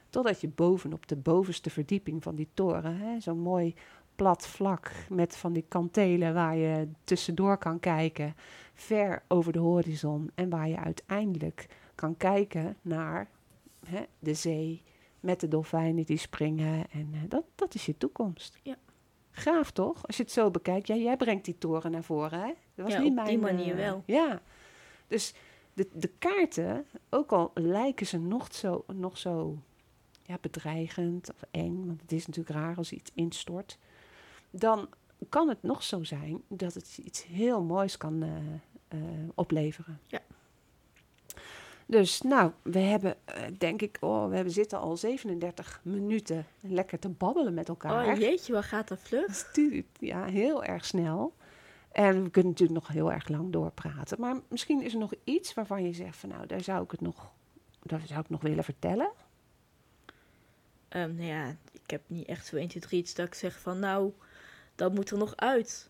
Totdat 0.09 0.41
je 0.41 0.47
bovenop 0.47 1.07
de 1.07 1.15
bovenste 1.15 1.69
verdieping 1.69 2.23
van 2.23 2.35
die 2.35 2.49
toren, 2.53 3.21
zo'n 3.21 3.39
mooi 3.39 3.75
plat 4.15 4.47
vlak 4.47 4.91
met 5.09 5.35
van 5.35 5.53
die 5.53 5.65
kantelen 5.67 6.33
waar 6.33 6.55
je 6.55 6.87
tussendoor 7.03 7.57
kan 7.57 7.79
kijken, 7.79 8.35
ver 8.73 9.23
over 9.27 9.53
de 9.53 9.59
horizon 9.59 10.31
en 10.35 10.49
waar 10.49 10.67
je 10.67 10.77
uiteindelijk 10.77 11.67
kan 11.95 12.17
kijken 12.17 12.77
naar 12.81 13.29
hè, 13.85 14.03
de 14.19 14.33
zee 14.33 14.83
met 15.19 15.39
de 15.39 15.47
dolfijnen 15.47 16.05
die 16.05 16.17
springen 16.17 16.89
en 16.89 17.09
eh, 17.13 17.19
dat, 17.27 17.43
dat 17.55 17.75
is 17.75 17.85
je 17.85 17.97
toekomst. 17.97 18.59
Ja. 18.63 18.75
Gaaf 19.35 19.71
toch? 19.71 20.07
Als 20.07 20.17
je 20.17 20.23
het 20.23 20.31
zo 20.31 20.51
bekijkt. 20.51 20.87
Ja, 20.87 20.95
jij 20.95 21.17
brengt 21.17 21.45
die 21.45 21.57
toren 21.57 21.91
naar 21.91 22.03
voren, 22.03 22.39
hè? 22.39 22.53
Dat 22.75 22.85
was 22.85 22.93
Ja, 22.93 22.99
niet 22.99 23.09
op 23.09 23.15
mijn, 23.15 23.27
die 23.27 23.37
manier 23.37 23.71
eh, 23.71 23.85
wel. 23.85 24.03
Ja. 24.05 24.41
Dus 25.07 25.33
de, 25.73 25.89
de 25.93 26.07
kaarten, 26.19 26.85
ook 27.09 27.31
al 27.31 27.51
lijken 27.53 28.05
ze 28.05 28.17
nog 28.17 28.53
zo, 28.53 28.83
nog 28.93 29.17
zo 29.17 29.57
ja, 30.23 30.37
bedreigend 30.41 31.29
of 31.29 31.43
eng, 31.51 31.85
want 31.85 32.01
het 32.01 32.11
is 32.11 32.25
natuurlijk 32.25 32.55
raar 32.55 32.77
als 32.77 32.91
iets 32.91 33.11
instort, 33.13 33.77
dan 34.49 34.89
kan 35.29 35.49
het 35.49 35.63
nog 35.63 35.83
zo 35.83 36.03
zijn 36.03 36.41
dat 36.47 36.73
het 36.73 36.97
iets 36.97 37.25
heel 37.25 37.63
moois 37.63 37.97
kan 37.97 38.23
eh, 38.23 38.29
eh, 38.87 38.99
opleveren. 39.35 39.99
Ja. 40.07 40.21
Dus 41.85 42.21
nou, 42.21 42.51
we 42.61 42.79
hebben, 42.79 43.15
eh, 43.25 43.43
denk 43.57 43.81
ik, 43.81 43.97
oh, 43.99 44.27
we 44.29 44.35
hebben 44.35 44.53
zitten 44.53 44.79
al 44.79 44.97
37 44.97 45.81
minuten 45.83 46.45
lekker 46.59 46.99
te 46.99 47.09
babbelen 47.09 47.53
met 47.53 47.69
elkaar. 47.69 48.13
Oh 48.13 48.19
jeetje, 48.19 48.53
waar 48.53 48.63
gaat 48.63 48.87
dat 48.87 48.99
vlug? 48.99 49.35
Stuurt, 49.35 49.85
ja, 49.99 50.25
heel 50.25 50.63
erg 50.63 50.85
snel. 50.85 51.33
En 51.91 52.23
we 52.23 52.29
kunnen 52.29 52.51
natuurlijk 52.51 52.79
nog 52.79 52.87
heel 52.87 53.11
erg 53.11 53.27
lang 53.27 53.51
doorpraten. 53.51 54.19
Maar 54.19 54.35
misschien 54.47 54.81
is 54.81 54.93
er 54.93 54.99
nog 54.99 55.13
iets 55.23 55.53
waarvan 55.53 55.83
je 55.83 55.93
zegt 55.93 56.17
van 56.17 56.29
nou, 56.29 56.47
daar 56.47 56.61
zou 56.61 56.83
ik 56.83 56.91
het 56.91 57.01
nog, 57.01 57.31
daar 57.81 58.01
zou 58.05 58.19
ik 58.19 58.29
nog 58.29 58.41
willen 58.41 58.63
vertellen. 58.63 59.11
Ehm, 60.89 61.15
nou 61.15 61.27
ja, 61.27 61.55
ik 61.71 61.89
heb 61.89 62.01
niet 62.07 62.27
echt 62.27 62.45
zo 62.45 62.55
1, 62.55 62.67
2, 62.67 62.81
3 62.81 62.99
iets 62.99 63.13
dat 63.13 63.27
ik 63.27 63.33
zeg 63.33 63.59
van 63.59 63.79
nou, 63.79 64.13
dat 64.75 64.93
moet 64.93 65.09
er 65.09 65.17
nog 65.17 65.35
uit. 65.35 65.89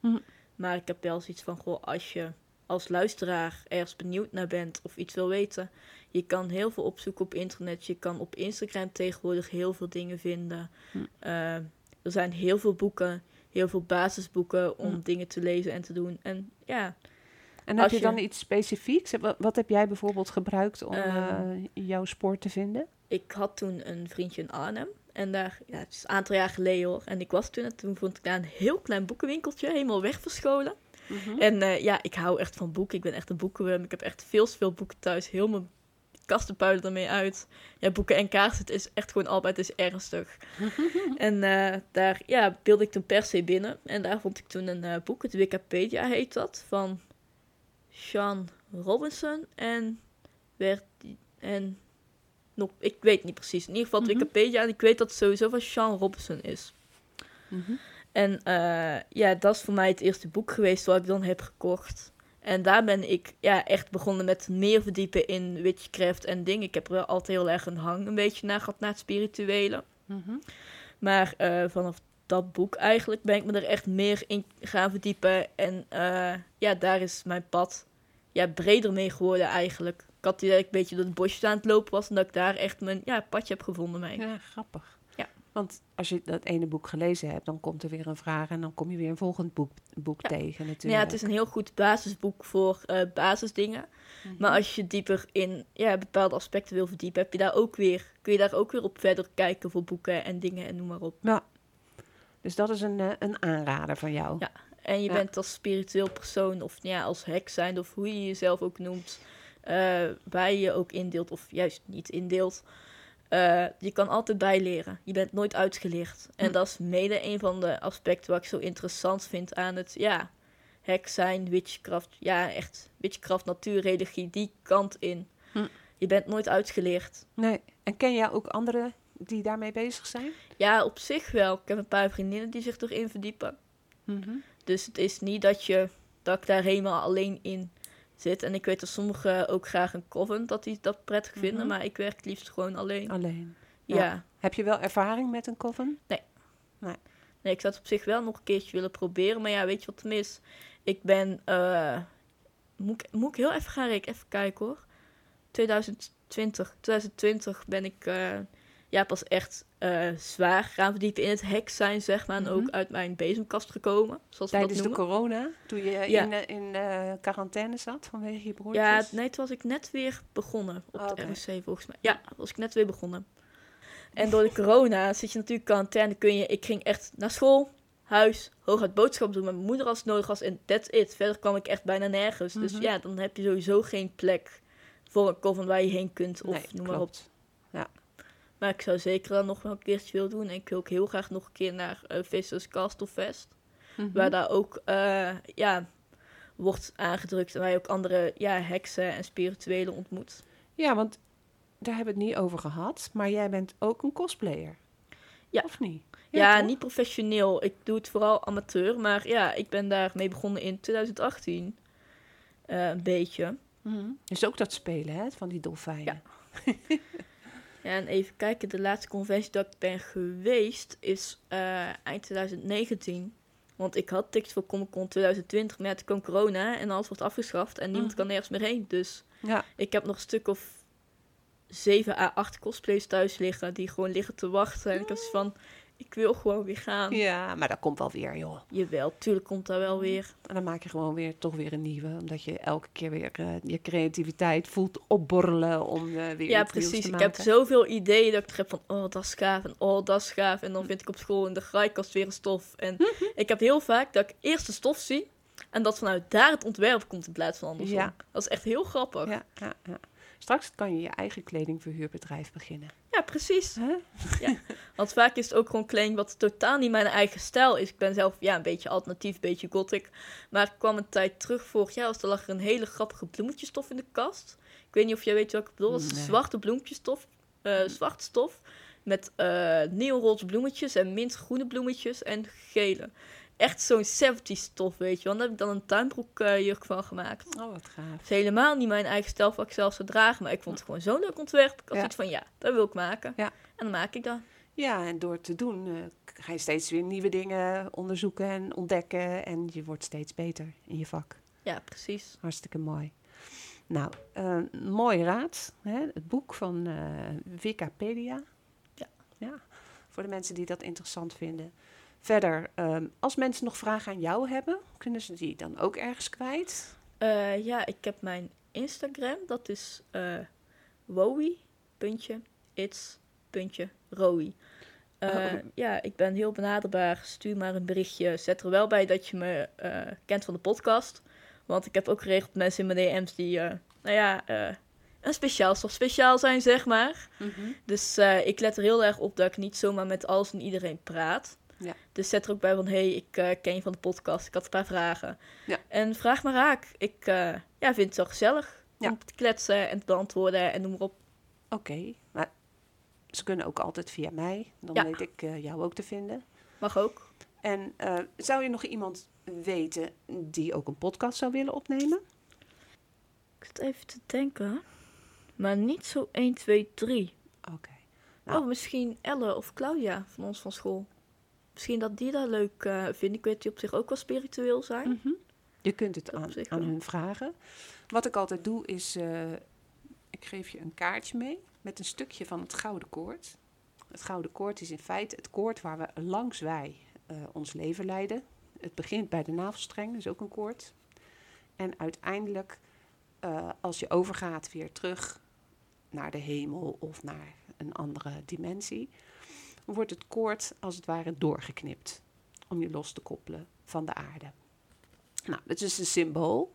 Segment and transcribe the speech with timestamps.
[0.00, 0.18] Hm.
[0.56, 2.32] Maar ik heb wel zoiets van, goh, als je
[2.72, 5.70] als luisteraar ergens benieuwd naar bent of iets wil weten,
[6.10, 7.86] je kan heel veel opzoeken op internet.
[7.86, 10.70] Je kan op Instagram tegenwoordig heel veel dingen vinden.
[10.92, 10.98] Hm.
[11.18, 11.54] Eh,
[12.02, 15.00] er zijn heel veel boeken, heel veel basisboeken om Hm.
[15.02, 16.18] dingen te lezen en te doen.
[16.22, 16.94] En ja,
[17.64, 19.12] En heb Als je je- dan iets specifieks?
[19.20, 21.50] Wat, wat heb jij bijvoorbeeld gebruikt om Ehm.
[21.50, 22.86] eh, jouw spoor te vinden?
[23.08, 24.88] ik had toen een vriendje in Arnhem.
[25.12, 27.02] En daar, ja, het is een aantal jaar geleden hoor.
[27.04, 30.00] En ik was toen, en toen vond ik daar een heel klein boekenwinkeltje, helemaal
[31.12, 31.40] wegverscholen.
[31.40, 32.96] En eh, ja, ik hou echt van boeken.
[32.96, 33.84] Ik ben echt een boekenworm.
[33.84, 35.30] Ik heb echt veel te veel boeken thuis.
[35.30, 35.68] Heel mijn
[36.26, 37.46] kasten puilen ermee uit.
[37.78, 40.36] Ja, boeken en kaarsen, het is echt gewoon altijd is ernstig.
[41.16, 43.78] en eh, daar ja, beelde ik toen per se binnen.
[43.84, 47.00] En daar vond ik toen een eh, boek, het Wikipedia heet dat, van
[47.90, 49.46] Sean Robinson.
[49.54, 50.00] En
[50.56, 50.82] werd
[51.38, 51.78] en
[52.54, 53.62] nog, ik weet niet precies.
[53.68, 54.10] In ieder geval Mhm.
[54.18, 54.62] Wikipedia.
[54.62, 56.74] En ik weet dat het sowieso van Sean Robinson is.
[57.48, 57.72] Mhm.
[58.12, 61.40] En eh, ja, dat is voor mij het eerste boek geweest wat ik dan heb
[61.40, 62.12] gekocht.
[62.40, 66.62] En daar ben ik ja, echt begonnen met meer verdiepen in witchcraft en dingen.
[66.62, 68.98] Ik heb er wel altijd heel erg een hang een beetje naar gehad, naar het
[68.98, 69.84] spirituele.
[70.04, 70.36] Mhm.
[70.98, 75.56] Maar eh, vanaf dat boek eigenlijk ben ik me er echt meer in gaan verdiepen.
[75.56, 77.86] En eh, ja, daar is mijn pad
[78.32, 80.04] ja, breder mee geworden eigenlijk.
[80.18, 82.14] Ik had die dat ik een beetje door het bosje aan het lopen was en
[82.14, 84.18] dat ik daar echt mijn ja, padje heb gevonden mee.
[84.18, 84.91] Ja, grappig.
[85.52, 88.60] Want als je dat ene boek gelezen hebt, dan komt er weer een vraag en
[88.60, 90.28] dan kom je weer een volgend boek, boek Ja.
[90.28, 91.00] tegen natuurlijk.
[91.00, 93.84] Ja, het is een heel goed basisboek voor eh, basisdingen.
[94.24, 94.34] Mhm.
[94.38, 98.12] Maar als je dieper in ja, bepaalde aspecten wil verdiepen, heb je daar ook weer,
[98.22, 101.00] kun je daar ook weer op verder kijken voor boeken en dingen en noem maar
[101.00, 101.14] op.
[101.20, 101.44] Ja.
[102.40, 104.36] Dus dat is een, eh, een aanrader van jou.
[104.38, 104.50] Ja.
[104.82, 105.14] En je Ja.
[105.14, 109.18] bent als spiritueel persoon, of ja, als hek zijn, of hoe je jezelf ook noemt,
[109.60, 112.62] eh, waar je je ook indeelt, of juist niet indeelt.
[113.32, 115.00] Eh, je kan altijd bijleren.
[115.02, 116.28] Je bent nooit uitgeleerd.
[116.36, 116.52] En Hm.
[116.52, 120.30] dat is mede een van de aspecten wat ik zo interessant vind aan het, ja,
[120.80, 122.08] hek zijn, witchcraft.
[122.18, 125.28] Ja, echt witchcraft, natuurreligie, die kant in.
[125.52, 125.66] Hm.
[125.98, 127.24] Je bent nooit uitgeleerd.
[127.34, 127.60] Nee.
[127.82, 130.32] En ken jij ook anderen die daarmee bezig zijn?
[130.56, 131.54] Ja, op zich wel.
[131.54, 133.56] Ik heb een paar vriendinnen die zich erin verdiepen.
[134.04, 134.30] Mhm.
[134.64, 135.88] Dus het is niet dat, je,
[136.22, 137.70] dat ik daar helemaal alleen in
[138.22, 138.42] zit.
[138.42, 141.58] En ik weet dat sommigen ook graag een coven, dat die dat prettig vinden.
[141.58, 141.66] Mhm.
[141.66, 143.10] Maar ik werk het liefst gewoon alleen.
[143.10, 143.54] Alleen.
[143.84, 143.96] ja.
[143.96, 144.24] ja.
[144.38, 145.98] Heb je wel ervaring met een coven?
[147.42, 149.42] Nee, ik zou het op zich wel nog een keertje willen proberen.
[149.42, 150.40] Maar ja, weet je wat het is?
[150.82, 151.40] Ik ben...
[151.44, 151.98] eh,
[152.76, 154.14] moet, ik, moet ik heel even gaan rekenen?
[154.14, 154.84] Even kijken hoor.
[155.50, 156.76] 2020.
[156.80, 158.38] 2020 ben ik eh,
[158.92, 162.36] ja, pas echt eh, zwaar gaan verdiepen in het hek zijn, zeg maar.
[162.36, 162.52] En Mhm.
[162.52, 166.22] ook uit mijn bezemkast gekomen, zoals we Tijdens dat de corona, toen je Ja.
[166.24, 166.76] in, in
[167.20, 168.84] quarantaine zat vanwege je broertjes?
[168.84, 171.22] Ja, nee, toen was ik net weer begonnen op Oh, de oké.
[171.22, 171.96] ROC volgens mij.
[172.00, 173.26] Ja, was ik net weer begonnen.
[174.14, 176.14] En door de corona zit je natuurlijk in quarantaine.
[176.14, 177.70] Kun je, ik ging echt naar school,
[178.02, 180.40] huis, hooguit boodschappen doen met mijn moeder als het nodig was.
[180.40, 181.14] En that's it.
[181.16, 182.52] Verder kwam ik echt bijna nergens.
[182.52, 182.82] Dus Mhm.
[182.82, 184.60] ja, dan heb je sowieso geen plek
[185.10, 186.42] voor een coven waar je heen kunt.
[186.42, 187.10] Of nee, noem maar op.
[187.10, 187.30] klopt.
[188.62, 190.48] Maar ik zou zeker dan nog wel een keertje willen doen.
[190.48, 193.48] En ik wil ook heel graag nog een keer naar uh, Vissers Castle Fest.
[193.96, 194.12] Mhm.
[194.12, 195.88] Waar daar ook eh, ja,
[196.56, 197.54] wordt aangedrukt.
[197.54, 200.42] En waar je ook andere ja, heksen en spirituelen ontmoet.
[200.74, 201.18] Ja, want
[201.78, 203.10] daar hebben we het niet over gehad.
[203.12, 204.76] Maar jij bent ook een cosplayer.
[205.50, 205.62] Ja.
[205.64, 206.02] Of niet?
[206.30, 207.64] Ja, niet professioneel.
[207.64, 209.00] Ik doe het vooral amateur.
[209.00, 211.76] Maar ja, ik ben daarmee begonnen in 2018.
[212.66, 213.56] Eh, een beetje.
[213.82, 214.06] Mhm.
[214.24, 216.22] Dus ook dat spelen, hè, van die dolfijnen.
[216.64, 216.74] Ja,
[217.82, 218.68] en even kijken.
[218.68, 223.34] De laatste conventie dat ik ben geweest is eh, eind 2019.
[223.76, 225.78] Want ik had tickets voor Comic Con 2020.
[225.78, 227.78] Maar ja, toen kwam corona en alles wordt afgeschaft.
[227.78, 228.16] En niemand Mhm.
[228.16, 228.84] kan nergens meer heen.
[228.88, 229.64] Dus Ja.
[229.76, 230.80] ik heb nog een stuk of
[231.68, 233.74] 7 à 8 cosplays thuis liggen.
[233.74, 234.92] Die gewoon liggen te wachten.
[234.92, 235.54] En ik was van,
[236.06, 237.14] ik wil gewoon weer gaan.
[237.16, 238.60] ja, maar dat komt wel weer, joh.
[238.68, 240.34] Jawel, tuurlijk komt dat wel weer.
[240.46, 242.08] En dan maak je gewoon weer toch weer een nieuwe.
[242.20, 246.90] Omdat je elke keer weer eh, je creativiteit voelt opborrelen om eh, weer Ja, precies.
[246.90, 247.26] te Ik maken.
[247.26, 250.30] heb zoveel ideeën dat ik heb van, oh, dat is gaaf en oh, dat is
[250.30, 250.62] gaaf.
[250.62, 252.72] En dan vind ik op school in de graaikast weer een stof.
[252.76, 252.96] En
[253.34, 255.30] ik heb heel vaak dat ik eerst de stof zie
[255.70, 257.96] en dat vanuit daar het ontwerp komt in plaats van andersom.
[257.96, 258.14] Ja.
[258.32, 259.28] Dat is echt heel grappig.
[259.28, 259.98] Ja, ja, ja.
[260.42, 262.88] Straks kan je je eigen kledingverhuurbedrijf beginnen.
[263.24, 263.74] precies.
[263.74, 263.94] Hè?
[264.96, 267.88] Want vaak is het ook gewoon kleding wat totaal niet mijn eigen stijl is.
[267.88, 270.10] Ik ben zelf ja, een beetje alternatief, een beetje gothic.
[270.50, 273.26] Maar ik kwam een tijd terug vorig jaar, als er lag er een hele grappige
[273.26, 274.56] bloemetjesstof in de kast.
[274.88, 275.92] Ik weet niet of jij weet welke ik bedoel.
[275.92, 276.24] Dat is Nee.
[276.24, 277.26] zwarte bloemetjesstof,
[277.62, 278.60] eh zwarte stof.
[279.02, 283.10] Met eh neonroze bloemetjes en mintgroene bloemetjes en gele.
[283.62, 285.32] Echt zo'n 70 stof, weet je wel.
[285.32, 287.56] Daar heb ik dan een tuinbroekjurk van gemaakt.
[287.56, 288.22] Oh, wat gaaf.
[288.22, 290.42] Is helemaal niet mijn eigen stijl wat ik zelf zou dragen.
[290.42, 291.72] Maar ik vond het gewoon zo'n leuk ontwerp.
[291.72, 291.96] Ik had Ja.
[291.96, 293.32] zoiets van, ja, dat wil ik maken.
[293.36, 293.46] Ja.
[293.46, 294.38] En dan maak ik dat.
[294.74, 295.92] Ja, en door het te doen eh,
[296.44, 299.44] ga je steeds weer nieuwe dingen onderzoeken en ontdekken.
[299.46, 301.36] En je wordt steeds beter in je vak.
[301.62, 302.36] Ja, precies.
[302.40, 303.12] Hartstikke mooi.
[303.86, 305.72] Nou, eh, mooi raad.
[305.82, 306.00] Hè?
[306.14, 308.42] Het boek van eh Wikipedia.
[308.94, 309.06] Ja.
[309.38, 309.60] ja.
[310.08, 311.72] Voor de mensen die dat interessant vinden.
[312.22, 316.30] Verder, ehm, als mensen nog vragen aan jou hebben, kunnen ze die dan ook ergens
[316.30, 316.94] kwijt?
[317.18, 319.36] Eh, ja, ik heb mijn Instagram.
[319.46, 320.38] Dat is eh
[321.04, 321.58] wowie,
[321.98, 322.40] puntje,
[322.74, 323.18] it's,
[323.50, 324.56] puntje, rowie.
[325.18, 325.52] Eh, Oh.
[325.74, 327.20] Ja, ik ben heel benaderbaar.
[327.24, 328.36] Stuur maar een berichtje.
[328.36, 329.68] Zet er wel bij dat je me
[330.24, 331.22] kent van de podcast.
[331.66, 334.44] Want ik heb ook geregeld mensen in mijn DM's die, nou ja,
[335.22, 337.28] een speciaal of speciaal zijn, zeg maar.
[337.84, 340.60] Dus eh, ik let er heel erg op dat ik niet zomaar met alles en
[340.60, 341.56] iedereen praat.
[341.82, 341.94] Ja.
[342.12, 344.46] Dus zet er ook bij van, hé, hey, ik eh, ken je van de podcast,
[344.46, 345.38] ik had een paar vragen.
[345.66, 345.78] Ja.
[345.88, 346.88] En vraag maar raak.
[346.98, 349.10] Ik eh, ja, vind het wel gezellig Ja.
[349.10, 351.14] om te kletsen en te beantwoorden en noem maar op.
[351.68, 352.50] Oké, maar
[353.30, 354.72] ze kunnen ook altijd via mij.
[354.80, 356.44] Dan weet ik eh, jou ook te vinden.
[356.78, 357.30] Mag ook.
[357.60, 357.94] En
[358.36, 359.28] zou je nog iemand
[359.62, 362.20] weten die ook een podcast zou willen opnemen?
[363.58, 364.80] Ik zit even te denken.
[365.56, 367.32] Maar niet zo 1, 2, 3.
[367.72, 367.90] Oké.
[368.44, 368.60] Nou.
[368.60, 371.06] Oh, misschien Elle of Claudia van ons van school.
[371.72, 373.38] Misschien dat die dat leuk eh, vinden.
[373.38, 375.08] Ik weet die op zich ook wel spiritueel zijn.
[375.08, 375.34] Mhm.
[375.80, 377.54] Je kunt het aan, aan hun vragen.
[378.06, 379.52] Wat ik altijd doe is, eh,
[380.30, 383.56] ik geef je een kaartje mee met een stukje van het gouden koord.
[384.10, 386.96] Het gouden koord is in feite het koord waar we langs wij
[387.26, 388.42] eh, ons leven leiden.
[388.80, 390.94] Het begint bij de navelstreng, dat is ook een koord.
[391.76, 392.78] En uiteindelijk,
[393.80, 395.40] als je overgaat weer terug
[396.10, 399.08] naar de hemel of naar een andere dimensie,
[399.84, 402.22] wordt het koord als het ware doorgeknipt
[402.68, 404.50] om je los te koppelen van de aarde.
[405.44, 406.72] Nou, dat is een symbool.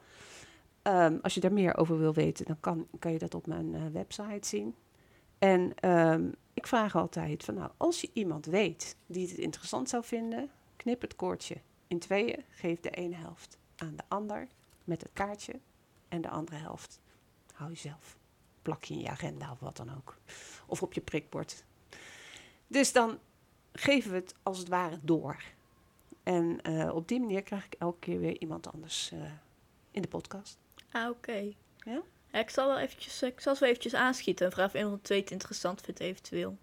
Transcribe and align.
Ehm, 0.81 1.17
als 1.21 1.33
je 1.33 1.39
daar 1.39 1.53
meer 1.53 1.77
over 1.77 1.99
wil 1.99 2.13
weten, 2.13 2.45
dan 2.45 2.59
kan, 2.59 2.87
kan 2.99 3.11
je 3.11 3.19
dat 3.19 3.35
op 3.35 3.47
mijn 3.47 3.75
eh, 3.75 3.81
website 3.91 4.47
zien. 4.47 4.75
En 5.37 5.73
ehm, 5.75 6.29
ik 6.53 6.67
vraag 6.67 6.95
altijd 6.95 7.43
van, 7.43 7.53
nou, 7.53 7.71
als 7.77 8.01
je 8.01 8.09
iemand 8.13 8.45
weet 8.45 8.95
die 9.05 9.27
het 9.27 9.37
interessant 9.37 9.89
zou 9.89 10.03
vinden, 10.03 10.49
knip 10.75 11.01
het 11.01 11.15
koordje 11.15 11.55
in 11.87 11.99
tweeën, 11.99 12.43
geef 12.49 12.79
de 12.79 12.89
ene 12.89 13.15
helft 13.15 13.57
aan 13.75 13.95
de 13.95 14.03
ander 14.07 14.47
met 14.83 15.01
het 15.01 15.11
kaartje 15.13 15.59
en 16.09 16.21
de 16.21 16.29
andere 16.29 16.57
helft 16.57 16.99
hou 17.53 17.69
je 17.69 17.77
zelf. 17.77 18.17
Plak 18.61 18.83
je 18.83 18.93
in 18.93 18.99
je 18.99 19.09
agenda 19.09 19.51
of 19.51 19.59
wat 19.59 19.77
dan 19.77 19.95
ook. 19.95 20.17
Of 20.65 20.81
op 20.81 20.93
je 20.93 21.01
prikbord. 21.01 21.65
Dus 22.67 22.91
dan 22.91 23.19
geven 23.71 24.11
we 24.11 24.17
het 24.17 24.33
als 24.43 24.57
het 24.57 24.67
ware 24.67 24.99
door. 25.01 25.43
En 26.23 26.61
eh, 26.61 26.95
op 26.95 27.07
die 27.07 27.19
manier 27.19 27.43
krijg 27.43 27.65
ik 27.65 27.73
elke 27.79 27.99
keer 27.99 28.19
weer 28.19 28.39
iemand 28.39 28.73
anders 28.73 29.11
eh, 29.11 29.19
in 29.91 30.01
de 30.01 30.07
podcast. 30.07 30.57
Ah, 30.91 31.09
oké. 31.09 31.53
Ja? 31.77 32.01
ik 32.39 32.49
zal 32.49 32.67
wel 32.67 32.77
eventjes, 32.77 33.23
ik 33.23 33.39
zal 33.39 33.53
ze 33.53 33.59
wel 33.59 33.69
eventjes 33.69 33.93
aanschieten 33.93 34.45
en 34.45 34.51
vragen 34.51 34.91
of 34.91 34.99
twee 35.01 35.19
het 35.19 35.31
interessant 35.31 35.81
vindt 35.81 35.99
eventueel. 35.99 36.57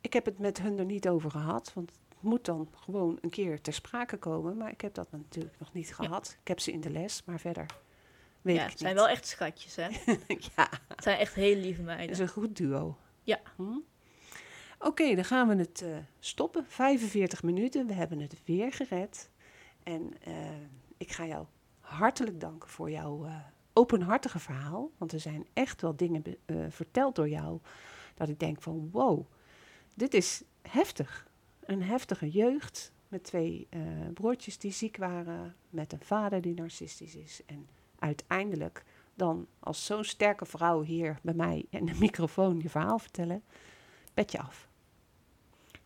Ik 0.00 0.12
heb 0.12 0.24
het 0.24 0.38
met 0.38 0.60
hun 0.60 0.78
er 0.78 0.84
niet 0.84 1.08
over 1.08 1.30
gehad, 1.30 1.72
want 1.74 1.90
het 1.90 2.22
moet 2.22 2.44
dan 2.44 2.68
gewoon 2.74 3.18
een 3.20 3.30
keer 3.30 3.60
ter 3.60 3.72
sprake 3.72 4.16
komen. 4.16 4.56
Maar 4.56 4.70
ik 4.70 4.80
heb 4.80 4.94
dat 4.94 5.12
natuurlijk 5.12 5.58
nog 5.58 5.72
niet 5.72 5.94
gehad. 5.94 6.36
Ik 6.40 6.48
heb 6.48 6.60
ze 6.60 6.72
in 6.72 6.80
de 6.80 6.90
les, 6.90 7.22
maar 7.24 7.40
verder 7.40 7.66
weet 8.42 8.56
ja, 8.56 8.64
ik 8.64 8.70
het 8.70 8.78
zijn 8.78 8.94
wel 8.94 9.08
echt 9.08 9.26
schatjes, 9.26 9.76
hè? 9.76 9.88
ja, 10.56 10.68
Het 10.88 11.02
zijn 11.02 11.18
echt 11.18 11.34
hele 11.34 11.60
lieve 11.60 11.80
het 11.80 11.86
meiden. 11.86 12.10
is 12.10 12.18
een 12.18 12.28
goed 12.28 12.56
duo. 12.56 12.96
Ja. 13.22 13.40
Hm? 13.56 13.78
Oké, 14.84 15.14
dan 15.14 15.24
gaan 15.24 15.48
we 15.48 15.54
het 15.54 15.82
eh, 15.82 15.96
stoppen. 16.18 16.64
45 16.66 17.42
minuten. 17.42 17.86
We 17.86 17.92
hebben 17.92 18.20
het 18.20 18.36
weer 18.44 18.72
gered. 18.72 19.30
En 19.82 20.12
eh, 20.20 20.34
ik 20.96 21.12
ga 21.12 21.26
jou 21.26 21.46
hartelijk 21.80 22.40
danken 22.40 22.68
voor 22.68 22.90
jouw 22.90 23.24
eh, 23.24 23.36
openhartige 23.72 24.38
verhaal. 24.38 24.90
Want 24.98 25.12
er 25.12 25.20
zijn 25.20 25.46
echt 25.52 25.80
wel 25.80 25.96
dingen 25.96 26.22
verteld 26.68 27.14
door 27.14 27.28
jou. 27.28 27.58
Dat 28.14 28.28
ik 28.28 28.38
denk 28.38 28.62
van 28.62 28.88
wow, 28.92 29.26
dit 29.94 30.14
is 30.14 30.42
heftig. 30.62 31.28
Een 31.60 31.82
heftige 31.82 32.30
jeugd. 32.30 32.92
Met 33.08 33.24
twee 33.24 33.68
broertjes 34.14 34.58
die 34.58 34.72
ziek 34.72 34.96
waren. 34.96 35.56
Met 35.70 35.92
een 35.92 36.02
vader 36.02 36.40
die 36.40 36.54
narcistisch 36.54 37.16
is. 37.16 37.40
En 37.46 37.68
uiteindelijk 37.98 38.84
dan 39.14 39.46
als 39.58 39.86
zo'n 39.86 40.04
sterke 40.04 40.46
vrouw 40.46 40.82
hier 40.82 41.18
bij 41.22 41.34
mij 41.34 41.64
in 41.70 41.84
de 41.84 41.94
microfoon 41.98 42.60
je 42.60 42.68
verhaal 42.68 42.98
vertellen. 42.98 43.42
Petje 44.14 44.38
af. 44.38 44.70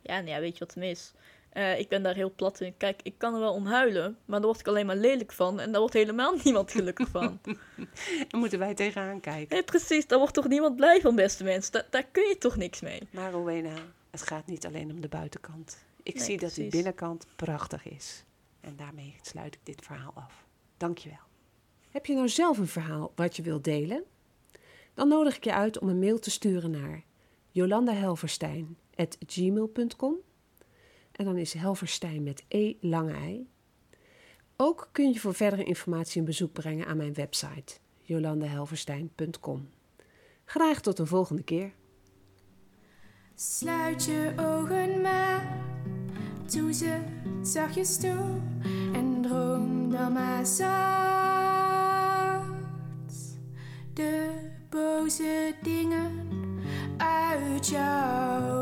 Ja, 0.07 0.17
nou 0.21 0.29
ja, 0.31 0.41
weet 0.41 0.53
je 0.59 0.65
wat 0.65 0.75
het 0.75 0.85
is? 0.85 1.13
Eh, 1.51 1.79
ik 1.79 1.89
ben 1.89 2.03
daar 2.03 2.15
heel 2.15 2.33
plat 2.35 2.61
in. 2.61 2.77
Kijk, 2.77 3.01
ik 3.03 3.15
kan 3.19 3.35
er 3.35 3.41
wel 3.41 3.53
om 3.53 3.67
huilen, 3.67 4.19
maar 4.25 4.39
daar 4.39 4.49
word 4.49 4.61
ik 4.61 4.67
alleen 4.69 4.87
maar 4.87 4.97
lelijk 4.97 5.33
van. 5.33 5.61
En 5.61 5.71
daar 5.71 5.81
wordt 5.81 5.95
helemaal 5.95 6.35
niemand 6.45 6.71
gelukkig 6.71 7.09
van. 7.09 7.39
Daar 8.29 8.41
moeten 8.41 8.59
wij 8.59 8.75
tegenaan 8.75 9.21
kijken. 9.21 9.55
nee, 9.55 9.63
precies, 9.65 10.07
daar 10.07 10.19
wordt 10.19 10.35
toch 10.35 10.49
niemand 10.49 10.77
blij 10.77 11.01
van, 11.01 11.15
beste 11.15 11.45
mensen. 11.45 11.73
Da- 11.73 11.87
daar 11.91 12.05
kun 12.13 12.29
je 12.29 12.39
toch 12.39 12.57
niks 12.57 12.81
mee. 12.81 13.01
Maar 13.11 13.31
Rowena, 13.33 13.75
het 14.11 14.23
gaat 14.23 14.47
niet 14.47 14.67
alleen 14.67 14.91
om 14.91 15.01
de 15.01 15.09
buitenkant. 15.09 15.85
Ik 16.03 16.15
Nee, 16.15 16.25
zie 16.25 16.39
dat 16.39 16.49
die 16.49 16.55
precies. 16.55 16.73
binnenkant 16.75 17.27
prachtig 17.37 17.87
is. 17.89 18.25
En 18.61 18.77
daarmee 18.77 19.17
sluit 19.23 19.55
ik 19.55 19.61
dit 19.63 19.83
verhaal 19.85 20.13
af. 20.15 20.45
Dankjewel. 20.77 21.19
Heb 21.91 22.07
je 22.07 22.15
nou 22.15 22.29
zelf 22.29 22.59
een 22.59 22.69
verhaal 22.69 23.13
wat 23.15 23.37
je 23.37 23.43
wilt 23.43 23.65
delen? 23.65 24.05
Dan 24.95 25.09
nodig 25.09 25.37
ik 25.37 25.45
je 25.45 25.53
uit 25.53 25.79
om 25.79 25.89
een 25.89 25.99
mail 25.99 26.19
te 26.19 26.31
sturen 26.31 26.71
naar 26.71 27.03
gmail.com. 29.27 30.15
En 31.13 31.25
dan 31.25 31.37
is 31.37 31.53
Helverstein 31.53 32.23
met 32.23 32.45
E 32.49 32.75
lange 32.81 33.31
I. 33.31 33.49
Ook 34.57 34.89
kun 34.93 35.13
je 35.13 35.21
voor 35.21 35.35
verdere 35.35 35.65
informatie 35.65 36.21
een 36.21 36.27
bezoek 36.27 36.53
brengen 36.53 36.87
aan 36.87 36.97
mijn 36.97 37.15
website 37.15 37.79
jolandehelverstein.com. 38.07 39.69
Graag 40.45 40.81
tot 40.81 40.99
een 40.99 41.07
volgende 41.07 41.43
keer. 41.43 41.73
Sluit 43.35 44.05
je 44.05 44.33
ogen 44.37 45.01
maar, 45.01 45.59
doe 46.53 46.73
ze 46.73 47.01
zachtjes 47.43 47.97
toe 47.99 48.41
en 48.93 49.23
droom 49.23 49.91
dan 49.91 50.13
maar 50.13 50.47
zacht. 50.47 50.67
De 53.95 54.31
boze 54.71 55.55
dingen 55.63 56.29
uit 56.97 57.69
jou. 57.69 58.56